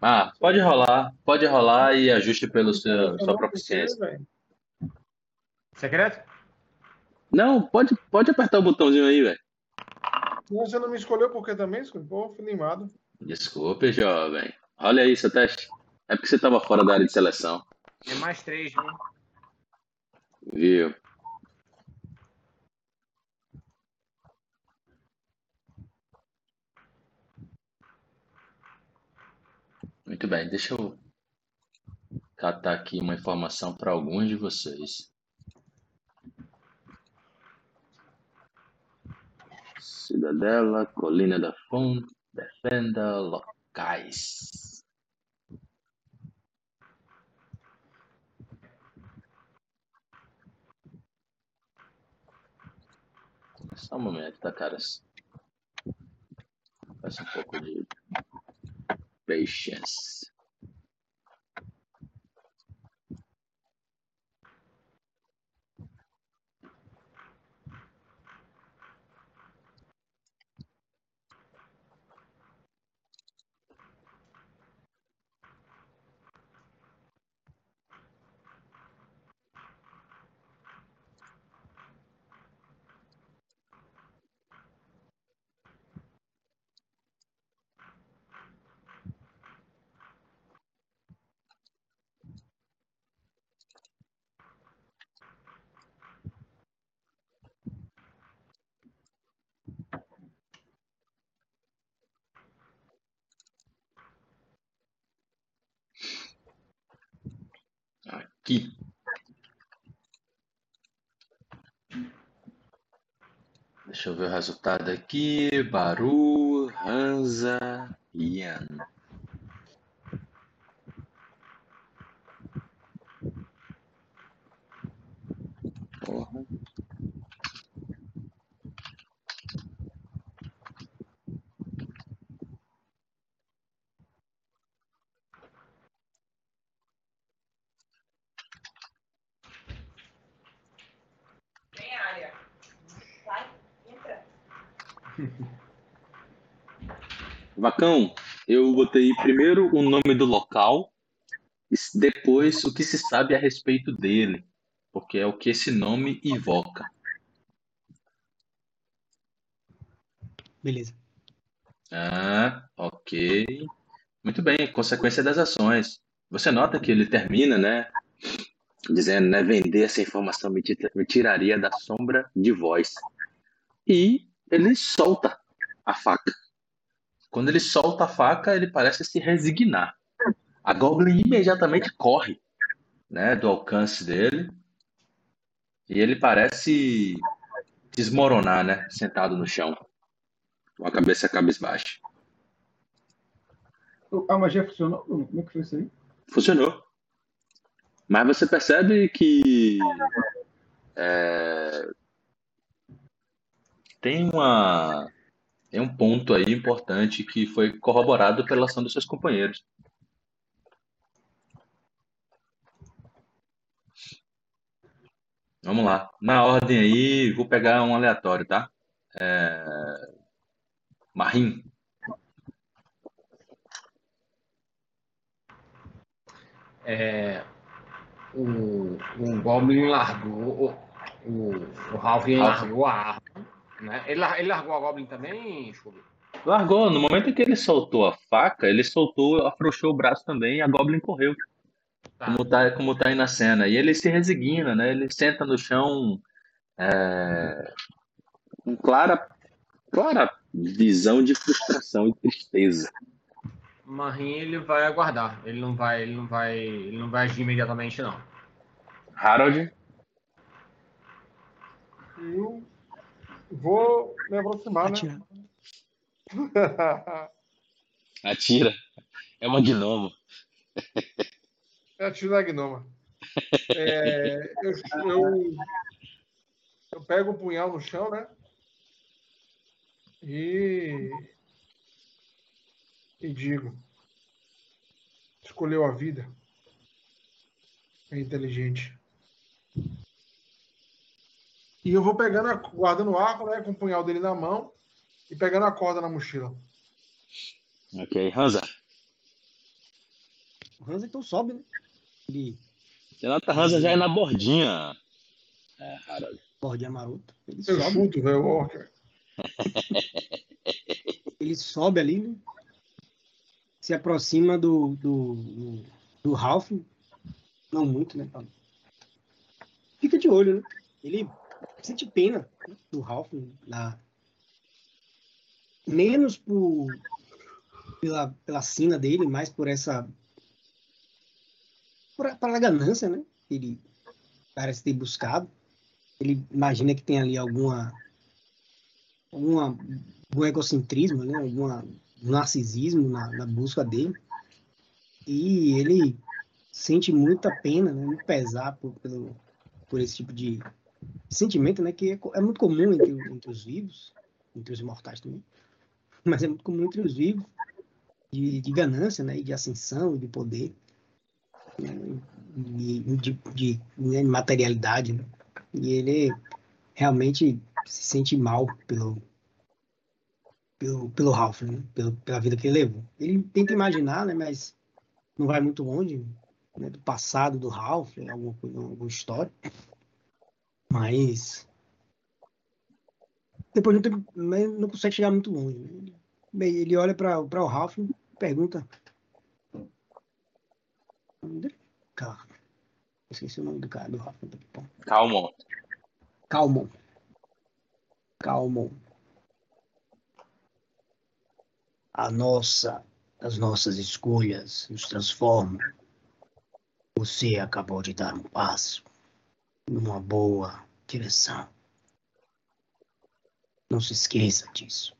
[0.00, 1.12] Ah, pode rolar.
[1.24, 4.20] Pode rolar e ajuste pelo seu, Eu sua não proficiência.
[5.74, 6.22] Secreto?
[7.30, 9.40] Não, pode, pode apertar o botãozinho aí, velho.
[10.50, 11.82] Você não me escolheu porque também?
[12.08, 12.88] Pô, fui limado.
[13.20, 14.52] Desculpe, jovem.
[14.78, 15.68] Olha aí seu teste.
[16.08, 17.64] É porque você estava fora da área de seleção.
[18.06, 18.82] É mais três, né?
[20.52, 20.94] Viu?
[30.06, 30.96] Muito bem, deixa eu
[32.36, 35.10] catar aqui uma informação para alguns de vocês.
[39.80, 44.65] Cidadela, Colina da Fonte, Defenda Locais.
[53.76, 55.02] Só um momento, tá, caras?
[57.02, 57.86] Peço um pouco de
[59.26, 60.32] patience.
[108.46, 108.72] Aqui.
[113.86, 115.50] Deixa eu ver o resultado aqui.
[115.64, 118.68] Baru, Hansa, Ian.
[126.04, 126.46] Porra.
[147.56, 148.14] Vacão,
[148.46, 150.92] eu botei primeiro o nome do local,
[151.70, 154.44] e depois o que se sabe a respeito dele,
[154.92, 156.88] porque é o que esse nome evoca.
[160.62, 160.94] Beleza.
[161.90, 163.66] Ah, ok.
[164.22, 166.00] Muito bem, consequência das ações.
[166.30, 167.88] Você nota que ele termina, né?
[168.90, 169.42] Dizendo, né?
[169.42, 170.62] Vender essa informação me
[170.94, 172.92] me tiraria da sombra de voz.
[173.86, 175.38] E ele solta
[175.84, 176.32] a faca.
[177.30, 179.94] Quando ele solta a faca, ele parece se resignar.
[180.62, 182.40] A Goblin imediatamente corre,
[183.10, 183.36] né?
[183.36, 184.50] Do alcance dele.
[185.88, 187.14] E ele parece
[187.92, 188.86] desmoronar, né?
[188.90, 189.76] Sentado no chão.
[190.76, 191.98] Com a cabeça cabisbaixa.
[194.28, 195.00] A magia funcionou?
[195.00, 195.90] Como é que foi isso aí?
[196.32, 196.82] Funcionou.
[198.08, 199.78] Mas você percebe que
[200.94, 201.90] é,
[204.00, 205.10] tem uma
[205.76, 209.62] tem um ponto aí importante que foi corroborado pela ação dos seus companheiros.
[215.62, 216.08] Vamos lá.
[216.18, 218.70] Na ordem aí, vou pegar um aleatório, tá?
[219.20, 219.64] É...
[221.12, 221.62] Marim.
[226.86, 227.44] É,
[228.32, 230.74] o, o Goblin largou,
[231.26, 231.52] o,
[231.94, 232.60] o, Halvin Ralph.
[232.62, 233.55] largou a arma.
[233.80, 234.04] Né?
[234.06, 236.02] Ele, ele largou a Goblin também, Chubi?
[236.44, 236.90] Largou.
[236.90, 240.62] No momento em que ele soltou a faca, ele soltou, afrouxou o braço também e
[240.62, 241.34] a Goblin correu.
[242.18, 242.26] Tá.
[242.26, 243.66] como tá, como tá aí na cena.
[243.66, 244.90] E ele se resigna, né?
[244.90, 246.20] Ele senta no chão
[246.78, 247.72] é,
[248.64, 249.28] com clara,
[249.90, 252.90] clara visão de frustração e tristeza.
[253.84, 255.40] Marim ele vai aguardar.
[255.44, 258.18] Ele não vai, ele não vai, ele não vai agir imediatamente não.
[259.14, 259.72] Harold,
[262.18, 262.62] Eu
[263.50, 264.98] vou me aproximar, né?
[264.98, 265.20] Atira.
[268.24, 268.74] atira.
[269.40, 270.10] É uma gnomo.
[271.98, 272.86] É a tiro da gnoma.
[273.74, 274.72] É, eu,
[275.08, 275.56] eu,
[276.92, 278.26] eu pego o punhal no chão, né?
[280.22, 281.10] E,
[283.20, 283.76] e digo:
[285.42, 286.28] escolheu a vida.
[288.10, 288.92] É inteligente.
[291.86, 293.62] E eu vou pegando, a, guardando o arco, né?
[293.62, 294.72] Com o punhal dele na mão
[295.30, 296.52] e pegando a corda na mochila.
[297.94, 298.60] Ok, Hansa.
[300.80, 301.60] O Hans então sobe, né?
[302.28, 302.58] Ele
[303.12, 304.96] Você nota Hansa já é na bordinha.
[305.78, 306.40] É, Harold.
[306.60, 307.32] bordinha maroto.
[307.46, 308.90] Ele Eu sobe, chuto, velho,
[311.38, 312.34] ele sobe ali, né?
[313.80, 315.84] Se aproxima do, do, do,
[316.24, 316.72] do Ralph.
[317.70, 318.28] Não muito, né?
[320.00, 320.62] Fica de olho, né?
[321.04, 321.28] Ele
[321.86, 322.48] sente pena
[322.90, 323.32] do Ralph
[323.66, 323.98] lá.
[325.86, 326.88] Menos por
[328.00, 330.08] pela, pela sina dele, mais por essa.
[332.16, 333.22] Por, pela ganância, né?
[333.50, 333.80] Ele
[334.54, 335.48] parece ter buscado.
[336.18, 337.92] Ele imagina que tem ali alguma.
[339.32, 339.78] alguma
[340.32, 341.38] algum egocentrismo, né?
[341.38, 341.84] Alguma
[342.22, 344.16] narcisismo na, na busca dele.
[345.26, 346.18] E ele
[346.72, 348.04] sente muita pena, né?
[348.04, 349.34] muito pesar por, pelo,
[349.88, 350.60] por esse tipo de
[351.28, 351.92] sentimento, né?
[351.92, 354.12] Que é, é muito comum entre, entre os vivos,
[354.54, 355.42] entre os mortais também,
[356.24, 357.44] mas é muito comum entre os vivos,
[358.32, 359.40] de, de ganância, né?
[359.40, 360.74] De ascensão, de poder,
[361.78, 362.20] né?
[362.56, 364.22] de, de, de né?
[364.22, 365.24] materialidade, né?
[365.74, 366.34] E ele
[366.94, 369.22] realmente se sente mal pelo,
[370.78, 371.82] pelo, pelo Ralph, né?
[371.94, 373.04] Pelo, pela vida que ele levou.
[373.20, 374.34] Ele tenta imaginar, né?
[374.34, 374.74] Mas
[375.38, 376.24] não vai muito longe
[376.76, 376.90] né?
[376.90, 379.52] do passado do Ralph, alguma, coisa, alguma história.
[380.92, 381.66] Mas
[383.76, 385.78] depois não, tem, não consegue chegar muito longe.
[386.50, 386.66] Né?
[386.66, 388.08] Ele olha para o Ralph e
[388.38, 388.88] pergunta.
[392.14, 392.38] Cara,
[393.30, 394.36] esqueci o nome do cara do Ralph.
[395.02, 395.52] Calmon.
[396.48, 396.88] Calmon.
[398.38, 398.90] Calmon.
[402.14, 403.04] A nossa,
[403.38, 405.78] as nossas escolhas nos transformam.
[407.18, 409.04] Você acabou de dar um passo
[409.88, 411.68] numa boa direção.
[413.88, 415.16] Não se esqueça disso.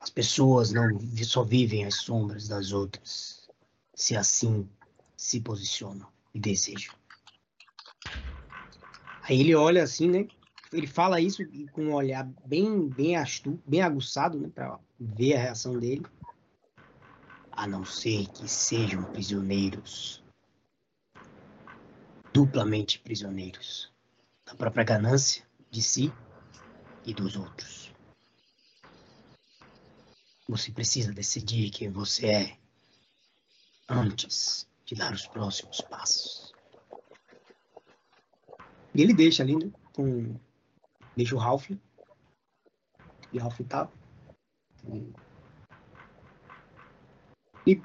[0.00, 3.46] As pessoas não só vivem as sombras das outras,
[3.94, 4.66] se assim
[5.14, 6.94] se posicionam e desejam.
[9.22, 10.26] Aí ele olha assim, né?
[10.72, 11.42] Ele fala isso
[11.72, 14.48] com um olhar bem, bem astuto, bem aguçado, né?
[14.48, 16.06] Para ver a reação dele.
[17.52, 20.19] A não ser que sejam prisioneiros
[22.32, 23.92] duplamente prisioneiros
[24.46, 26.12] da própria ganância de si
[27.04, 27.92] e dos outros.
[30.48, 32.58] Você precisa decidir quem você é
[33.88, 36.52] antes de dar os próximos passos.
[38.94, 39.70] E ele deixa ali, né?
[39.92, 40.36] Com...
[41.16, 41.70] Deixa o Ralph.
[41.70, 43.88] E o Ralph tá.
[47.66, 47.80] E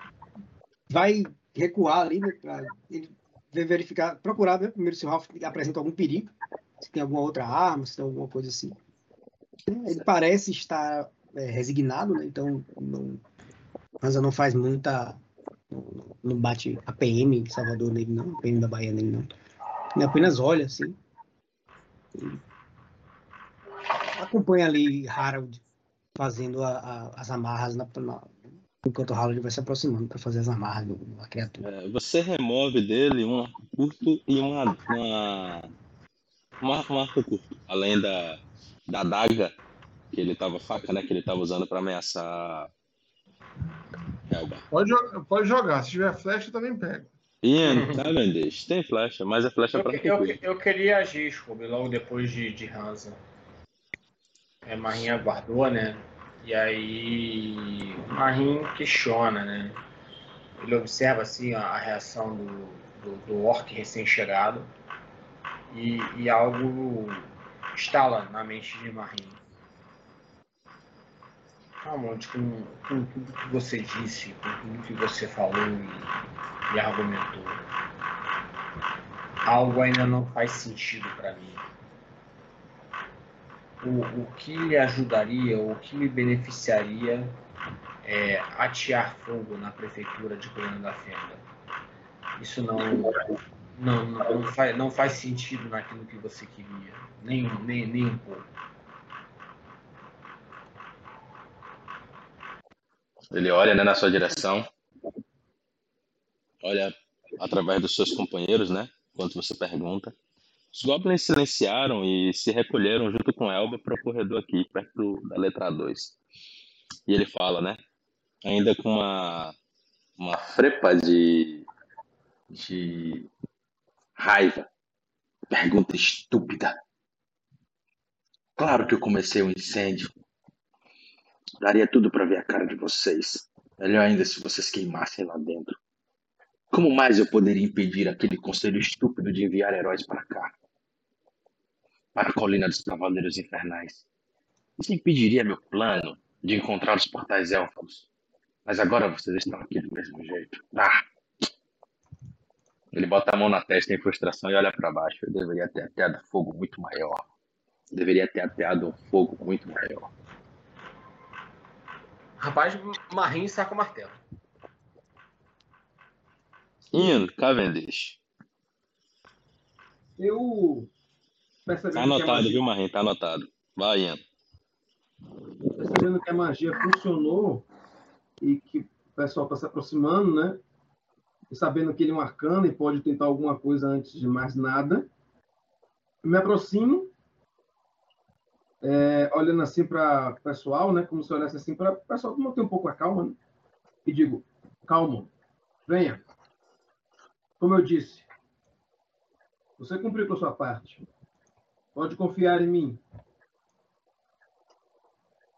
[0.89, 1.23] vai
[1.53, 2.31] recuar ali, né?
[2.41, 2.63] Pra...
[2.89, 3.14] Ele
[3.63, 6.29] verificar, procurar ver primeiro se o Ralph apresenta algum perigo,
[6.81, 8.71] se tem alguma outra arma, se tem alguma coisa assim.
[9.67, 12.25] Ele parece estar é, resignado, né?
[12.25, 13.19] então não,
[14.01, 15.15] Hansa não faz muita.
[16.23, 19.27] Não bate a PM de Salvador nele, não, a PM da Bahia nele, não.
[19.95, 20.95] Ele apenas olha assim.
[24.21, 25.61] acompanha ali Harold
[26.17, 28.21] fazendo a, a, as amarras na, na,
[28.85, 31.69] enquanto o Harold vai se aproximando para fazer as amarras da criatura.
[31.69, 35.63] É, você remove dele um arco curto e uma, uma,
[36.61, 38.39] uma, um arco curto, além da,
[38.87, 39.51] da daga
[40.11, 42.69] que ele tava, faca, né, que ele tava usando para ameaçar.
[44.69, 44.91] Pode,
[45.27, 47.05] pode jogar, se tiver flecha também pega.
[47.43, 48.49] Ian, tá vendo?
[48.67, 52.31] Tem flecha, mas a flecha é pra eu, eu, eu, queria agir, Scooby, logo depois
[52.31, 53.15] de, de Hansa.
[54.65, 55.95] É, Marinha guardou, né?
[56.45, 59.71] E aí Marim questiona, né?
[60.61, 62.45] Ele observa assim a, reação do,
[63.01, 64.63] do, do orc recém-chegado
[65.73, 67.11] e, e, algo
[67.75, 69.27] estala na mente de Marim.
[71.83, 77.43] Realmente, com, com tudo que você disse, com tudo que você falou e, e argumentou,
[79.47, 81.55] algo ainda não faz sentido para mim
[83.85, 87.27] o, o que lhe ajudaria, o que lhe beneficiaria
[88.03, 91.39] é, atear fogo na prefeitura de Colônia da Fenda.
[92.41, 92.77] Isso não,
[93.79, 96.93] não, não, faz, não faz sentido naquilo que você queria,
[97.23, 98.43] nem, nem, nem um pouco.
[103.31, 104.67] Ele olha né, na sua direção,
[106.63, 106.93] olha
[107.39, 108.89] através dos seus companheiros, né?
[109.13, 110.15] Enquanto você pergunta.
[110.75, 115.37] Os goblins silenciaram e se recolheram junto com Elba para o corredor aqui, perto da
[115.37, 116.17] letra 2.
[117.07, 117.77] E ele fala, né?
[118.43, 119.55] Ainda com uma,
[120.17, 121.65] uma frepa de,
[122.49, 123.25] de
[124.13, 124.67] raiva.
[125.47, 126.77] Pergunta estúpida.
[128.57, 130.11] Claro que eu comecei o um incêndio.
[131.61, 133.49] Daria tudo para ver a cara de vocês.
[133.79, 135.79] Melhor ainda se vocês queimassem lá dentro.
[136.65, 140.51] Como mais eu poderia impedir aquele conselho estúpido de enviar heróis para cá?
[142.15, 144.07] Para a colina dos Cavaleiros Infernais.
[144.79, 148.09] Isso impediria meu plano de encontrar os portais élficos.
[148.63, 150.63] Mas agora vocês estão aqui do mesmo jeito.
[150.77, 151.03] Ah!
[152.93, 155.25] Ele bota a mão na testa em frustração e olha para baixo.
[155.25, 157.27] Eu deveria ter ateado fogo muito maior.
[157.91, 160.09] Eu deveria ter ateado um fogo muito maior.
[162.37, 162.79] Rapaz,
[163.11, 164.11] Marim saca o martelo.
[166.93, 168.21] Indo, Cavendish.
[170.17, 170.89] Eu.
[171.65, 172.91] Tá a anotado, viu, Marinho?
[172.91, 173.47] Tá anotado.
[173.75, 174.17] Vai, Ian.
[175.75, 177.65] percebendo que a magia funcionou
[178.39, 180.59] e que o pessoal está se aproximando, né?
[181.51, 184.55] E sabendo que ele é um arcano e pode tentar alguma coisa antes de mais
[184.55, 185.09] nada,
[186.23, 187.09] me aproximo,
[188.83, 191.01] é, olhando assim para o pessoal, né?
[191.01, 193.33] Como se eu olhasse assim para o pessoal manter um pouco a calma, né?
[194.05, 194.43] E digo:
[194.85, 195.27] calma,
[195.87, 196.23] venha.
[197.57, 198.23] Como eu disse,
[199.79, 201.07] você cumpriu com a sua parte.
[201.95, 202.99] Pode confiar em mim.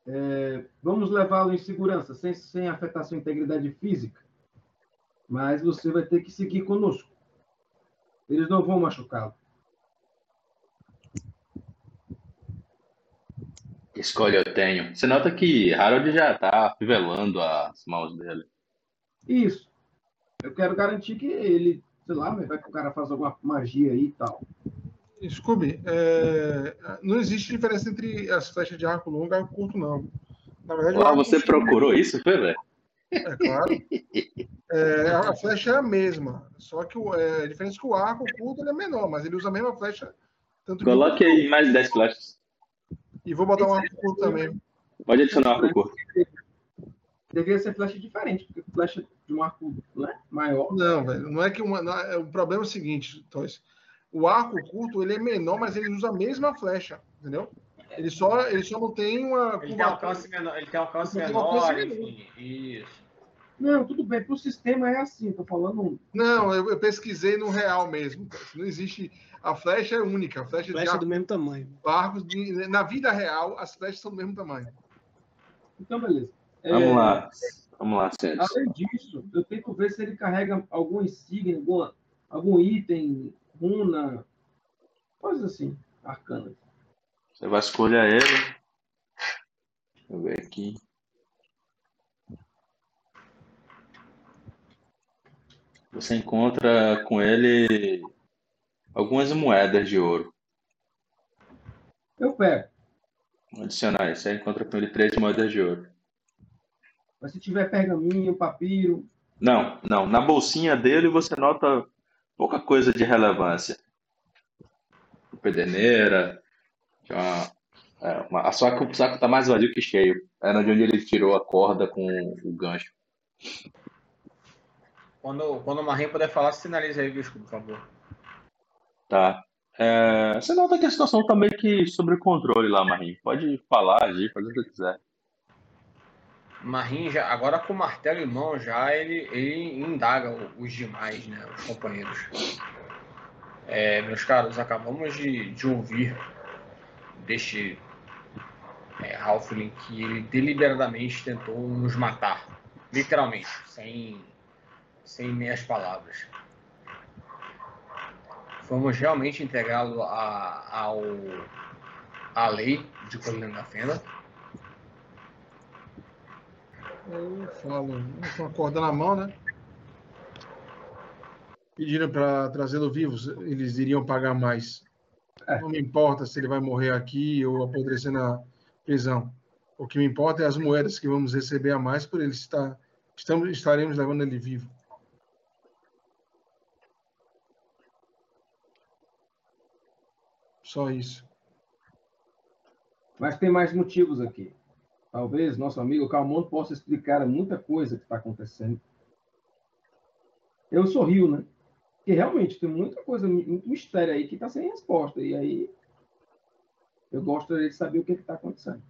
[0.05, 4.21] É, vamos levá-lo em segurança, sem, sem afetar sua integridade física.
[5.27, 7.09] Mas você vai ter que seguir conosco.
[8.29, 9.33] Eles não vão machucá-lo.
[13.91, 14.95] Que escolha eu tenho.
[14.95, 18.45] Você nota que Harold já tá fivelando as mãos dele.
[19.27, 19.67] Isso.
[20.43, 24.05] Eu quero garantir que ele, sei lá, vai que o cara faz alguma magia aí
[24.05, 24.41] e tal.
[25.29, 30.07] Scooby, é, não existe diferença entre as flechas de arco longo e arco curto, não.
[30.65, 32.59] Na verdade, Uau, arco você procurou isso, foi, velho?
[33.11, 33.81] É claro.
[34.69, 37.95] É, a flecha é a mesma, só que o, é, a diferença é que o
[37.95, 40.13] arco curto ele é menor, mas ele usa a mesma flecha.
[40.65, 42.37] Tanto Coloque aí mais 10 flechas.
[43.25, 44.61] E vou botar um arco curto também.
[45.05, 45.95] Pode adicionar arco curto.
[47.31, 50.73] Deveria ser flecha diferente, porque flecha de um arco né, maior.
[50.75, 53.61] Não, velho, não é que uma, não é- o problema é o seguinte, Toys.
[54.11, 57.49] O arco curto ele é menor, mas ele usa a mesma flecha, entendeu?
[57.91, 60.57] Ele só, ele só não tem uma Ele tem alcance menor.
[60.57, 62.09] Ele tem alcance Ele tem menor, alcance menor.
[62.09, 62.27] enfim.
[62.37, 63.07] Isso.
[63.59, 65.99] Não, tudo bem, para o sistema é assim, tô falando.
[66.13, 68.27] Não, eu, eu pesquisei no real mesmo.
[68.55, 69.11] Não existe.
[69.41, 70.41] A flecha é única.
[70.41, 71.67] A flecha, arco, do mesmo tamanho.
[71.85, 74.67] arcos de- na vida real, as flechas são do mesmo tamanho.
[75.79, 76.29] Então, beleza.
[76.63, 77.29] É, Vamos lá.
[77.79, 78.47] Vamos lá, Santos.
[78.51, 81.93] Além disso, eu tento ver se ele carrega algum insígnia, alguma,
[82.29, 84.25] algum item, runa,
[85.19, 86.55] coisas assim, arcanas.
[87.33, 88.57] Você vai escolher ele.
[89.95, 90.75] Deixa eu ver aqui.
[95.91, 98.01] Você encontra com ele
[98.93, 100.33] algumas moedas de ouro.
[102.19, 102.67] Eu pego.
[103.51, 104.15] Vou adicionar aí.
[104.15, 105.87] Você encontra com ele três moedas de ouro.
[107.19, 109.07] Mas se tiver pergaminho, papiro,
[109.39, 110.05] Não, não.
[110.05, 111.85] Na bolsinha dele você nota
[112.37, 113.77] pouca coisa de relevância.
[115.41, 116.41] Pederneira.
[117.03, 117.51] tinha Uma,
[118.01, 120.21] é, uma, a saco, o saco tá mais vazio que cheio.
[120.41, 122.05] Era de onde ele tirou a corda com
[122.43, 122.91] o gancho.
[125.21, 127.89] Quando, quando o Marim puder falar, sinaliza aí, Scooby, por favor.
[129.09, 129.43] Tá.
[129.79, 133.17] É, você nota que a situação tá meio que sob controle lá, Marinho.
[133.23, 134.99] Pode falar, agir, fazer o que quiser.
[136.67, 141.45] Marim, já, agora com o martelo em mão, já ele, ele indaga os demais, né?
[141.55, 142.29] Os companheiros.
[143.67, 146.17] É, meus caros, acabamos de, de ouvir
[147.25, 147.79] deste
[149.01, 152.45] é, Halfling que ele deliberadamente tentou nos matar.
[152.91, 154.21] Literalmente, sem,
[155.05, 156.27] sem meias palavras.
[158.69, 161.01] Vamos realmente ao,
[162.35, 164.01] à lei de Colina da Fenda.
[167.09, 167.93] Eu falo,
[168.35, 169.33] com a corda na mão, né?
[171.75, 174.83] Pediram para trazê-lo vivo, eles iriam pagar mais.
[175.47, 175.61] É.
[175.61, 178.41] Não me importa se ele vai morrer aqui ou apodrecer na
[178.83, 179.33] prisão.
[179.77, 182.77] O que me importa é as moedas que vamos receber a mais por ele estar.
[183.15, 184.69] Estamos, estaremos levando ele vivo.
[190.63, 191.25] Só isso.
[193.17, 194.56] mas tem mais motivos aqui.
[195.17, 198.79] Talvez nosso amigo Calmon possa explicar muita coisa que está acontecendo.
[200.71, 201.43] Eu sorrio, né?
[201.97, 205.19] Porque realmente tem muita coisa, muito mistério aí que está sem resposta.
[205.19, 205.71] E aí
[207.11, 208.83] eu gostaria de saber o que está acontecendo.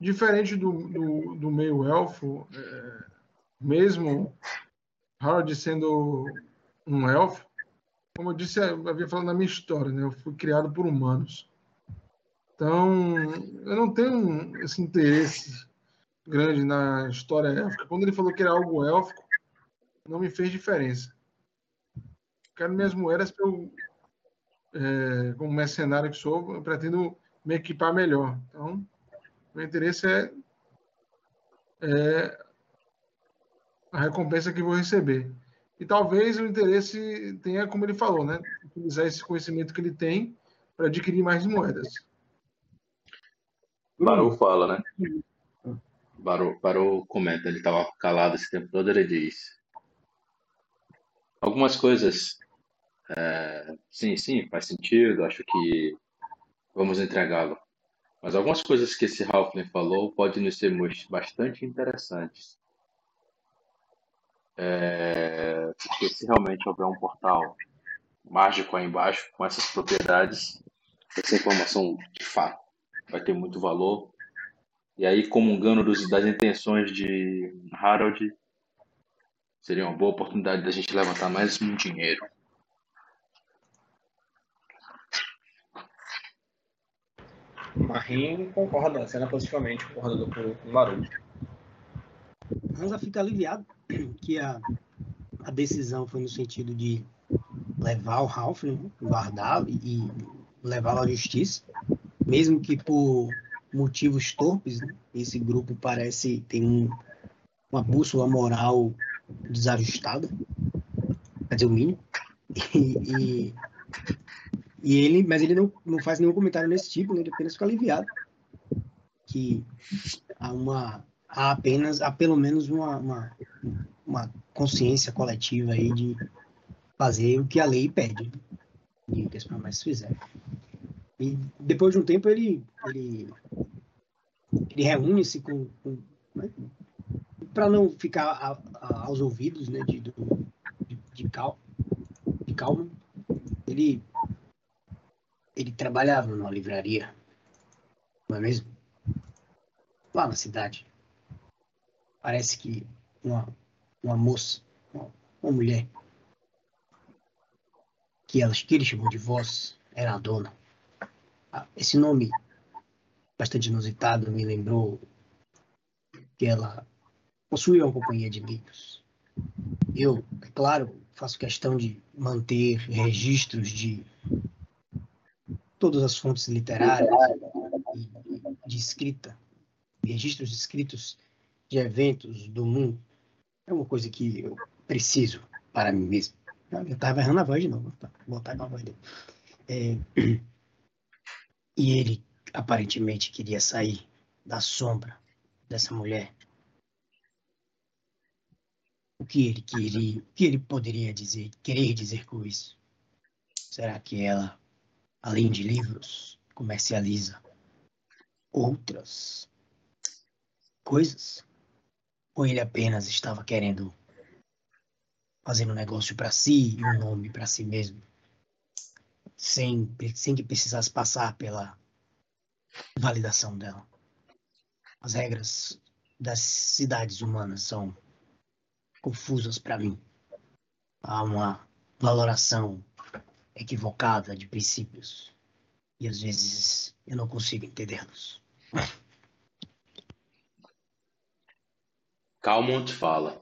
[0.00, 3.04] Diferente do, do, do meio elfo, é,
[3.60, 4.36] mesmo
[5.20, 6.34] Harold sendo
[6.84, 7.46] um elfo,
[8.16, 10.02] como eu disse, eu havia falado na minha história, né?
[10.02, 11.48] Eu fui criado por humanos.
[12.58, 13.14] Então,
[13.66, 15.64] eu não tenho esse interesse
[16.26, 17.86] grande na história élfica.
[17.86, 19.22] Quando ele falou que era algo élfico,
[20.08, 21.14] não me fez diferença.
[22.56, 23.72] Quero minhas moedas para eu,
[24.74, 28.36] é, como mercenário que sou, eu pretendo me equipar melhor.
[28.48, 28.84] Então,
[29.54, 30.32] meu interesse é,
[31.80, 32.44] é
[33.92, 35.32] a recompensa que vou receber.
[35.78, 38.40] E talvez o interesse tenha, como ele falou, né?
[38.64, 40.36] Utilizar esse conhecimento que ele tem
[40.76, 42.07] para adquirir mais moedas.
[43.98, 44.82] Baru fala, né?
[46.16, 49.58] Barô, Barô comenta, ele estava calado esse tempo todo, ele diz.
[51.40, 52.38] Algumas coisas,
[53.10, 55.96] é, sim, sim, faz sentido, acho que
[56.74, 57.58] vamos entregá-lo.
[58.22, 60.76] Mas algumas coisas que esse Halfling falou podem nos ser
[61.08, 62.58] bastante interessantes.
[64.56, 67.56] É, porque se realmente houver um portal
[68.28, 70.62] mágico aí embaixo, com essas propriedades,
[71.16, 72.67] essa informação de fato
[73.10, 74.10] vai ter muito valor.
[74.96, 78.32] E aí, comungando dos, das intenções de Harold,
[79.60, 82.20] seria uma boa oportunidade da gente levantar mais um dinheiro.
[87.76, 91.08] Marim concorda, cena positivamente, concorda com o Larude.
[92.76, 93.64] Hansa fica aliviado
[94.20, 94.60] que a,
[95.44, 97.04] a decisão foi no sentido de
[97.78, 100.10] levar o Ralph, né, guardá-lo e
[100.62, 101.62] levá-lo à justiça,
[102.28, 103.34] mesmo que por
[103.72, 106.90] motivos torpes, né, esse grupo parece ter um,
[107.72, 108.92] uma bússola moral
[109.48, 110.28] desajustada,
[111.48, 111.98] quer dizer, o mínimo,
[112.74, 113.54] e, e,
[114.82, 117.64] e, ele, mas ele não, não faz nenhum comentário nesse tipo, né, ele apenas fica
[117.64, 118.06] aliviado
[119.26, 119.64] que
[120.38, 123.32] há uma há apenas há pelo menos uma, uma,
[124.06, 126.16] uma consciência coletiva aí de
[126.96, 128.32] fazer o que a lei pede
[129.08, 130.16] e o que as promessas fizeram.
[131.20, 133.32] E depois de um tempo ele ele,
[134.70, 135.98] ele reúne-se com, com
[136.34, 136.50] né,
[137.52, 140.14] para não ficar a, a, aos ouvidos né, de, de,
[141.12, 141.58] de, cal,
[142.46, 142.88] de calma.
[143.66, 144.02] Ele
[145.56, 147.12] ele trabalhava numa livraria,
[148.28, 148.70] não é mesmo?
[150.14, 150.86] Lá na cidade.
[152.22, 152.86] Parece que
[153.24, 153.48] uma,
[154.00, 154.62] uma moça,
[154.94, 155.12] uma,
[155.42, 155.88] uma mulher,
[158.28, 160.56] que, ela, que ele chamou de voz, era a dona.
[161.52, 162.30] Ah, esse nome
[163.38, 165.00] bastante inusitado me lembrou
[166.36, 166.86] que ela
[167.48, 169.02] possuía uma companhia de livros.
[169.94, 174.04] Eu, é claro, faço questão de manter registros de
[175.78, 177.08] todas as fontes literárias
[178.66, 179.36] de escrita,
[180.04, 181.18] registros escritos
[181.68, 182.98] de eventos do mundo
[183.66, 184.56] é uma coisa que eu
[184.86, 185.42] preciso
[185.72, 186.34] para mim mesmo.
[186.70, 188.10] Eu estava errando a voz de novo, tá?
[188.26, 188.96] vou botar a voz dele.
[189.68, 189.96] É,
[191.78, 194.04] e ele aparentemente queria sair
[194.44, 195.16] da sombra
[195.68, 196.34] dessa mulher.
[199.16, 202.76] O que ele queria, o que ele poderia dizer, querer dizer com isso?
[203.54, 204.60] Será que ela,
[205.22, 207.40] além de livros, comercializa
[208.50, 209.48] outras
[210.82, 211.44] coisas?
[212.34, 213.94] Ou ele apenas estava querendo
[215.44, 218.02] fazer um negócio para si e um nome para si mesmo,
[219.38, 221.78] sem, sem que precisasse passar pela
[222.98, 223.86] validação dela.
[225.00, 225.80] As regras
[226.18, 227.96] das cidades humanas são
[229.00, 229.98] confusas para mim.
[231.00, 231.66] Há uma
[232.00, 232.84] valoração
[233.54, 235.32] equivocada de princípios
[236.00, 238.42] e às vezes eu não consigo entendê-los.
[242.42, 243.40] Calmont fala.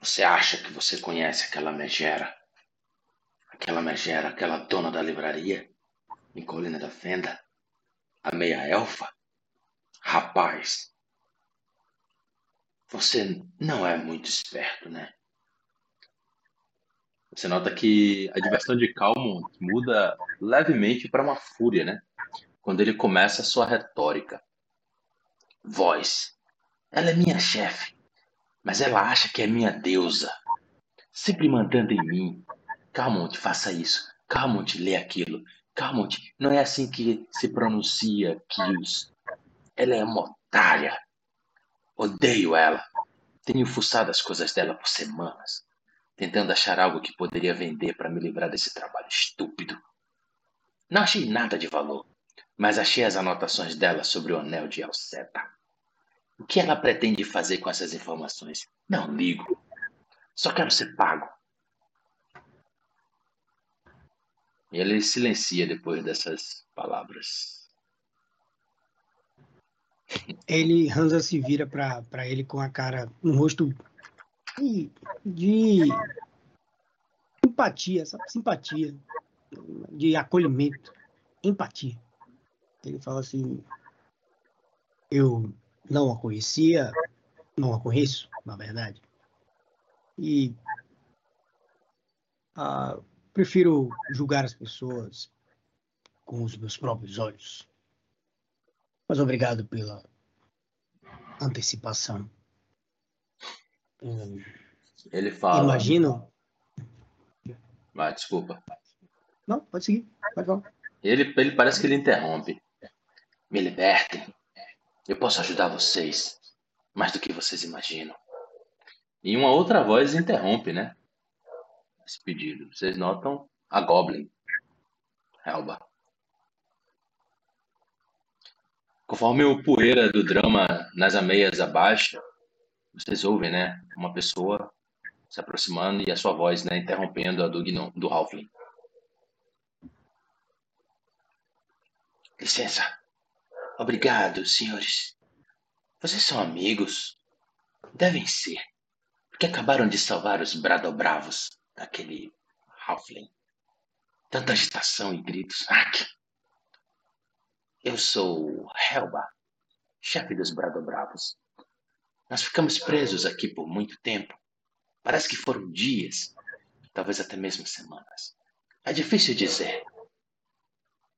[0.00, 2.39] Você acha que você conhece aquela megera?
[3.60, 5.70] Aquela megera, aquela dona da livraria?
[6.34, 7.38] Em Colina da Fenda?
[8.22, 9.12] A meia-elfa?
[10.00, 10.94] Rapaz,
[12.88, 15.12] você não é muito esperto, né?
[17.30, 22.00] Você nota que a diversão de Calmont muda levemente para uma fúria, né?
[22.62, 24.42] Quando ele começa a sua retórica.
[25.62, 26.34] Voz,
[26.90, 27.94] ela é minha chefe,
[28.62, 30.32] mas ela acha que é minha deusa.
[31.12, 32.44] Sempre mandando em mim.
[32.92, 34.10] Calmonte, faça isso.
[34.28, 35.44] Calmonte, lê aquilo.
[35.74, 39.12] Calmonte, não é assim que se pronuncia Kios.
[39.76, 40.98] Ela é uma otária.
[41.96, 42.84] Odeio ela.
[43.44, 45.64] Tenho fuçado as coisas dela por semanas,
[46.16, 49.80] tentando achar algo que poderia vender para me livrar desse trabalho estúpido.
[50.88, 52.04] Não achei nada de valor,
[52.56, 55.42] mas achei as anotações dela sobre o anel de Alceta.
[56.38, 58.66] O que ela pretende fazer com essas informações?
[58.88, 59.62] Não ligo.
[60.34, 61.28] Só quero ser pago.
[64.72, 67.68] E ele silencia depois dessas palavras.
[70.46, 73.68] Ele, Hansa se vira para ele com a cara, um rosto
[74.58, 74.90] de,
[75.24, 75.88] de
[77.44, 78.30] empatia, sabe?
[78.30, 78.96] simpatia,
[79.90, 80.92] de acolhimento,
[81.42, 82.00] empatia.
[82.84, 83.62] Ele fala assim:
[85.10, 85.52] Eu
[85.88, 86.92] não a conhecia,
[87.56, 89.02] não a conheço, na verdade.
[90.18, 90.54] E
[92.56, 92.98] ah,
[93.40, 95.32] prefiro julgar as pessoas
[96.26, 97.66] com os meus próprios olhos.
[99.08, 100.04] Mas obrigado pela
[101.40, 102.30] antecipação.
[105.10, 105.64] Ele fala.
[105.64, 106.30] imagino.
[107.94, 108.62] Vai, desculpa.
[109.46, 110.06] Não, pode seguir.
[110.34, 110.74] Pode falar.
[111.02, 112.60] Ele, ele parece que ele interrompe.
[113.50, 114.22] Me libertem.
[115.08, 116.38] Eu posso ajudar vocês.
[116.92, 118.14] Mais do que vocês imaginam.
[119.24, 120.94] E uma outra voz interrompe, né?
[122.10, 122.68] Esse pedido.
[122.74, 124.28] Vocês notam a Goblin.
[125.46, 125.80] Elba.
[129.06, 132.20] Conforme o poeira do drama nas ameias abaixa,
[132.92, 133.80] vocês ouvem, né?
[133.96, 134.74] Uma pessoa
[135.28, 136.78] se aproximando e a sua voz, né?
[136.78, 138.50] Interrompendo a do, Gnom, do Halfling.
[142.40, 142.82] Licença.
[143.78, 145.16] Obrigado, senhores.
[146.00, 147.16] Vocês são amigos?
[147.94, 148.60] Devem ser.
[149.30, 152.30] Porque acabaram de salvar os Bradobravos daquele
[152.86, 153.28] Halfling.
[154.28, 155.64] Tanta agitação e gritos.
[155.68, 156.06] Ack!
[157.82, 159.26] Eu sou Helba,
[159.98, 161.38] chefe dos Bradobravos.
[162.28, 164.38] Nós ficamos presos aqui por muito tempo.
[165.02, 166.34] Parece que foram dias,
[166.92, 168.36] talvez até mesmo semanas.
[168.84, 169.82] É difícil dizer.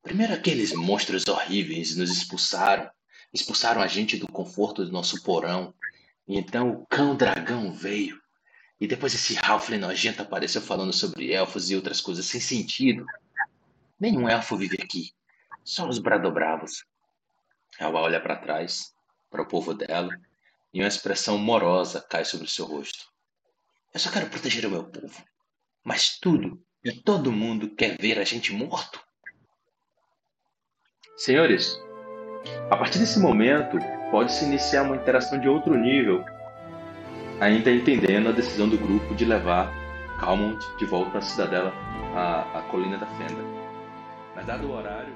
[0.01, 2.89] Primeiro aqueles monstros horríveis nos expulsaram,
[3.35, 5.75] expulsaram a gente do conforto do nosso porão.
[6.29, 8.22] E então o cão dragão veio.
[8.83, 13.07] E depois esse Halfling nojento apareceu falando sobre elfos e outras coisas sem sentido.
[14.01, 15.13] Nenhum elfo vive aqui.
[15.63, 16.85] Só os Bradobravos.
[17.79, 18.93] Ela olha para trás,
[19.31, 20.11] para o povo dela,
[20.75, 23.07] e uma expressão morosa cai sobre o seu rosto.
[23.95, 25.23] Eu só quero proteger o meu povo.
[25.85, 29.01] Mas tudo e todo mundo quer ver a gente morto.
[31.17, 31.81] Senhores,
[32.69, 33.79] a partir desse momento,
[34.11, 36.25] pode-se iniciar uma interação de outro nível,
[37.43, 39.69] ainda entendendo a decisão do grupo de levar
[40.21, 41.75] Calmont de volta à cidadela,
[42.15, 43.43] à, à colina da Fenda.
[44.37, 45.13] Mas dado o horário,